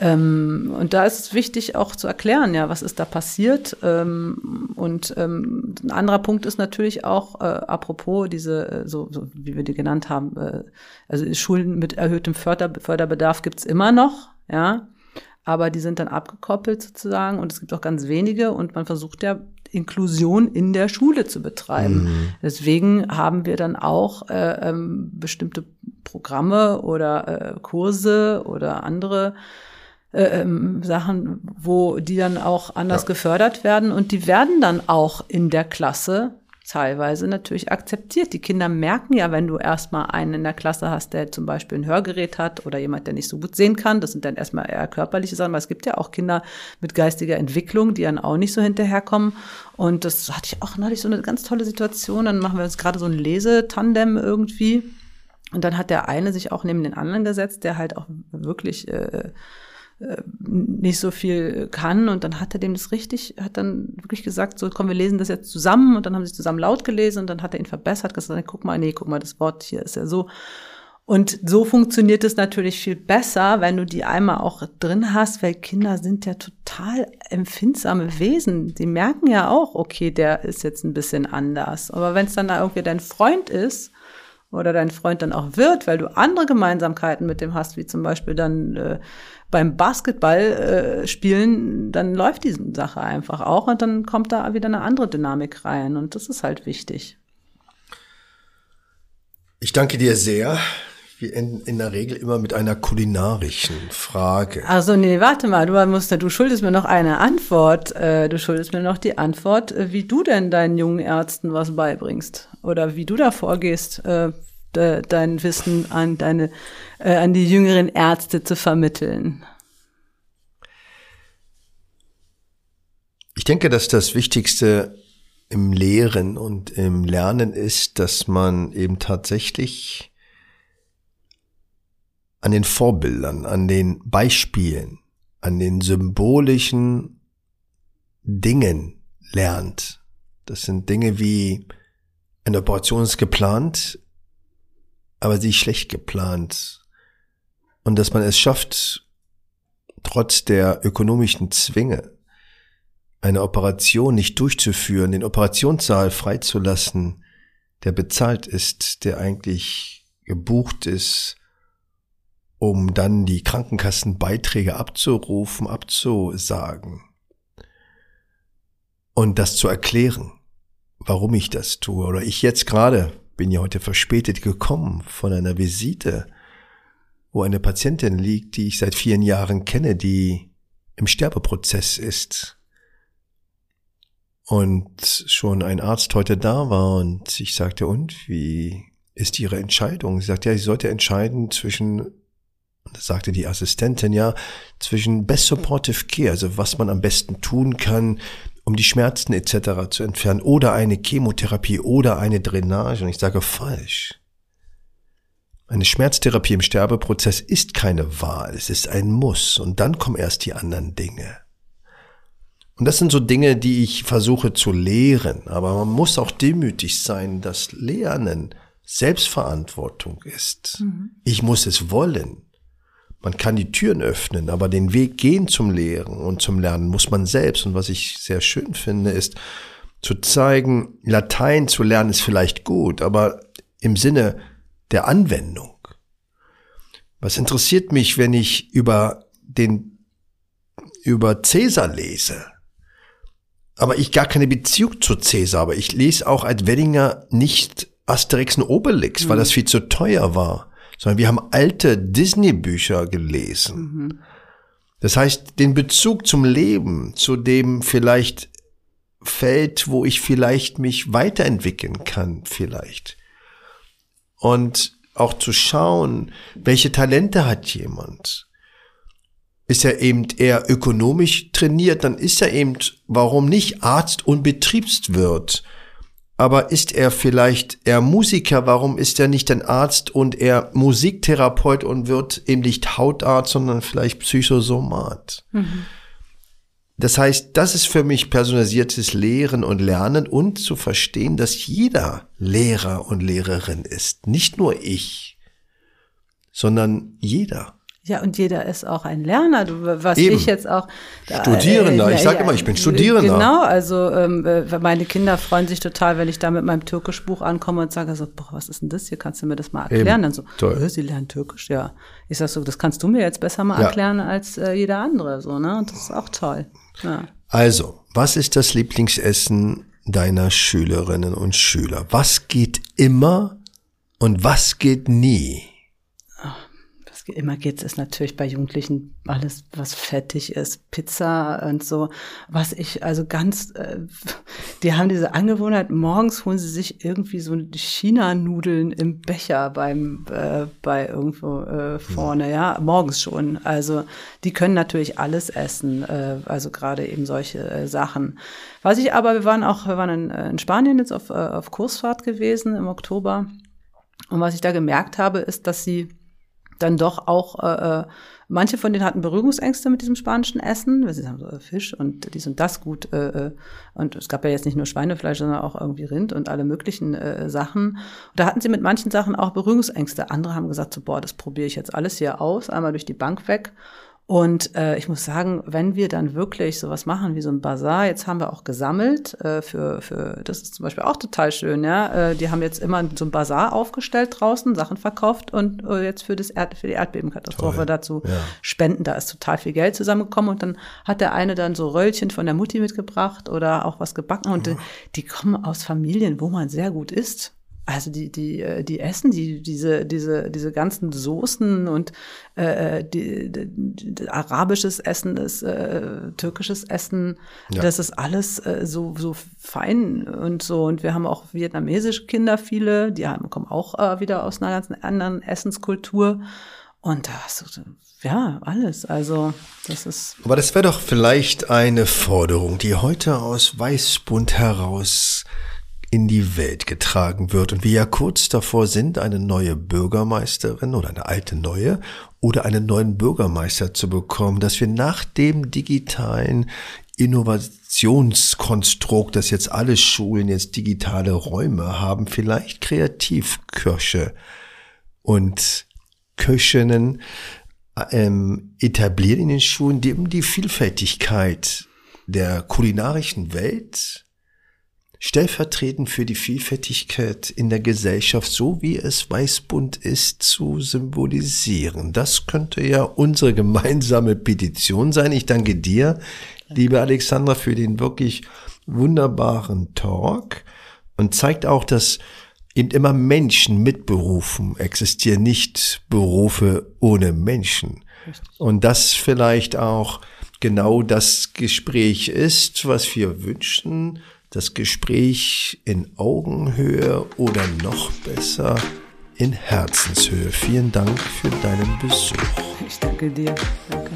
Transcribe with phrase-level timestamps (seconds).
[0.00, 3.76] ähm, und da ist es wichtig auch zu erklären, ja, was ist da passiert.
[3.82, 9.28] Ähm, und ähm, ein anderer Punkt ist natürlich auch, äh, apropos diese, äh, so, so
[9.34, 10.64] wie wir die genannt haben, äh,
[11.08, 14.88] also Schulen mit erhöhtem Förder Förderbedarf gibt's immer noch, ja,
[15.44, 19.22] aber die sind dann abgekoppelt sozusagen und es gibt auch ganz wenige und man versucht
[19.22, 19.40] ja
[19.70, 22.04] Inklusion in der Schule zu betreiben.
[22.04, 22.28] Mhm.
[22.42, 25.64] Deswegen haben wir dann auch äh, ähm, bestimmte
[26.04, 29.34] Programme oder äh, Kurse oder andere
[30.14, 33.08] ähm, Sachen, wo die dann auch anders ja.
[33.08, 36.32] gefördert werden und die werden dann auch in der Klasse
[36.66, 38.32] teilweise natürlich akzeptiert.
[38.32, 41.78] Die Kinder merken ja, wenn du erstmal einen in der Klasse hast, der zum Beispiel
[41.78, 44.00] ein Hörgerät hat oder jemand, der nicht so gut sehen kann.
[44.00, 46.42] Das sind dann erstmal eher körperliche Sachen, aber es gibt ja auch Kinder
[46.80, 49.34] mit geistiger Entwicklung, die dann auch nicht so hinterherkommen.
[49.76, 52.24] Und das hatte ich auch neulich so eine ganz tolle Situation.
[52.24, 54.84] Dann machen wir uns gerade so ein Lesetandem irgendwie.
[55.52, 58.88] Und dann hat der eine sich auch neben den anderen gesetzt, der halt auch wirklich
[58.88, 59.30] äh,
[60.00, 64.22] äh, nicht so viel kann und dann hat er dem das richtig, hat dann wirklich
[64.22, 67.20] gesagt, so komm, wir lesen das jetzt zusammen und dann haben sie zusammen laut gelesen
[67.20, 69.82] und dann hat er ihn verbessert, gesagt, guck mal, nee, guck mal, das Wort hier
[69.82, 70.28] ist ja so.
[71.06, 75.52] Und so funktioniert es natürlich viel besser, wenn du die einmal auch drin hast, weil
[75.54, 78.74] Kinder sind ja total empfindsame Wesen.
[78.74, 81.90] Die merken ja auch, okay, der ist jetzt ein bisschen anders.
[81.90, 83.92] Aber wenn es dann da irgendwie dein Freund ist,
[84.54, 88.02] oder dein Freund dann auch wird, weil du andere Gemeinsamkeiten mit dem hast, wie zum
[88.02, 89.00] Beispiel dann äh,
[89.54, 94.66] beim Basketball äh, spielen, dann läuft diese Sache einfach auch und dann kommt da wieder
[94.66, 97.18] eine andere Dynamik rein und das ist halt wichtig.
[99.60, 100.58] Ich danke dir sehr.
[101.20, 104.68] Wir enden in der Regel immer mit einer kulinarischen Frage.
[104.68, 107.94] Also nee, warte mal, du musst, du schuldest mir noch eine Antwort.
[107.94, 111.76] Äh, du schuldest mir noch die Antwort, äh, wie du denn deinen jungen Ärzten was
[111.76, 114.32] beibringst oder wie du da vorgehst, äh,
[114.76, 116.50] dein Wissen an deine
[116.98, 119.44] äh, an die jüngeren Ärzte zu vermitteln?
[123.36, 125.02] Ich denke, dass das Wichtigste
[125.48, 130.12] im Lehren und im Lernen ist, dass man eben tatsächlich
[132.40, 134.98] an den Vorbildern, an den Beispielen,
[135.40, 137.20] an den symbolischen
[138.22, 139.02] Dingen
[139.32, 140.02] lernt.
[140.46, 141.66] Das sind Dinge wie
[142.44, 143.98] eine Operation ist geplant,
[145.24, 146.82] aber sie ist schlecht geplant
[147.82, 149.08] und dass man es schafft,
[150.02, 152.12] trotz der ökonomischen Zwänge
[153.22, 157.24] eine Operation nicht durchzuführen, den Operationssaal freizulassen,
[157.84, 161.36] der bezahlt ist, der eigentlich gebucht ist,
[162.58, 167.02] um dann die Krankenkassenbeiträge abzurufen, abzusagen
[169.14, 170.32] und das zu erklären,
[170.98, 172.04] warum ich das tue.
[172.04, 176.26] Oder ich jetzt gerade bin ja heute verspätet gekommen von einer Visite
[177.34, 180.52] wo eine Patientin liegt, die ich seit vielen Jahren kenne, die
[180.94, 182.58] im Sterbeprozess ist.
[184.46, 190.20] Und schon ein Arzt heute da war und ich sagte, und wie ist Ihre Entscheidung?
[190.20, 192.12] Sie sagte, ja, sie sollte entscheiden zwischen,
[192.92, 194.34] das sagte die Assistentin, ja,
[194.78, 198.20] zwischen Best Supportive Care, also was man am besten tun kann,
[198.64, 199.88] um die Schmerzen etc.
[199.90, 203.04] zu entfernen, oder eine Chemotherapie oder eine Drainage.
[203.04, 204.20] Und ich sage, falsch.
[205.66, 210.44] Eine Schmerztherapie im Sterbeprozess ist keine Wahl, es ist ein Muss und dann kommen erst
[210.44, 211.38] die anderen Dinge.
[212.76, 217.02] Und das sind so Dinge, die ich versuche zu lehren, aber man muss auch demütig
[217.02, 218.54] sein, dass Lernen
[218.84, 220.80] Selbstverantwortung ist.
[220.80, 221.12] Mhm.
[221.24, 222.43] Ich muss es wollen.
[223.24, 227.10] Man kann die Türen öffnen, aber den Weg gehen zum Lehren und zum Lernen muss
[227.10, 227.64] man selbst.
[227.64, 229.36] Und was ich sehr schön finde, ist
[230.02, 233.40] zu zeigen, Latein zu lernen ist vielleicht gut, aber
[233.80, 234.36] im Sinne
[234.90, 235.78] der Anwendung.
[237.18, 240.04] Was interessiert mich, wenn ich über den,
[241.02, 242.44] über Cäsar lese?
[243.76, 248.58] Aber ich gar keine Beziehung zu Cäsar, aber ich lese auch als Weddinger nicht Asterix
[248.58, 249.28] und Obelix, mhm.
[249.30, 250.73] weil das viel zu teuer war
[251.04, 253.76] sondern wir haben alte Disney-Bücher gelesen.
[253.76, 254.18] Mhm.
[255.00, 258.48] Das heißt, den Bezug zum Leben, zu dem vielleicht
[259.22, 263.18] Feld, wo ich vielleicht mich weiterentwickeln kann, vielleicht.
[264.38, 268.48] Und auch zu schauen, welche Talente hat jemand.
[269.66, 272.78] Ist er eben eher ökonomisch trainiert, dann ist er eben,
[273.08, 275.64] warum nicht Arzt und Betriebswirt
[276.36, 278.66] aber ist er vielleicht eher Musiker?
[278.66, 283.82] Warum ist er nicht ein Arzt und er Musiktherapeut und wird eben nicht Hautarzt, sondern
[283.82, 285.44] vielleicht Psychosomat?
[285.52, 285.86] Mhm.
[286.96, 292.28] Das heißt, das ist für mich personalisiertes Lehren und Lernen und zu verstehen, dass jeder
[292.38, 294.26] Lehrer und Lehrerin ist.
[294.26, 295.38] Nicht nur ich,
[296.52, 297.80] sondern jeder.
[298.06, 299.64] Ja, und jeder ist auch ein Lerner,
[300.04, 300.36] was Eben.
[300.36, 300.88] ich jetzt auch.
[301.24, 303.32] Studierender, äh, ich sage ja, immer, ich bin Studierender.
[303.32, 307.40] Genau, also ähm, äh, meine Kinder freuen sich total, wenn ich da mit meinem Türkischbuch
[307.40, 309.16] ankomme und sage so, boah, was ist denn das hier?
[309.16, 310.06] Kannst du mir das mal erklären?
[310.06, 310.22] Eben.
[310.22, 310.86] Dann so, Toll.
[310.90, 311.94] Sie lernen Türkisch, ja.
[312.28, 313.86] Ich sag so, das kannst du mir jetzt besser mal ja.
[313.86, 315.78] erklären als äh, jeder andere, so, ne?
[315.78, 316.66] Und das ist auch toll.
[317.02, 317.24] Ja.
[317.48, 322.04] Also, was ist das Lieblingsessen deiner Schülerinnen und Schüler?
[322.10, 323.56] Was geht immer
[324.18, 325.62] und was geht nie?
[327.26, 332.10] Immer geht es natürlich bei Jugendlichen alles, was fettig ist, Pizza und so.
[332.48, 334.00] Was ich also ganz, äh,
[334.82, 340.66] die haben diese Angewohnheit, morgens holen sie sich irgendwie so China-Nudeln im Becher beim, äh,
[340.82, 343.58] bei irgendwo äh, vorne, ja, morgens schon.
[343.64, 344.04] Also
[344.44, 348.38] die können natürlich alles essen, äh, also gerade eben solche äh, Sachen.
[348.82, 351.70] Was ich aber, wir waren auch, wir waren in, in Spanien jetzt auf, äh, auf
[351.70, 353.46] Kursfahrt gewesen im Oktober.
[354.28, 356.08] Und was ich da gemerkt habe, ist, dass sie
[356.78, 358.04] dann doch auch, äh, äh,
[358.48, 361.94] manche von denen hatten Berührungsängste mit diesem spanischen Essen, weil sie sagen so äh, Fisch
[361.94, 363.12] und dies und das gut.
[363.12, 363.50] Äh, äh,
[363.94, 367.14] und es gab ja jetzt nicht nur Schweinefleisch, sondern auch irgendwie Rind und alle möglichen
[367.14, 367.90] äh, Sachen.
[367.90, 367.98] Und
[368.36, 370.30] da hatten sie mit manchen Sachen auch Berührungsängste.
[370.30, 373.14] Andere haben gesagt, so, boah, das probiere ich jetzt alles hier aus, einmal durch die
[373.14, 373.72] Bank weg.
[374.26, 378.06] Und äh, ich muss sagen, wenn wir dann wirklich sowas machen wie so ein Bazar,
[378.06, 381.84] jetzt haben wir auch gesammelt äh, für, für, das ist zum Beispiel auch total schön,
[381.84, 382.30] ja.
[382.30, 386.22] Äh, die haben jetzt immer so ein Bazar aufgestellt draußen, Sachen verkauft und äh, jetzt
[386.22, 387.86] für das Erd, für die Erdbebenkatastrophe Toll.
[387.86, 388.32] dazu ja.
[388.62, 389.04] spenden.
[389.04, 392.46] Da ist total viel Geld zusammengekommen und dann hat der eine dann so Röllchen von
[392.46, 394.78] der Mutti mitgebracht oder auch was gebacken und mhm.
[395.16, 397.52] die kommen aus Familien, wo man sehr gut isst.
[397.86, 402.12] Also die, die, äh, die essen die, diese, diese, diese ganzen Soßen und
[402.56, 403.68] äh, äh, die, die,
[404.14, 407.38] die, arabisches Essen, das äh, türkisches Essen,
[407.70, 407.82] ja.
[407.82, 410.84] das ist alles äh, so, so fein und so.
[410.84, 414.70] Und wir haben auch vietnamesische Kinder, viele, die haben, kommen auch äh, wieder aus einer
[414.70, 416.40] ganz anderen Essenskultur.
[417.02, 417.82] Und da hast du,
[418.22, 419.04] ja, alles.
[419.04, 419.52] Also,
[419.86, 420.36] das ist.
[420.42, 425.44] Aber das wäre doch vielleicht eine Forderung, die heute aus Weißbund heraus
[426.14, 431.08] in die Welt getragen wird und wir ja kurz davor sind, eine neue Bürgermeisterin oder
[431.08, 432.00] eine alte neue
[432.38, 436.70] oder einen neuen Bürgermeister zu bekommen, dass wir nach dem digitalen
[437.16, 444.36] Innovationskonstrukt, dass jetzt alle Schulen jetzt digitale Räume haben, vielleicht Kreativköche
[445.22, 445.86] und
[446.36, 447.22] Köchinnen
[448.12, 451.88] ähm, etablieren in den Schulen, die eben die Vielfältigkeit
[452.28, 454.23] der kulinarischen Welt
[455.18, 462.12] stellvertretend für die Vielfältigkeit in der Gesellschaft, so wie es Weißbund ist, zu symbolisieren.
[462.12, 465.32] Das könnte ja unsere gemeinsame Petition sein.
[465.32, 466.18] Ich danke dir,
[466.68, 468.42] liebe Alexandra, für den wirklich
[468.86, 470.64] wunderbaren Talk
[471.16, 472.18] und zeigt auch, dass
[472.74, 478.04] eben immer Menschen mit Berufen existieren, nicht Berufe ohne Menschen.
[478.58, 480.20] Und das vielleicht auch
[480.60, 484.20] genau das Gespräch ist, was wir wünschen,
[484.54, 488.76] das Gespräch in Augenhöhe oder noch besser
[489.36, 490.50] in Herzenshöhe.
[490.50, 492.38] Vielen Dank für deinen Besuch.
[492.86, 493.54] Ich danke dir.
[493.90, 494.10] Danke.